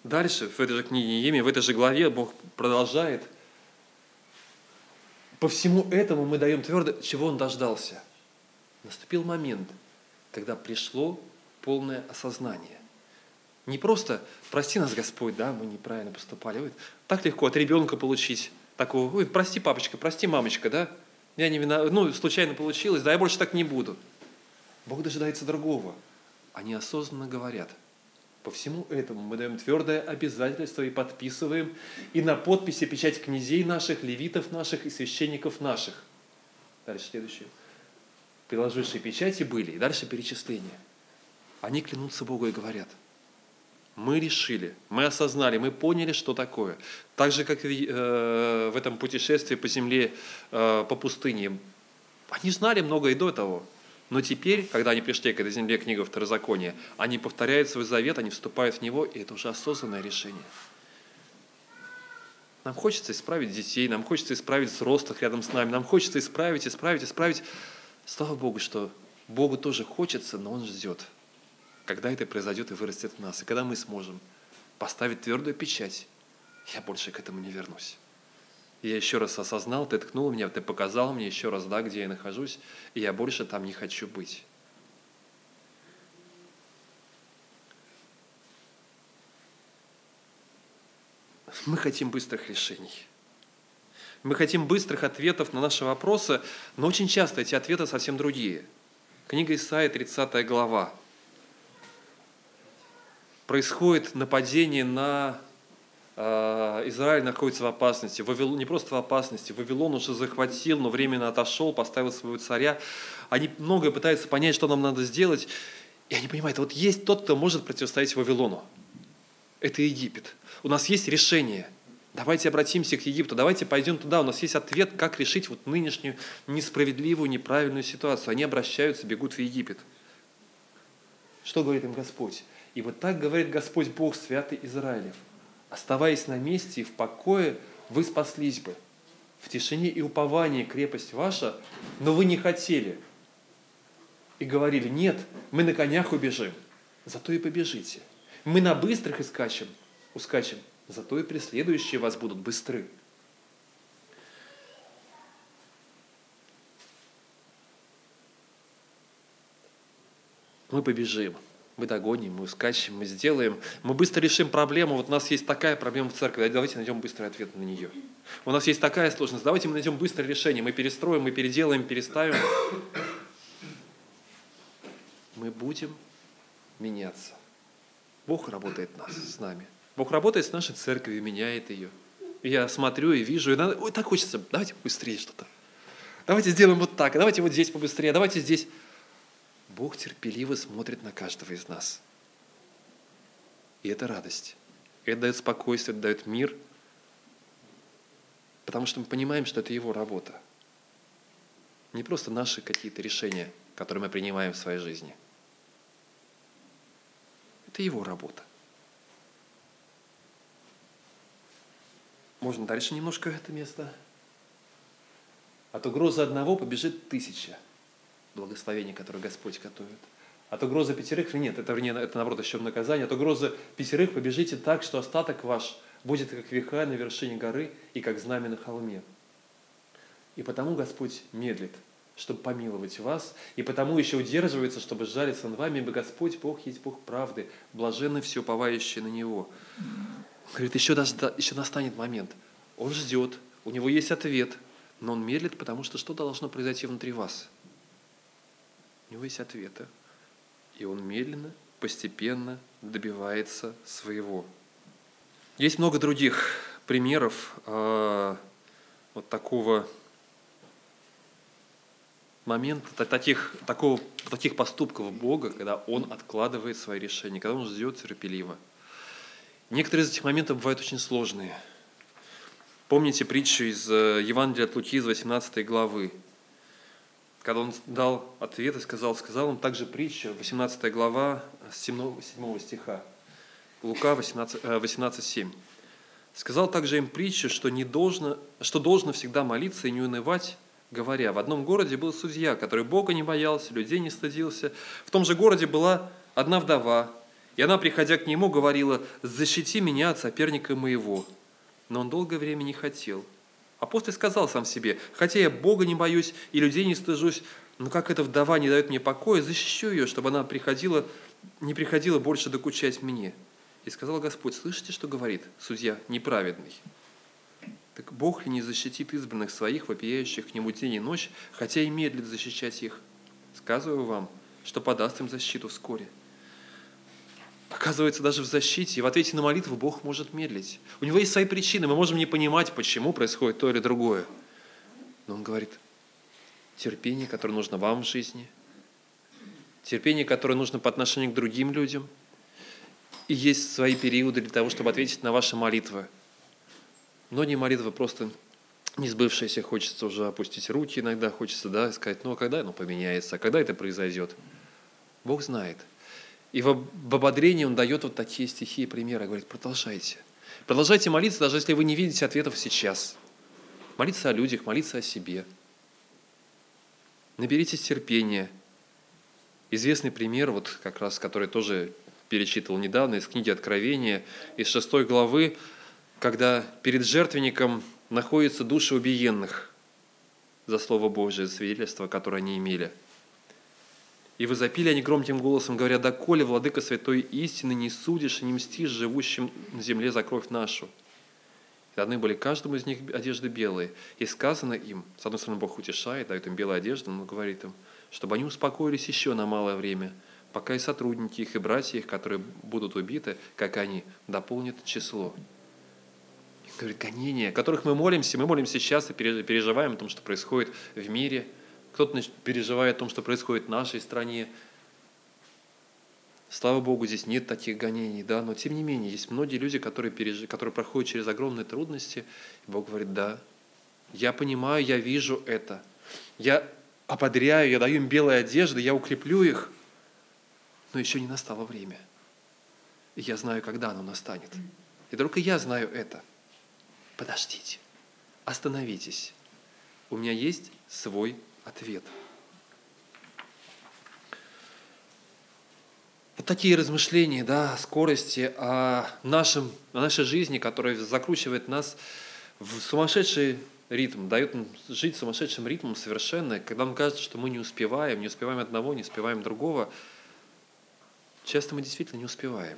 Дальше, 0.03 0.49
в 0.49 0.59
этой 0.59 0.77
же 0.77 0.83
книге 0.83 1.07
Неемии, 1.07 1.41
в 1.41 1.47
этой 1.47 1.61
же 1.61 1.73
главе 1.73 2.09
Бог 2.09 2.33
продолжает– 2.55 3.23
по 5.39 5.49
всему 5.49 5.85
этому 5.91 6.25
мы 6.25 6.37
даем 6.37 6.61
твердо, 6.61 6.93
чего 7.01 7.27
он 7.27 7.37
дождался. 7.37 8.01
Наступил 8.83 9.23
момент, 9.23 9.69
когда 10.31 10.55
пришло 10.55 11.19
полное 11.61 12.03
осознание. 12.09 12.74
Не 13.65 13.77
просто 13.77 14.21
«прости 14.51 14.79
нас, 14.79 14.93
Господь, 14.93 15.35
да, 15.35 15.51
мы 15.51 15.65
неправильно 15.65 16.11
поступали». 16.11 16.59
Ой, 16.59 16.71
так 17.07 17.25
легко 17.25 17.47
от 17.47 17.55
ребенка 17.55 17.97
получить 17.97 18.51
такого 18.77 19.15
«Ой, 19.15 19.25
прости, 19.25 19.59
папочка, 19.59 19.97
прости, 19.97 20.27
мамочка, 20.27 20.69
да, 20.69 20.91
я 21.35 21.49
не 21.49 21.57
виноват, 21.57 21.91
ну, 21.91 22.11
случайно 22.13 22.53
получилось, 22.53 23.01
да, 23.01 23.11
я 23.11 23.17
больше 23.17 23.37
так 23.37 23.53
не 23.53 23.63
буду». 23.63 23.97
Бог 24.85 25.01
дожидается 25.01 25.45
другого. 25.45 25.95
Они 26.53 26.73
осознанно 26.73 27.27
говорят– 27.27 27.69
по 28.45 28.51
всему 28.51 28.85
этому 28.91 29.21
мы 29.21 29.37
даем 29.37 29.57
твердое 29.57 30.01
обязательство 30.01 30.83
и 30.83 30.91
подписываем, 30.91 31.75
и 32.13 32.21
на 32.21 32.35
подписи 32.35 32.85
печать 32.85 33.19
князей 33.19 33.63
наших, 33.63 34.03
левитов 34.03 34.51
наших 34.51 34.85
и 34.85 34.91
священников 34.91 35.61
наших. 35.61 36.03
Дальше 36.85 37.09
следующее. 37.09 37.47
Приложившие 38.47 39.01
печати 39.01 39.41
были, 39.41 39.71
и 39.71 39.79
дальше 39.79 40.05
перечисление. 40.05 40.79
Они 41.61 41.81
клянутся 41.81 42.23
Богу 42.23 42.45
и 42.45 42.51
говорят, 42.51 42.87
мы 43.95 44.19
решили, 44.19 44.75
мы 44.89 45.05
осознали, 45.05 45.57
мы 45.57 45.71
поняли, 45.71 46.11
что 46.11 46.33
такое. 46.33 46.77
Так 47.15 47.31
же, 47.31 47.45
как 47.45 47.63
э, 47.63 48.69
в 48.73 48.75
этом 48.75 48.97
путешествии 48.97 49.55
по 49.55 49.67
земле, 49.67 50.13
э, 50.51 50.85
по 50.87 50.95
пустыне. 50.95 51.57
Они 52.29 52.51
знали 52.51 52.81
много 52.81 53.09
и 53.09 53.15
до 53.15 53.31
того. 53.31 53.65
Но 54.09 54.21
теперь, 54.21 54.67
когда 54.67 54.91
они 54.91 55.01
пришли 55.01 55.33
к 55.33 55.39
этой 55.39 55.51
земле 55.51 55.77
книга 55.77 56.05
Второзакония, 56.05 56.75
они 56.97 57.17
повторяют 57.17 57.69
свой 57.69 57.85
завет, 57.85 58.19
они 58.19 58.29
вступают 58.29 58.75
в 58.75 58.81
него, 58.81 59.05
и 59.05 59.19
это 59.19 59.33
уже 59.33 59.49
осознанное 59.49 60.01
решение. 60.01 60.43
Нам 62.65 62.73
хочется 62.73 63.13
исправить 63.13 63.51
детей, 63.51 63.87
нам 63.87 64.03
хочется 64.03 64.33
исправить 64.33 64.69
взрослых 64.69 65.21
рядом 65.21 65.41
с 65.41 65.53
нами, 65.53 65.71
нам 65.71 65.83
хочется 65.83 66.19
исправить, 66.19 66.67
исправить, 66.67 67.03
исправить. 67.03 67.43
Слава 68.05 68.35
Богу, 68.35 68.59
что 68.59 68.91
Богу 69.27 69.57
тоже 69.57 69.83
хочется, 69.83 70.37
но 70.37 70.51
Он 70.51 70.65
ждет, 70.65 71.05
когда 71.85 72.11
это 72.11 72.25
произойдет 72.25 72.71
и 72.71 72.73
вырастет 72.73 73.13
в 73.17 73.19
нас, 73.19 73.41
и 73.41 73.45
когда 73.45 73.63
мы 73.63 73.75
сможем 73.75 74.19
поставить 74.79 75.21
твердую 75.21 75.55
печать. 75.55 76.07
Я 76.73 76.81
больше 76.81 77.11
к 77.11 77.19
этому 77.19 77.39
не 77.39 77.51
вернусь 77.51 77.97
я 78.87 78.95
еще 78.95 79.17
раз 79.17 79.37
осознал, 79.39 79.87
ты 79.87 79.97
ткнул 79.97 80.31
меня, 80.31 80.49
ты 80.49 80.61
показал 80.61 81.13
мне 81.13 81.25
еще 81.25 81.49
раз, 81.49 81.65
да, 81.65 81.81
где 81.81 82.01
я 82.01 82.07
нахожусь, 82.07 82.59
и 82.93 82.99
я 82.99 83.13
больше 83.13 83.45
там 83.45 83.65
не 83.65 83.73
хочу 83.73 84.07
быть. 84.07 84.43
Мы 91.65 91.77
хотим 91.77 92.11
быстрых 92.11 92.49
решений. 92.49 93.05
Мы 94.23 94.35
хотим 94.35 94.67
быстрых 94.67 95.03
ответов 95.03 95.53
на 95.53 95.61
наши 95.61 95.85
вопросы, 95.85 96.41
но 96.77 96.87
очень 96.87 97.07
часто 97.07 97.41
эти 97.41 97.55
ответы 97.55 97.87
совсем 97.87 98.17
другие. 98.17 98.65
Книга 99.27 99.55
Исаия, 99.55 99.89
30 99.89 100.45
глава. 100.45 100.93
Происходит 103.47 104.15
нападение 104.15 104.83
на 104.83 105.39
а, 106.17 106.87
Израиль 106.87 107.23
находится 107.23 107.63
в 107.63 107.67
опасности, 107.67 108.21
Вавилон, 108.21 108.57
не 108.57 108.65
просто 108.65 108.95
в 108.95 108.97
опасности, 108.97 109.51
Вавилон 109.51 109.95
уже 109.95 110.13
захватил, 110.13 110.79
но 110.79 110.89
временно 110.89 111.27
отошел, 111.27 111.73
поставил 111.73 112.11
своего 112.11 112.37
царя. 112.37 112.79
Они 113.29 113.49
многое 113.57 113.91
пытаются 113.91 114.27
понять, 114.27 114.55
что 114.55 114.67
нам 114.67 114.81
надо 114.81 115.03
сделать, 115.03 115.47
и 116.09 116.15
они 116.15 116.27
понимают, 116.27 116.57
вот 116.57 116.71
есть 116.71 117.05
тот, 117.05 117.23
кто 117.23 117.35
может 117.35 117.65
противостоять 117.65 118.15
Вавилону. 118.15 118.63
Это 119.59 119.81
Египет. 119.81 120.35
У 120.63 120.69
нас 120.69 120.87
есть 120.87 121.07
решение. 121.07 121.67
Давайте 122.13 122.47
обратимся 122.47 122.95
к 122.95 123.05
Египту, 123.05 123.35
давайте 123.35 123.65
пойдем 123.65 123.97
туда. 123.97 124.21
У 124.21 124.23
нас 124.23 124.41
есть 124.41 124.55
ответ, 124.55 124.91
как 124.95 125.19
решить 125.19 125.49
вот 125.49 125.65
нынешнюю 125.65 126.15
несправедливую, 126.47 127.29
неправильную 127.29 127.83
ситуацию. 127.83 128.31
Они 128.31 128.43
обращаются, 128.43 129.05
бегут 129.05 129.33
в 129.33 129.39
Египет. 129.39 129.79
Что 131.43 131.61
говорит 131.63 131.83
им 131.83 131.91
Господь? 131.91 132.43
И 132.75 132.81
вот 132.81 132.99
так 132.99 133.19
говорит 133.19 133.49
Господь 133.49 133.89
Бог, 133.89 134.15
святый 134.15 134.59
Израилев– 134.61 135.15
Оставаясь 135.75 136.27
на 136.27 136.37
месте 136.37 136.79
и 136.79 136.83
в 136.85 136.93
покое, 136.93 137.57
вы 137.89 138.05
спаслись 138.05 138.61
бы. 138.61 138.75
В 139.41 139.49
тишине 139.49 139.89
и 139.89 140.01
уповании 140.01 140.63
крепость 140.63 141.11
ваша, 141.11 141.59
но 141.99 142.13
вы 142.13 142.23
не 142.23 142.37
хотели. 142.37 142.97
И 144.39 144.45
говорили, 144.45 144.87
нет, 144.87 145.17
мы 145.51 145.63
на 145.63 145.73
конях 145.73 146.13
убежим, 146.13 146.53
зато 147.03 147.33
и 147.33 147.39
побежите. 147.39 147.99
Мы 148.45 148.61
на 148.61 148.73
быстрых 148.73 149.19
искачем, 149.19 149.67
ускачем, 150.13 150.59
зато 150.87 151.19
и 151.19 151.23
преследующие 151.23 151.99
вас 151.99 152.15
будут 152.15 152.37
быстры. 152.37 152.87
Мы 160.71 160.81
побежим 160.81 161.35
мы 161.77 161.87
догоним, 161.87 162.35
мы 162.35 162.47
скачем, 162.47 162.97
мы 162.97 163.05
сделаем, 163.05 163.59
мы 163.83 163.93
быстро 163.93 164.21
решим 164.21 164.49
проблему. 164.49 164.95
Вот 164.95 165.09
у 165.09 165.11
нас 165.11 165.29
есть 165.31 165.45
такая 165.45 165.75
проблема 165.75 166.09
в 166.09 166.13
церкви, 166.13 166.47
давайте 166.47 166.77
найдем 166.77 167.01
быстрый 167.01 167.27
ответ 167.27 167.55
на 167.55 167.63
нее. 167.63 167.89
У 168.45 168.51
нас 168.51 168.65
есть 168.67 168.79
такая 168.79 169.11
сложность, 169.11 169.43
давайте 169.43 169.67
мы 169.67 169.73
найдем 169.73 169.97
быстрое 169.97 170.27
решение, 170.27 170.63
мы 170.63 170.71
перестроим, 170.71 171.23
мы 171.23 171.31
переделаем, 171.31 171.83
переставим. 171.83 172.35
Мы 175.35 175.51
будем 175.51 175.93
меняться. 176.79 177.33
Бог 178.25 178.49
работает 178.49 178.97
нас, 178.97 179.13
с 179.13 179.39
нами. 179.39 179.67
Бог 179.97 180.11
работает 180.11 180.45
с 180.45 180.51
нашей 180.51 180.75
церковью, 180.75 181.21
меняет 181.21 181.69
ее. 181.69 181.89
Я 182.41 182.67
смотрю 182.67 183.11
и 183.11 183.23
вижу, 183.23 183.51
и 183.51 183.55
надо, 183.55 183.75
ой, 183.75 183.91
так 183.91 184.05
хочется, 184.05 184.39
давайте 184.51 184.75
быстрее 184.83 185.17
что-то. 185.17 185.45
Давайте 186.25 186.51
сделаем 186.51 186.79
вот 186.79 186.95
так, 186.95 187.13
давайте 187.13 187.41
вот 187.41 187.51
здесь 187.51 187.69
побыстрее, 187.69 188.13
давайте 188.13 188.39
здесь. 188.39 188.67
Бог 189.75 189.97
терпеливо 189.97 190.55
смотрит 190.55 191.03
на 191.03 191.11
каждого 191.11 191.51
из 191.51 191.67
нас. 191.67 192.01
И 193.83 193.89
это 193.89 194.07
радость. 194.07 194.55
Это 195.03 195.21
дает 195.21 195.35
спокойствие, 195.35 195.93
это 195.93 196.01
дает 196.01 196.25
мир, 196.25 196.55
потому 198.65 198.85
что 198.85 199.01
мы 199.01 199.05
понимаем, 199.05 199.45
что 199.45 199.59
это 199.59 199.73
Его 199.73 199.91
работа. 199.91 200.39
Не 201.91 202.03
просто 202.03 202.31
наши 202.31 202.61
какие-то 202.61 203.01
решения, 203.01 203.51
которые 203.75 204.03
мы 204.03 204.09
принимаем 204.09 204.53
в 204.53 204.57
своей 204.57 204.79
жизни. 204.79 205.13
Это 207.67 207.83
Его 207.83 208.03
работа. 208.03 208.43
Можно 212.39 212.65
дальше 212.65 212.93
немножко 212.93 213.29
это 213.29 213.51
место. 213.51 213.93
От 215.73 215.85
угрозы 215.85 216.21
одного 216.21 216.55
побежит 216.55 217.09
тысяча 217.09 217.57
благословений, 218.35 218.93
которые 218.93 219.23
Господь 219.23 219.59
готовит. 219.61 219.97
От 220.49 220.61
угрозы 220.63 220.93
пятерых, 220.93 221.33
нет, 221.33 221.57
это, 221.57 221.73
вернее, 221.73 221.95
это 221.99 222.17
наоборот 222.17 222.39
еще 222.39 222.57
наказание, 222.59 223.05
от 223.05 223.11
угрозы 223.11 223.53
пятерых 223.77 224.13
побежите 224.13 224.55
так, 224.57 224.83
что 224.83 224.99
остаток 224.99 225.43
ваш 225.43 225.77
будет 226.03 226.29
как 226.29 226.51
века 226.51 226.85
на 226.85 226.93
вершине 226.93 227.35
горы 227.35 227.71
и 227.93 228.01
как 228.01 228.19
знамя 228.19 228.49
на 228.49 228.57
холме. 228.57 229.01
И 230.35 230.43
потому 230.43 230.75
Господь 230.75 231.23
медлит, 231.33 231.71
чтобы 232.15 232.41
помиловать 232.41 232.99
вас, 232.99 233.35
и 233.55 233.63
потому 233.63 233.97
еще 233.97 234.17
удерживается, 234.17 234.79
чтобы 234.79 235.05
сжалиться 235.05 235.49
над 235.49 235.57
вами, 235.57 235.79
ибо 235.79 235.91
Господь, 235.91 236.37
Бог 236.39 236.65
есть 236.65 236.81
Бог 236.81 236.99
правды, 237.01 237.49
блаженны 237.73 238.21
все 238.21 238.41
уповающие 238.41 239.03
на 239.03 239.07
Него. 239.07 239.49
Говорит, 240.53 240.75
еще, 240.75 240.93
даже, 240.93 241.15
еще 241.37 241.55
настанет 241.55 241.97
момент. 241.97 242.31
Он 242.77 242.93
ждет, 242.93 243.39
у 243.63 243.71
него 243.71 243.89
есть 243.89 244.11
ответ, 244.11 244.57
но 245.01 245.13
он 245.13 245.25
медлит, 245.25 245.57
потому 245.57 245.83
что 245.83 245.97
что 245.97 246.13
должно 246.13 246.49
произойти 246.49 246.85
внутри 246.85 247.11
вас? 247.11 247.49
У 249.09 249.13
него 249.13 249.23
есть 249.23 249.39
ответы. 249.39 249.85
И 250.77 250.85
он 250.85 251.07
медленно, 251.07 251.51
постепенно 251.79 252.59
добивается 252.81 253.73
своего. 253.85 254.45
Есть 255.57 255.79
много 255.79 255.99
других 255.99 256.59
примеров 256.85 257.55
э, 257.65 258.35
вот 259.13 259.29
такого 259.29 259.87
момента, 262.45 263.05
таких, 263.05 263.55
такого, 263.65 263.99
таких 264.29 264.55
поступков 264.55 265.11
Бога, 265.13 265.49
когда 265.49 265.75
Он 265.75 266.11
откладывает 266.11 266.77
свои 266.77 266.99
решения, 266.99 267.39
когда 267.39 267.57
Он 267.57 267.67
ждет 267.67 268.01
терпеливо. 268.01 268.57
Некоторые 269.69 270.05
из 270.05 270.11
этих 270.11 270.23
моментов 270.23 270.57
бывают 270.57 270.79
очень 270.79 270.99
сложные. 270.99 271.57
Помните 272.87 273.25
притчу 273.25 273.63
из 273.63 273.89
э, 273.89 274.21
Евангелия 274.21 274.65
от 274.67 274.75
Луки 274.75 274.97
из 274.97 275.05
18 275.05 275.65
главы, 275.65 276.11
когда 277.45 277.61
он 277.61 277.73
дал 277.85 278.35
ответ 278.39 278.75
и 278.75 278.79
сказал, 278.79 279.15
сказал 279.15 279.47
он 279.49 279.57
также 279.57 279.85
притчу, 279.85 280.33
18 280.39 280.91
глава, 280.91 281.43
7, 281.71 282.19
7 282.19 282.59
стиха, 282.59 283.03
Лука 283.83 284.15
18, 284.15 284.63
18 284.63 285.23
7. 285.23 285.51
Сказал 286.33 286.69
также 286.69 286.97
им 286.97 287.07
притчу, 287.07 287.47
что, 287.47 287.69
не 287.69 287.83
должно, 287.83 288.39
что 288.61 288.79
должно 288.79 289.13
всегда 289.13 289.43
молиться 289.43 289.87
и 289.87 289.91
не 289.91 290.01
унывать, 290.01 290.57
говоря, 290.89 291.31
в 291.31 291.37
одном 291.37 291.65
городе 291.65 291.97
был 291.97 292.11
судья, 292.13 292.55
который 292.55 292.83
Бога 292.83 293.13
не 293.13 293.21
боялся, 293.21 293.75
людей 293.75 293.99
не 293.99 294.09
стыдился. 294.09 294.73
В 295.05 295.11
том 295.11 295.23
же 295.23 295.35
городе 295.35 295.67
была 295.67 296.09
одна 296.33 296.59
вдова, 296.59 297.11
и 297.57 297.61
она, 297.61 297.77
приходя 297.77 298.17
к 298.17 298.25
нему, 298.25 298.49
говорила, 298.49 299.03
«Защити 299.21 299.81
меня 299.81 300.09
от 300.09 300.17
соперника 300.17 300.75
моего». 300.75 301.27
Но 301.89 301.99
он 301.99 302.09
долгое 302.09 302.39
время 302.39 302.63
не 302.63 302.73
хотел. 302.73 303.23
А 303.85 303.87
после 303.87 304.13
сказал 304.13 304.49
сам 304.49 304.65
себе, 304.65 304.97
«Хотя 305.13 305.37
я 305.37 305.51
Бога 305.51 305.85
не 305.85 305.93
боюсь 305.93 306.33
и 306.51 306.59
людей 306.59 306.85
не 306.85 306.95
стыжусь, 306.95 307.43
но 307.77 307.91
как 307.91 308.09
эта 308.09 308.23
вдова 308.23 308.57
не 308.57 308.67
дает 308.67 308.89
мне 308.89 308.99
покоя, 308.99 309.43
защищу 309.43 309.91
ее, 309.91 310.07
чтобы 310.07 310.29
она 310.29 310.43
приходила, 310.43 311.05
не 311.61 311.75
приходила 311.75 312.17
больше 312.17 312.49
докучать 312.49 313.03
мне». 313.03 313.31
И 313.83 313.91
сказал 313.91 314.19
Господь, 314.19 314.55
слышите, 314.55 314.91
что 314.91 315.07
говорит 315.07 315.43
судья 315.59 315.99
неправедный? 316.07 316.73
Так 317.93 318.11
Бог 318.11 318.47
ли 318.47 318.51
не 318.51 318.63
защитит 318.63 319.13
избранных 319.13 319.51
своих, 319.51 319.87
вопияющих 319.87 320.47
к 320.47 320.55
Нему 320.55 320.71
день 320.71 320.95
и 320.95 320.99
ночь, 320.99 321.29
хотя 321.51 321.81
и 321.81 321.89
медлит 321.91 322.25
защищать 322.25 322.81
их? 322.81 322.99
Сказываю 323.55 324.05
вам, 324.05 324.31
что 324.63 324.81
подаст 324.81 325.19
им 325.21 325.29
защиту 325.29 325.67
вскоре. 325.67 326.09
Оказывается, 327.75 328.23
даже 328.23 328.41
в 328.41 328.45
защите 328.45 328.99
и 328.99 329.01
в 329.01 329.05
ответе 329.05 329.35
на 329.35 329.41
молитву 329.41 329.75
Бог 329.75 330.05
может 330.05 330.33
медлить. 330.33 330.79
У 331.01 331.05
него 331.05 331.17
есть 331.17 331.33
свои 331.33 331.43
причины. 331.43 331.87
Мы 331.87 331.95
можем 331.95 332.17
не 332.17 332.25
понимать, 332.25 332.71
почему 332.71 333.11
происходит 333.11 333.57
то 333.57 333.69
или 333.69 333.79
другое. 333.79 334.23
Но 335.27 335.35
Он 335.35 335.43
говорит, 335.43 335.69
терпение, 336.77 337.27
которое 337.27 337.53
нужно 337.53 337.77
вам 337.77 338.03
в 338.03 338.07
жизни, 338.07 338.47
терпение, 339.83 340.23
которое 340.23 340.55
нужно 340.55 340.79
по 340.79 340.89
отношению 340.89 341.31
к 341.31 341.33
другим 341.33 341.73
людям, 341.73 342.07
и 343.27 343.33
есть 343.33 343.73
свои 343.73 343.95
периоды 343.95 344.39
для 344.39 344.51
того, 344.51 344.69
чтобы 344.69 344.91
ответить 344.91 345.21
на 345.21 345.33
ваши 345.33 345.57
молитвы. 345.57 346.05
Многие 347.29 347.55
молитвы 347.55 347.91
просто 347.91 348.31
не 348.95 349.09
сбывшиеся, 349.09 349.61
хочется 349.61 350.05
уже 350.05 350.27
опустить 350.27 350.69
руки 350.69 351.01
иногда, 351.01 351.29
хочется 351.29 351.67
да, 351.67 351.91
сказать, 351.91 352.23
ну 352.23 352.31
а 352.31 352.35
когда 352.37 352.61
оно 352.61 352.71
поменяется, 352.71 353.35
а 353.35 353.39
когда 353.39 353.59
это 353.59 353.73
произойдет? 353.73 354.33
Бог 355.25 355.41
знает– 355.41 355.77
и 356.55 356.61
в 356.61 356.69
ободрении 357.11 357.65
он 357.65 357.75
дает 357.75 358.03
вот 358.03 358.15
такие 358.15 358.47
стихи 358.47 358.83
и 358.83 358.85
примеры. 358.85 359.25
Говорит, 359.25 359.45
продолжайте. 359.45 360.19
Продолжайте 360.65 361.09
молиться, 361.09 361.41
даже 361.41 361.57
если 361.57 361.73
вы 361.73 361.83
не 361.83 361.95
видите 361.95 362.25
ответов 362.25 362.57
сейчас. 362.57 363.17
Молиться 363.97 364.29
о 364.29 364.31
людях, 364.31 364.65
молиться 364.65 364.99
о 364.99 365.01
себе. 365.01 365.43
Наберитесь 367.35 367.81
терпения. 367.81 368.49
Известный 369.69 370.11
пример, 370.11 370.51
вот 370.51 370.79
как 370.81 370.99
раз, 370.99 371.19
который 371.19 371.49
тоже 371.49 371.91
перечитывал 372.29 372.79
недавно 372.79 373.15
из 373.15 373.27
книги 373.27 373.49
Откровения, 373.49 374.23
из 374.55 374.67
шестой 374.67 375.03
главы, 375.03 375.57
когда 376.19 376.63
перед 376.83 377.05
жертвенником 377.05 377.83
находятся 378.09 378.63
души 378.63 378.95
убиенных 378.95 379.73
за 380.67 380.79
Слово 380.79 381.09
Божие, 381.09 381.47
за 381.47 381.55
свидетельство, 381.55 382.07
которое 382.07 382.37
они 382.37 382.57
имели– 382.57 382.93
и 384.37 384.45
возопили 384.45 384.89
они 384.89 385.01
громким 385.01 385.39
голосом, 385.39 385.77
говоря, 385.77 385.97
«Доколе, 385.97 386.43
Владыка 386.43 386.81
Святой 386.81 387.21
истины, 387.21 387.73
не 387.73 387.89
судишь 387.89 388.41
и 388.41 388.45
не 388.45 388.53
мстишь 388.53 388.89
живущим 388.89 389.49
на 389.71 389.81
земле 389.81 390.11
за 390.11 390.23
кровь 390.23 390.49
нашу?» 390.49 390.89
И 391.93 391.95
даны 391.95 392.17
были 392.17 392.33
каждому 392.33 392.75
из 392.75 392.85
них 392.85 392.99
одежды 393.13 393.47
белые. 393.47 393.91
И 394.17 394.25
сказано 394.25 394.73
им, 394.73 395.05
с 395.17 395.25
одной 395.25 395.39
стороны, 395.39 395.59
Бог 395.59 395.77
утешает, 395.77 396.27
дает 396.27 396.47
им 396.47 396.55
белую 396.55 396.77
одежду, 396.77 397.11
но 397.11 397.23
говорит 397.23 397.63
им, 397.63 397.73
чтобы 398.11 398.35
они 398.35 398.43
успокоились 398.43 399.07
еще 399.07 399.33
на 399.33 399.45
малое 399.45 399.77
время, 399.77 400.13
пока 400.51 400.75
и 400.75 400.79
сотрудники 400.79 401.41
их, 401.41 401.55
и 401.55 401.59
братья 401.59 401.97
их, 401.97 402.05
которые 402.05 402.41
будут 402.63 402.97
убиты, 402.97 403.37
как 403.55 403.77
они, 403.77 404.03
дополнят 404.27 404.83
число. 404.83 405.33
И 406.65 406.77
говорит, 406.77 406.97
гонения, 406.97 407.49
о 407.49 407.53
которых 407.53 407.85
мы 407.85 407.95
молимся, 407.95 408.37
мы 408.37 408.47
молимся 408.47 408.79
сейчас 408.79 409.09
и 409.09 409.13
переживаем 409.13 409.93
о 409.93 409.95
том, 409.95 410.09
что 410.09 410.21
происходит 410.21 410.73
в 410.95 411.09
мире– 411.09 411.47
кто-то 411.95 412.21
переживает 412.43 412.97
о 412.97 412.99
том, 412.99 413.09
что 413.09 413.21
происходит 413.21 413.67
в 413.67 413.69
нашей 413.69 414.01
стране. 414.01 414.49
Слава 416.49 416.81
Богу, 416.81 417.07
здесь 417.07 417.25
нет 417.25 417.47
таких 417.47 417.77
гонений, 417.77 418.21
да, 418.21 418.41
но 418.41 418.53
тем 418.53 418.75
не 418.75 418.83
менее, 418.83 419.09
есть 419.09 419.31
многие 419.31 419.55
люди, 419.55 419.79
которые, 419.79 420.11
переж... 420.11 420.45
которые 420.49 420.73
проходят 420.73 421.09
через 421.09 421.25
огромные 421.25 421.63
трудности, 421.63 422.25
и 422.67 422.71
Бог 422.71 422.89
говорит, 422.89 423.13
да, 423.13 423.39
я 424.11 424.33
понимаю, 424.33 424.83
я 424.83 424.97
вижу 424.97 425.41
это, 425.45 425.81
я 426.37 426.69
ободряю, 427.07 427.71
я 427.71 427.79
даю 427.79 427.95
им 427.95 428.09
белые 428.09 428.39
одежды, 428.39 428.81
я 428.81 428.93
укреплю 428.93 429.43
их, 429.43 429.71
но 430.91 430.99
еще 430.99 431.21
не 431.21 431.27
настало 431.27 431.63
время. 431.63 431.97
И 433.15 433.21
я 433.21 433.37
знаю, 433.37 433.61
когда 433.61 433.91
оно 433.91 434.03
настанет. 434.03 434.51
И 435.11 435.15
только 435.15 435.39
я 435.39 435.59
знаю 435.59 435.89
это. 435.93 436.21
Подождите, 437.15 437.79
остановитесь. 438.43 439.33
У 440.09 440.17
меня 440.17 440.33
есть 440.33 440.73
свой 440.89 441.37
ответ. 441.65 442.03
Вот 446.37 446.45
такие 446.45 446.75
размышления 446.75 447.43
да, 447.43 447.73
о 447.73 447.77
скорости, 447.77 448.53
о, 448.57 449.07
нашем, 449.23 449.71
о 449.93 450.01
нашей 450.01 450.25
жизни, 450.25 450.59
которая 450.59 450.95
закручивает 450.95 451.67
нас 451.67 451.97
в 452.59 452.79
сумасшедший 452.79 453.57
ритм, 453.89 454.29
дает 454.29 454.53
нам 454.53 454.67
жить 454.89 455.15
сумасшедшим 455.15 455.67
ритмом 455.67 455.95
совершенно, 455.95 456.59
когда 456.59 456.85
нам 456.85 456.93
кажется, 456.93 457.23
что 457.23 457.37
мы 457.37 457.49
не 457.49 457.59
успеваем, 457.59 458.21
не 458.21 458.27
успеваем 458.27 458.59
одного, 458.59 458.93
не 458.93 459.01
успеваем 459.01 459.43
другого. 459.43 459.89
Часто 461.45 461.73
мы 461.73 461.81
действительно 461.81 462.19
не 462.19 462.25
успеваем. 462.25 462.77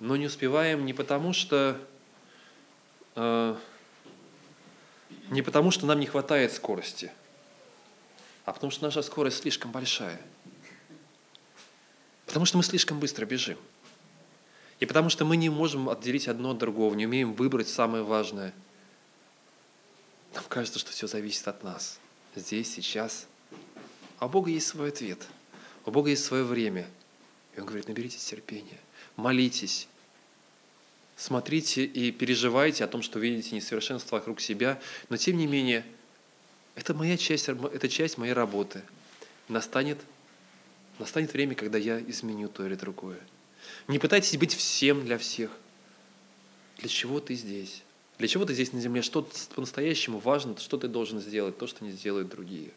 Но 0.00 0.16
не 0.16 0.26
успеваем 0.26 0.84
не 0.84 0.92
потому, 0.92 1.32
что 1.32 1.78
э, 3.14 3.56
не 5.30 5.42
потому, 5.42 5.70
что 5.70 5.86
нам 5.86 6.00
не 6.00 6.06
хватает 6.06 6.52
скорости– 6.52 7.10
а 8.44 8.52
потому 8.52 8.70
что 8.70 8.84
наша 8.84 9.02
скорость 9.02 9.38
слишком 9.38 9.70
большая. 9.70 10.20
Потому 12.26 12.46
что 12.46 12.56
мы 12.56 12.62
слишком 12.62 12.98
быстро 12.98 13.26
бежим. 13.26 13.58
И 14.80 14.86
потому 14.86 15.10
что 15.10 15.24
мы 15.24 15.36
не 15.36 15.48
можем 15.48 15.88
отделить 15.88 16.28
одно 16.28 16.50
от 16.50 16.58
другого, 16.58 16.94
не 16.94 17.06
умеем 17.06 17.34
выбрать 17.34 17.68
самое 17.68 18.02
важное. 18.02 18.52
Нам 20.34 20.44
кажется, 20.48 20.78
что 20.78 20.90
все 20.90 21.06
зависит 21.06 21.46
от 21.46 21.62
нас. 21.62 22.00
Здесь, 22.34 22.72
сейчас. 22.72 23.26
А 24.18 24.26
у 24.26 24.28
Бога 24.28 24.50
есть 24.50 24.66
свой 24.66 24.88
ответ. 24.88 25.26
У 25.84 25.90
Бога 25.90 26.10
есть 26.10 26.24
свое 26.24 26.42
время. 26.42 26.88
И 27.54 27.60
Он 27.60 27.66
говорит, 27.66 27.88
наберитесь 27.88 28.24
терпения, 28.24 28.78
молитесь, 29.16 29.88
смотрите 31.16 31.84
и 31.84 32.10
переживайте 32.10 32.84
о 32.84 32.88
том, 32.88 33.02
что 33.02 33.18
видите 33.18 33.54
несовершенство 33.54 34.16
вокруг 34.16 34.40
себя, 34.40 34.80
но 35.08 35.16
тем 35.16 35.36
не 35.36 35.46
менее, 35.46 35.84
это 36.74 36.94
моя 36.94 37.16
часть, 37.16 37.48
это 37.48 37.88
часть 37.88 38.18
моей 38.18 38.32
работы. 38.32 38.82
Настанет, 39.48 39.98
настанет 40.98 41.32
время, 41.32 41.54
когда 41.54 41.78
я 41.78 42.00
изменю 42.00 42.48
то 42.48 42.66
или 42.66 42.74
другое. 42.74 43.20
Не 43.88 43.98
пытайтесь 43.98 44.36
быть 44.38 44.54
всем 44.54 45.04
для 45.04 45.18
всех. 45.18 45.50
Для 46.78 46.88
чего 46.88 47.20
ты 47.20 47.34
здесь? 47.34 47.82
Для 48.18 48.28
чего 48.28 48.44
ты 48.44 48.54
здесь 48.54 48.72
на 48.72 48.80
земле? 48.80 49.02
Что 49.02 49.28
по-настоящему 49.54 50.18
важно, 50.18 50.56
что 50.58 50.78
ты 50.78 50.88
должен 50.88 51.20
сделать, 51.20 51.58
то, 51.58 51.66
что 51.66 51.84
не 51.84 51.92
сделают 51.92 52.28
другие. 52.28 52.70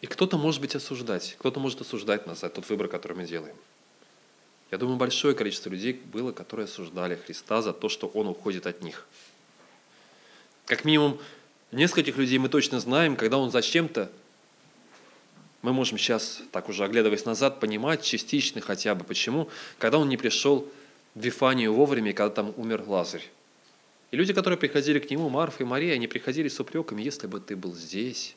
И 0.00 0.06
кто-то 0.06 0.38
может 0.38 0.60
быть 0.60 0.76
осуждать, 0.76 1.34
кто-то 1.38 1.58
может 1.58 1.80
осуждать 1.80 2.26
нас 2.26 2.40
за 2.40 2.48
тот 2.48 2.68
выбор, 2.68 2.88
который 2.88 3.16
мы 3.16 3.24
делаем. 3.24 3.56
Я 4.70 4.78
думаю, 4.78 4.96
большое 4.96 5.34
количество 5.34 5.70
людей 5.70 5.92
было, 5.92 6.30
которые 6.30 6.64
осуждали 6.64 7.16
Христа 7.16 7.62
за 7.62 7.72
то, 7.72 7.88
что 7.88 8.06
Он 8.06 8.28
уходит 8.28 8.66
от 8.66 8.82
них. 8.82 9.06
Как 10.68 10.84
минимум, 10.84 11.18
нескольких 11.72 12.18
людей 12.18 12.36
мы 12.36 12.50
точно 12.50 12.78
знаем, 12.78 13.16
когда 13.16 13.38
Он 13.38 13.50
зачем-то, 13.50 14.12
мы 15.62 15.72
можем 15.72 15.96
сейчас, 15.96 16.42
так 16.52 16.68
уже 16.68 16.84
оглядываясь 16.84 17.24
назад, 17.24 17.58
понимать 17.58 18.02
частично 18.02 18.60
хотя 18.60 18.94
бы, 18.94 19.02
почему, 19.02 19.48
когда 19.78 19.98
Он 19.98 20.10
не 20.10 20.18
пришел 20.18 20.70
в 21.14 21.20
Вифанию 21.20 21.72
вовремя, 21.72 22.12
когда 22.12 22.34
там 22.34 22.54
умер 22.58 22.84
Лазарь. 22.86 23.26
И 24.10 24.16
люди, 24.18 24.34
которые 24.34 24.58
приходили 24.58 24.98
к 24.98 25.10
Нему, 25.10 25.30
Марфа 25.30 25.62
и 25.62 25.66
Мария, 25.66 25.94
они 25.94 26.06
приходили 26.06 26.48
с 26.48 26.60
упреками, 26.60 27.02
если 27.02 27.26
бы 27.26 27.40
ты 27.40 27.56
был 27.56 27.74
здесь, 27.74 28.36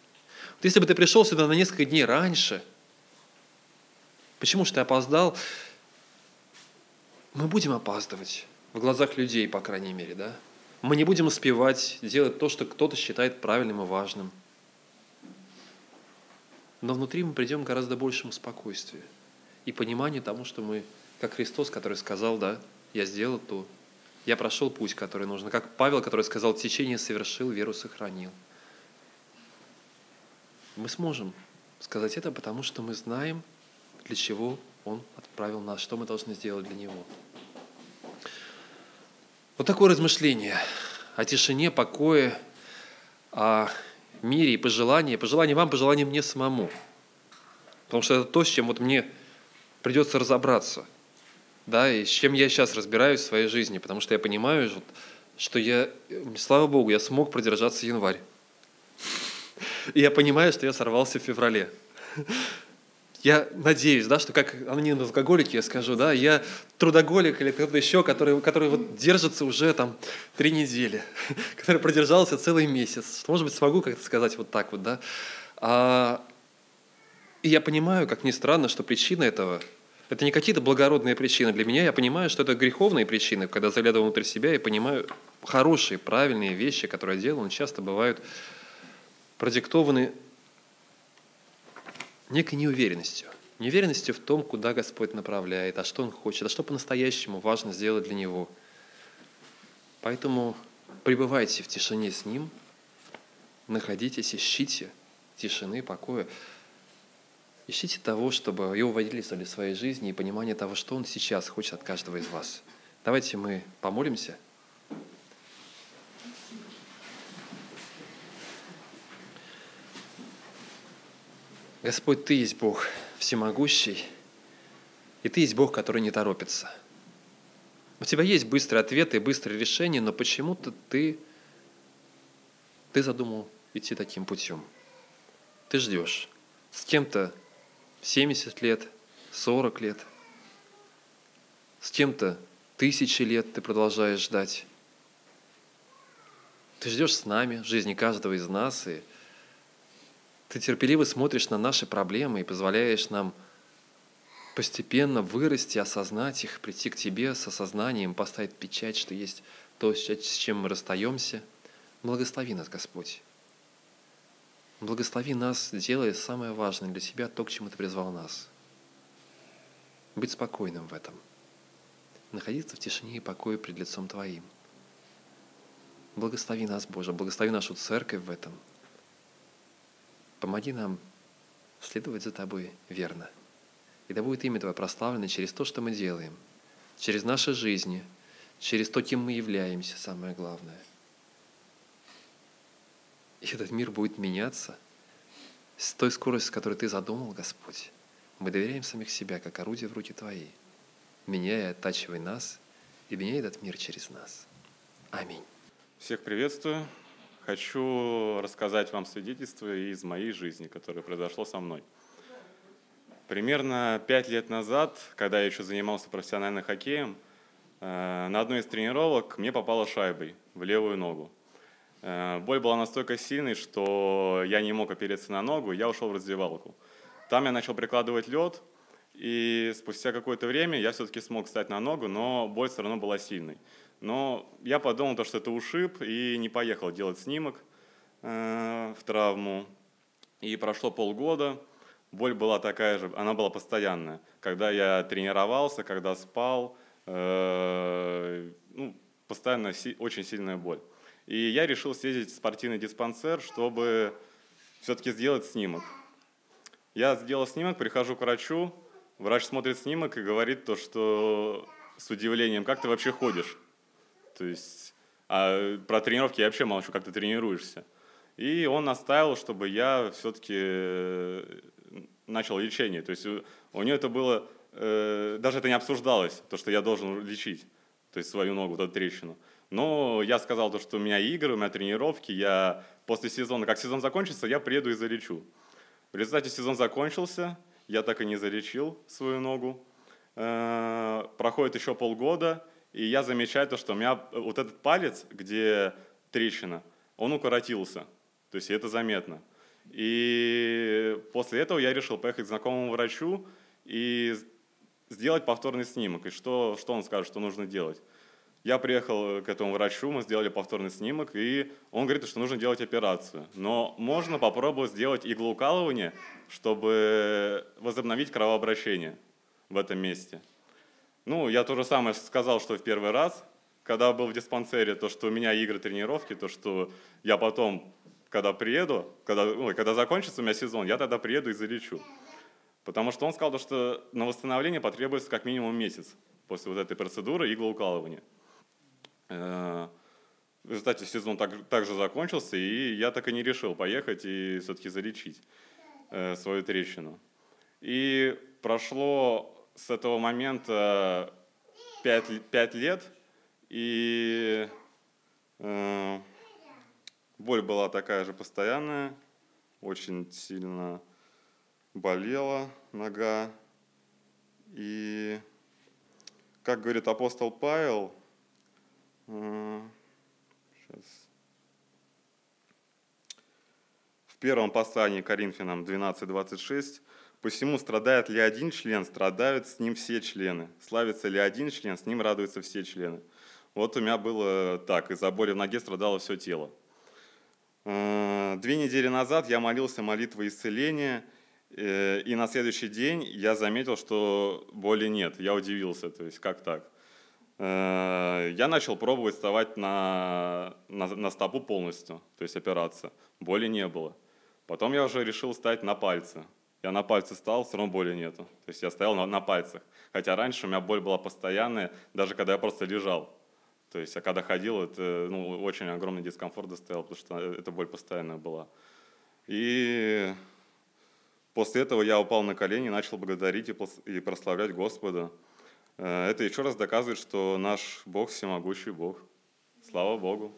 вот 0.55 0.63
если 0.63 0.79
бы 0.79 0.85
ты 0.85 0.95
пришел 0.95 1.25
сюда 1.25 1.47
на 1.47 1.53
несколько 1.53 1.83
дней 1.83 2.05
раньше, 2.05 2.63
почему 4.39 4.63
же 4.63 4.73
ты 4.73 4.79
опоздал? 4.79 5.37
Мы 7.33 7.47
будем 7.47 7.73
опаздывать 7.73 8.45
в 8.71 8.79
глазах 8.79 9.17
людей, 9.17 9.49
по 9.49 9.59
крайней 9.59 9.91
мере, 9.91 10.15
да? 10.15 10.33
Мы 10.81 10.95
не 10.95 11.03
будем 11.03 11.27
успевать 11.27 11.99
делать 12.01 12.39
то, 12.39 12.49
что 12.49 12.65
кто-то 12.65 12.95
считает 12.95 13.41
правильным 13.41 13.81
и 13.81 13.85
важным. 13.85 14.31
Но 16.81 16.93
внутри 16.95 17.23
мы 17.23 17.33
придем 17.33 17.63
к 17.63 17.67
гораздо 17.67 17.95
большему 17.95 18.31
спокойствию 18.31 19.03
и 19.65 19.71
пониманию 19.71 20.23
тому, 20.23 20.45
что 20.45 20.61
мы, 20.61 20.83
как 21.19 21.33
Христос, 21.33 21.69
который 21.69 21.97
сказал, 21.97 22.37
да, 22.37 22.59
я 22.93 23.05
сделал 23.05 23.37
то, 23.37 23.67
я 24.25 24.35
прошел 24.35 24.71
путь, 24.71 24.95
который 24.95 25.27
нужно, 25.27 25.51
как 25.51 25.75
Павел, 25.75 26.01
который 26.01 26.23
сказал, 26.23 26.53
течение 26.53 26.97
совершил, 26.97 27.49
веру 27.51 27.73
сохранил– 27.73 28.31
мы 30.75 30.87
сможем 30.89 31.33
сказать 31.79 32.17
это, 32.17 32.31
потому 32.31 32.63
что 32.63 32.81
мы 32.81 32.93
знаем, 32.93 33.43
для 34.05 34.15
чего 34.15 34.57
Он 34.85 35.01
отправил 35.17 35.59
нас, 35.59 35.79
что 35.81 35.97
мы 35.97 36.05
должны 36.05 36.33
сделать 36.33 36.65
для 36.65 36.75
Него. 36.75 37.05
Вот 39.61 39.67
такое 39.67 39.91
размышление 39.91 40.57
о 41.15 41.23
тишине, 41.23 41.69
покое, 41.69 42.35
о 43.31 43.69
мире 44.23 44.55
и 44.55 44.57
пожелании. 44.57 45.17
Пожелание 45.17 45.55
вам, 45.55 45.69
пожелание 45.69 46.03
мне 46.03 46.23
самому. 46.23 46.67
Потому 47.85 48.01
что 48.01 48.15
это 48.15 48.23
то, 48.23 48.43
с 48.43 48.47
чем 48.47 48.65
вот 48.65 48.79
мне 48.79 49.05
придется 49.83 50.17
разобраться. 50.17 50.83
Да, 51.67 51.93
и 51.93 52.05
с 52.05 52.09
чем 52.09 52.33
я 52.33 52.49
сейчас 52.49 52.73
разбираюсь 52.73 53.19
в 53.19 53.25
своей 53.25 53.47
жизни. 53.47 53.77
Потому 53.77 54.01
что 54.01 54.15
я 54.15 54.19
понимаю, 54.19 54.71
что 55.37 55.59
я, 55.59 55.91
слава 56.37 56.65
Богу, 56.65 56.89
я 56.89 56.99
смог 56.99 57.29
продержаться 57.29 57.85
январь. 57.85 58.19
И 59.93 59.99
я 59.99 60.09
понимаю, 60.09 60.51
что 60.53 60.65
я 60.65 60.73
сорвался 60.73 61.19
в 61.19 61.21
феврале. 61.21 61.69
Я 63.23 63.47
надеюсь, 63.53 64.07
да, 64.07 64.17
что 64.17 64.33
как 64.33 64.55
анонимный 64.67 65.05
алкоголик, 65.05 65.53
я 65.53 65.61
скажу, 65.61 65.95
да, 65.95 66.11
я 66.11 66.41
трудоголик 66.79 67.39
или 67.39 67.51
кто-то 67.51 67.77
еще, 67.77 68.01
который, 68.01 68.41
который 68.41 68.69
вот 68.69 68.95
держится 68.95 69.45
уже 69.45 69.73
там 69.73 69.95
три 70.35 70.51
недели, 70.51 71.03
который 71.55 71.79
продержался 71.79 72.37
целый 72.37 72.65
месяц. 72.65 73.19
Что, 73.19 73.31
может 73.31 73.45
быть, 73.45 73.53
смогу 73.53 73.81
как-то 73.81 74.03
сказать 74.03 74.37
вот 74.37 74.49
так 74.49 74.71
вот, 74.71 74.81
да. 74.81 74.99
А, 75.57 76.25
и 77.43 77.49
я 77.49 77.61
понимаю, 77.61 78.07
как 78.07 78.23
ни 78.23 78.31
странно, 78.31 78.67
что 78.67 78.81
причина 78.81 79.23
этого 79.23 79.61
это 80.09 80.25
не 80.25 80.31
какие-то 80.31 80.59
благородные 80.59 81.15
причины. 81.15 81.53
Для 81.53 81.63
меня 81.63 81.83
я 81.83 81.93
понимаю, 81.93 82.29
что 82.29 82.43
это 82.43 82.53
греховные 82.53 83.05
причины, 83.05 83.47
когда 83.47 83.69
заглядываю 83.69 84.05
внутрь 84.05 84.23
себя 84.23 84.53
и 84.53 84.57
понимаю 84.57 85.07
хорошие, 85.45 85.97
правильные 85.97 86.53
вещи, 86.53 86.87
которые 86.87 87.15
я 87.15 87.21
делаю, 87.21 87.49
часто 87.49 87.81
бывают 87.81 88.21
продиктованы 89.37 90.11
некой 92.31 92.57
неуверенностью. 92.57 93.29
Неуверенностью 93.59 94.15
в 94.15 94.19
том, 94.19 94.43
куда 94.43 94.73
Господь 94.73 95.13
направляет, 95.13 95.77
а 95.77 95.83
что 95.83 96.03
Он 96.03 96.11
хочет, 96.11 96.43
а 96.47 96.49
что 96.49 96.63
по-настоящему 96.63 97.39
важно 97.39 97.73
сделать 97.73 98.05
для 98.05 98.15
Него. 98.15 98.49
Поэтому 100.01 100.55
пребывайте 101.03 101.61
в 101.61 101.67
тишине 101.67 102.11
с 102.11 102.25
Ним, 102.25 102.49
находитесь, 103.67 104.33
ищите 104.33 104.89
тишины, 105.37 105.83
покоя. 105.83 106.27
Ищите 107.67 107.99
того, 108.03 108.31
чтобы 108.31 108.75
Его 108.75 108.91
водительствовали 108.91 109.43
в 109.43 109.49
своей 109.49 109.75
жизни 109.75 110.09
и 110.09 110.13
понимание 110.13 110.55
того, 110.55 110.73
что 110.73 110.95
Он 110.95 111.05
сейчас 111.05 111.47
хочет 111.47 111.73
от 111.73 111.83
каждого 111.83 112.17
из 112.17 112.27
вас. 112.27 112.63
Давайте 113.05 113.37
мы 113.37 113.63
помолимся– 113.81 114.37
Господь, 121.83 122.25
Ты 122.25 122.35
есть 122.35 122.57
Бог 122.57 122.85
всемогущий, 123.17 124.05
и 125.23 125.29
Ты 125.29 125.41
есть 125.41 125.55
Бог, 125.55 125.71
который 125.73 126.01
не 126.01 126.11
торопится. 126.11 126.73
У 127.99 128.05
Тебя 128.05 128.23
есть 128.23 128.45
быстрые 128.45 128.81
ответы 128.81 129.17
и 129.17 129.19
быстрые 129.19 129.59
решения, 129.59 130.01
но 130.01 130.13
почему-то 130.13 130.73
Ты, 130.89 131.17
ты 132.93 133.01
задумал 133.01 133.49
идти 133.73 133.95
таким 133.95 134.25
путем. 134.25 134.63
Ты 135.69 135.79
ждешь. 135.79 136.29
С 136.71 136.85
кем-то 136.85 137.33
70 138.01 138.61
лет, 138.61 138.87
40 139.31 139.81
лет, 139.81 140.05
с 141.79 141.89
кем-то 141.89 142.37
тысячи 142.77 143.23
лет 143.23 143.53
ты 143.53 143.61
продолжаешь 143.61 144.19
ждать. 144.19 144.65
Ты 146.79 146.89
ждешь 146.89 147.15
с 147.15 147.25
нами, 147.25 147.57
в 147.57 147.65
жизни 147.65 147.93
каждого 147.93 148.33
из 148.33 148.47
нас, 148.47 148.87
и 148.87 149.01
ты 150.51 150.59
терпеливо 150.59 151.05
смотришь 151.05 151.49
на 151.49 151.57
наши 151.57 151.85
проблемы 151.85 152.41
и 152.41 152.43
позволяешь 152.43 153.09
нам 153.09 153.33
постепенно 154.53 155.21
вырасти, 155.21 155.77
осознать 155.77 156.43
их, 156.43 156.59
прийти 156.59 156.89
к 156.89 156.97
Тебе 156.97 157.33
с 157.35 157.47
осознанием, 157.47 158.13
поставить 158.13 158.53
печать, 158.53 158.97
что 158.97 159.13
есть 159.13 159.43
то, 159.79 159.93
с 159.95 160.35
чем 160.35 160.57
мы 160.57 160.67
расстаемся. 160.67 161.41
Благослови 162.03 162.53
нас, 162.53 162.67
Господь. 162.67 163.21
Благослови 164.81 165.35
нас, 165.35 165.69
делая 165.71 166.13
самое 166.13 166.51
важное 166.51 166.89
для 166.89 166.99
Тебя, 166.99 167.29
то, 167.29 167.45
к 167.45 167.49
чему 167.49 167.69
Ты 167.69 167.77
призвал 167.77 168.11
нас. 168.11 168.49
Быть 170.17 170.31
спокойным 170.31 170.85
в 170.85 170.93
этом. 170.93 171.13
Находиться 172.33 172.75
в 172.75 172.79
тишине 172.79 173.15
и 173.15 173.19
покое 173.21 173.57
пред 173.57 173.79
лицом 173.79 174.09
Твоим. 174.09 174.43
Благослови 176.17 176.67
нас, 176.67 176.85
Боже, 176.87 177.13
благослови 177.13 177.51
нашу 177.51 177.73
церковь 177.73 178.23
в 178.23 178.29
этом– 178.29 178.51
Помоги 180.41 180.73
нам 180.73 180.97
следовать 181.79 182.23
за 182.23 182.31
Тобой 182.31 182.71
верно. 182.89 183.29
И 184.07 184.13
да 184.13 184.23
будет 184.23 184.43
имя 184.43 184.59
Твое 184.59 184.73
прославлено 184.73 185.27
через 185.27 185.53
то, 185.53 185.63
что 185.63 185.81
мы 185.81 185.91
делаем, 185.91 186.35
через 186.97 187.23
наши 187.23 187.53
жизни, 187.53 188.03
через 188.59 188.89
то, 188.89 189.01
кем 189.01 189.21
мы 189.21 189.33
являемся, 189.33 189.97
самое 189.97 190.33
главное. 190.33 190.81
И 193.39 193.45
этот 193.45 193.71
мир 193.71 193.91
будет 193.91 194.17
меняться 194.17 194.77
с 195.77 195.93
той 195.93 196.11
скоростью, 196.11 196.47
с 196.47 196.51
которой 196.51 196.73
Ты 196.73 196.89
задумал, 196.89 197.31
Господь. 197.31 197.91
Мы 198.39 198.49
доверяем 198.49 198.81
самих 198.81 199.11
себя, 199.11 199.39
как 199.39 199.59
орудие 199.59 199.89
в 199.89 199.93
руки 199.93 200.11
Твои, 200.11 200.47
меняя, 201.27 201.71
оттачивай 201.71 202.19
нас 202.19 202.59
и 203.09 203.15
меняй 203.15 203.39
этот 203.39 203.61
мир 203.61 203.77
через 203.77 204.09
нас. 204.09 204.47
Аминь. 205.11 205.43
Всех 205.99 206.23
приветствую. 206.23 206.87
Хочу 207.45 208.39
рассказать 208.39 208.93
вам 208.93 209.07
свидетельство 209.07 209.75
из 209.75 210.03
моей 210.03 210.31
жизни, 210.31 210.67
которое 210.67 211.01
произошло 211.01 211.43
со 211.43 211.59
мной. 211.59 211.83
Примерно 213.27 213.99
пять 214.05 214.29
лет 214.29 214.49
назад, 214.49 214.99
когда 215.15 215.39
я 215.39 215.47
еще 215.47 215.63
занимался 215.63 216.07
профессиональным 216.09 216.63
хоккеем, 216.63 217.17
э, 217.79 218.27
на 218.29 218.39
одной 218.41 218.59
из 218.59 218.67
тренировок 218.67 219.39
мне 219.39 219.51
попала 219.51 219.87
шайбой 219.87 220.35
в 220.53 220.61
левую 220.61 220.97
ногу. 220.97 221.31
Э, 222.03 222.37
боль 222.39 222.59
была 222.59 222.77
настолько 222.77 223.17
сильной, 223.17 223.55
что 223.55 224.43
я 224.45 224.61
не 224.61 224.71
мог 224.71 224.91
опереться 224.91 225.31
на 225.31 225.41
ногу, 225.41 225.71
я 225.71 225.89
ушел 225.89 226.09
в 226.09 226.13
раздевалку. 226.13 226.75
Там 227.27 227.45
я 227.45 227.51
начал 227.51 227.73
прикладывать 227.73 228.27
лед, 228.27 228.61
и 229.15 229.73
спустя 229.75 230.11
какое-то 230.11 230.45
время 230.45 230.79
я 230.79 230.91
все-таки 230.91 231.21
смог 231.21 231.47
встать 231.47 231.69
на 231.69 231.79
ногу, 231.79 232.07
но 232.07 232.47
боль 232.47 232.69
все 232.69 232.83
равно 232.83 232.97
была 232.97 233.17
сильной. 233.17 233.57
Но 234.01 234.51
я 234.63 234.79
подумал, 234.79 235.15
то, 235.15 235.23
что 235.23 235.37
это 235.37 235.51
ушиб, 235.51 236.01
и 236.01 236.35
не 236.37 236.49
поехал 236.49 236.91
делать 236.91 237.19
снимок 237.19 237.63
э, 238.23 238.95
в 238.97 239.03
травму. 239.03 239.67
И 240.41 240.55
прошло 240.55 240.89
полгода, 240.89 241.61
боль 242.11 242.33
была 242.33 242.59
такая 242.59 242.97
же, 242.97 243.11
она 243.15 243.35
была 243.35 243.51
постоянная. 243.51 244.19
Когда 244.39 244.71
я 244.71 245.03
тренировался, 245.03 245.83
когда 245.83 246.15
спал, 246.15 246.75
э, 247.05 248.51
ну, 248.71 248.97
постоянно 249.27 249.71
очень 249.99 250.23
сильная 250.23 250.57
боль. 250.57 250.81
И 251.27 251.37
я 251.37 251.67
решил 251.67 251.93
съездить 251.93 252.33
в 252.33 252.35
спортивный 252.35 252.79
диспансер, 252.79 253.39
чтобы 253.39 254.15
все-таки 254.81 255.11
сделать 255.11 255.45
снимок. 255.45 255.83
Я 256.95 257.15
сделал 257.15 257.45
снимок, 257.45 257.77
прихожу 257.77 258.15
к 258.15 258.21
врачу, 258.21 258.73
врач 259.19 259.45
смотрит 259.45 259.77
снимок 259.77 260.17
и 260.17 260.23
говорит 260.23 260.65
то, 260.65 260.75
что 260.75 261.69
с 261.97 262.09
удивлением, 262.09 262.65
как 262.65 262.81
ты 262.81 262.89
вообще 262.89 263.11
ходишь? 263.11 263.57
То 264.41 264.47
есть, 264.47 264.95
а 265.29 265.77
про 265.87 266.01
тренировки 266.01 266.41
я 266.41 266.47
вообще 266.47 266.65
молчу, 266.65 266.91
как 266.91 267.03
ты 267.03 267.11
тренируешься. 267.11 267.85
И 268.37 268.65
он 268.65 268.85
настаивал, 268.85 269.37
чтобы 269.37 269.69
я 269.69 270.09
все-таки 270.15 270.55
э, 270.57 271.59
начал 272.25 272.57
лечение. 272.57 273.03
То 273.03 273.11
есть 273.11 273.27
у, 273.27 273.83
него 273.83 273.95
это 273.95 274.09
было, 274.09 274.49
э, 274.71 275.37
даже 275.39 275.59
это 275.59 275.67
не 275.67 275.75
обсуждалось, 275.75 276.41
то, 276.49 276.57
что 276.57 276.71
я 276.71 276.81
должен 276.81 277.23
лечить, 277.23 277.67
то 278.11 278.17
есть 278.17 278.31
свою 278.31 278.55
ногу, 278.55 278.77
вот 278.77 278.83
эту 278.83 278.93
трещину. 278.93 279.37
Но 279.69 280.23
я 280.23 280.39
сказал 280.39 280.71
то, 280.71 280.79
что 280.79 280.97
у 280.97 280.99
меня 280.99 281.19
игры, 281.19 281.53
у 281.53 281.57
меня 281.57 281.69
тренировки, 281.69 282.31
я 282.31 282.83
после 283.05 283.29
сезона, 283.29 283.67
как 283.67 283.77
сезон 283.77 284.01
закончится, 284.01 284.47
я 284.47 284.59
приеду 284.59 284.89
и 284.89 284.93
залечу. 284.93 285.43
В 286.13 286.17
результате 286.17 286.49
сезон 286.49 286.75
закончился, 286.75 287.59
я 287.87 288.01
так 288.01 288.21
и 288.21 288.25
не 288.25 288.37
залечил 288.37 288.97
свою 289.05 289.39
ногу. 289.39 289.85
Э, 290.35 291.25
проходит 291.37 291.75
еще 291.75 291.93
полгода, 291.93 292.65
и 292.93 293.05
я 293.05 293.23
замечаю 293.23 293.67
то, 293.67 293.77
что 293.77 293.93
у 293.93 293.95
меня 293.95 294.19
вот 294.31 294.57
этот 294.57 294.81
палец, 294.81 295.25
где 295.29 295.93
трещина, 296.31 296.83
он 297.17 297.31
укоротился. 297.33 298.05
То 298.49 298.55
есть 298.55 298.69
это 298.69 298.89
заметно. 298.89 299.41
И 299.91 301.17
после 301.33 301.61
этого 301.61 301.79
я 301.79 301.93
решил 301.93 302.17
поехать 302.17 302.45
к 302.45 302.47
знакомому 302.47 302.91
врачу 302.91 303.47
и 303.85 304.35
сделать 305.09 305.45
повторный 305.45 305.85
снимок. 305.85 306.25
И 306.25 306.29
что, 306.29 306.77
что 306.79 306.93
он 306.93 307.03
скажет, 307.03 307.27
что 307.27 307.39
нужно 307.39 307.65
делать. 307.65 308.01
Я 308.63 308.77
приехал 308.77 309.41
к 309.41 309.49
этому 309.49 309.73
врачу, 309.73 310.11
мы 310.11 310.21
сделали 310.21 310.47
повторный 310.49 310.91
снимок, 310.91 311.31
и 311.33 311.71
он 311.89 312.05
говорит, 312.05 312.27
что 312.27 312.39
нужно 312.39 312.57
делать 312.57 312.79
операцию. 312.79 313.47
Но 313.55 313.95
можно 313.97 314.37
попробовать 314.37 314.91
сделать 314.91 315.25
иглоукалывание, 315.25 316.13
чтобы 316.47 317.65
возобновить 317.79 318.29
кровообращение 318.29 319.17
в 319.69 319.77
этом 319.77 319.97
месте. 319.97 320.41
Ну, 321.25 321.49
я 321.49 321.63
то 321.63 321.75
же 321.75 321.83
самое 321.83 322.15
сказал, 322.15 322.59
что 322.59 322.77
в 322.77 322.83
первый 322.83 323.11
раз, 323.11 323.45
когда 323.83 324.11
был 324.11 324.27
в 324.27 324.33
диспансере, 324.33 324.95
то, 324.95 325.09
что 325.09 325.27
у 325.27 325.29
меня 325.29 325.53
игры, 325.53 325.79
тренировки, 325.79 326.35
то, 326.35 326.47
что 326.47 326.91
я 327.23 327.37
потом, 327.37 327.93
когда 328.29 328.53
приеду, 328.53 329.13
когда, 329.23 329.43
ой, 329.43 329.75
когда 329.75 329.93
закончится 329.93 330.41
у 330.41 330.43
меня 330.43 330.53
сезон, 330.53 330.87
я 330.87 330.97
тогда 330.97 331.19
приеду 331.19 331.49
и 331.49 331.53
залечу. 331.53 332.01
Потому 332.83 333.11
что 333.11 333.27
он 333.27 333.33
сказал, 333.33 333.59
что 333.59 334.07
на 334.11 334.25
восстановление 334.25 334.81
потребуется 334.81 335.29
как 335.29 335.45
минимум 335.45 335.75
месяц 335.75 336.15
после 336.47 336.71
вот 336.71 336.79
этой 336.79 336.97
процедуры 336.97 337.53
иглоукалывания. 337.53 338.23
Э, 339.29 339.87
в 340.63 340.69
результате 340.69 341.05
сезон 341.05 341.37
так, 341.37 341.65
также 341.69 341.93
закончился, 341.95 342.57
и 342.57 342.93
я 342.93 343.11
так 343.11 343.27
и 343.27 343.33
не 343.33 343.43
решил 343.43 343.75
поехать 343.75 344.25
и 344.25 344.59
все-таки 344.59 344.89
залечить 344.89 345.41
э, 346.09 346.35
свою 346.35 346.63
трещину. 346.63 347.19
И 347.81 348.37
прошло 348.61 349.60
с 349.81 349.89
этого 349.89 350.19
момента 350.19 351.33
5, 352.03 352.41
5 352.51 352.73
лет, 352.75 353.11
и 353.69 354.69
э, 355.57 356.19
боль 357.39 357.61
была 357.63 357.89
такая 357.89 358.23
же 358.23 358.31
постоянная, 358.31 359.15
очень 359.81 360.31
сильно 360.31 361.01
болела 361.95 362.69
нога. 362.91 363.51
И, 364.73 365.39
как 366.63 366.81
говорит 366.81 367.07
апостол 367.07 367.49
Павел, 367.49 368.13
Сейчас. 370.91 371.27
В 374.27 374.35
первом 374.37 374.71
послании 374.71 375.21
Коринфянам 375.21 375.85
12.26 375.85 377.01
«Посему 377.41 377.77
страдает 377.77 378.29
ли 378.29 378.39
один 378.39 378.71
член, 378.71 379.03
страдают 379.05 379.67
с 379.67 379.79
ним 379.79 379.95
все 379.95 380.21
члены. 380.21 380.69
Славится 380.79 381.27
ли 381.27 381.39
один 381.39 381.69
член, 381.69 381.97
с 381.97 382.05
ним 382.05 382.21
радуются 382.21 382.61
все 382.61 382.83
члены». 382.83 383.21
Вот 383.73 383.95
у 383.95 384.01
меня 384.01 384.17
было 384.17 384.77
так, 384.79 385.11
из-за 385.11 385.31
боли 385.31 385.51
в 385.51 385.55
ноге 385.55 385.79
страдало 385.79 386.19
все 386.19 386.35
тело. 386.35 386.71
Э, 387.85 388.57
две 388.57 388.75
недели 388.77 389.07
назад 389.07 389.49
я 389.49 389.59
молился 389.59 390.03
молитвой 390.03 390.49
исцеления, 390.49 391.23
э, 391.69 392.21
и 392.21 392.35
на 392.35 392.47
следующий 392.47 392.89
день 392.89 393.23
я 393.23 393.55
заметил, 393.55 393.95
что 393.95 394.67
боли 394.73 395.07
нет. 395.07 395.39
Я 395.39 395.53
удивился, 395.53 396.09
то 396.09 396.25
есть 396.25 396.39
как 396.39 396.61
так? 396.61 396.89
Э, 397.57 398.51
я 398.55 398.67
начал 398.67 398.97
пробовать 398.97 399.35
вставать 399.35 399.77
на, 399.77 400.75
на, 400.89 401.07
на 401.07 401.31
стопу 401.31 401.61
полностью, 401.61 402.21
то 402.37 402.43
есть 402.43 402.55
опираться. 402.55 403.13
Боли 403.39 403.67
не 403.67 403.87
было. 403.87 404.15
Потом 404.67 404.93
я 404.93 405.05
уже 405.05 405.23
решил 405.23 405.53
встать 405.53 405.81
на 405.81 405.95
пальцы. 405.95 406.43
Я 406.83 406.91
на 406.91 407.03
пальцы 407.03 407.35
стал, 407.35 407.63
все 407.63 407.77
равно 407.77 407.91
боли 407.91 408.15
нету. 408.15 408.43
То 408.65 408.69
есть 408.69 408.81
я 408.81 408.89
стоял 408.89 409.13
на, 409.15 409.25
на 409.25 409.39
пальцах. 409.39 409.83
Хотя 410.13 410.35
раньше 410.35 410.65
у 410.65 410.69
меня 410.69 410.81
боль 410.81 410.99
была 410.99 411.17
постоянная, 411.17 411.91
даже 412.13 412.33
когда 412.33 412.53
я 412.53 412.57
просто 412.57 412.85
лежал. 412.85 413.37
То 413.91 413.99
есть, 413.99 414.15
а 414.15 414.21
когда 414.21 414.41
ходил, 414.41 414.81
это 414.81 415.27
ну, 415.29 415.61
очень 415.61 415.87
огромный 415.87 416.21
дискомфорт 416.21 416.69
доставил, 416.69 417.03
потому 417.03 417.19
что 417.19 417.39
эта 417.39 417.71
боль 417.71 417.87
постоянная 417.87 418.37
была. 418.37 418.67
И 419.47 420.33
после 421.53 421.81
этого 421.81 422.01
я 422.01 422.19
упал 422.19 422.41
на 422.41 422.55
колени, 422.55 422.89
начал 422.89 423.17
благодарить 423.17 423.69
и 423.69 424.19
прославлять 424.21 424.73
Господа. 424.73 425.29
Э, 425.97 426.29
это 426.29 426.43
еще 426.43 426.61
раз 426.61 426.75
доказывает, 426.75 427.19
что 427.19 427.57
наш 427.59 428.01
Бог 428.05 428.29
всемогущий 428.29 428.91
Бог. 428.91 429.19
Слава 429.83 430.17
Богу. 430.17 430.57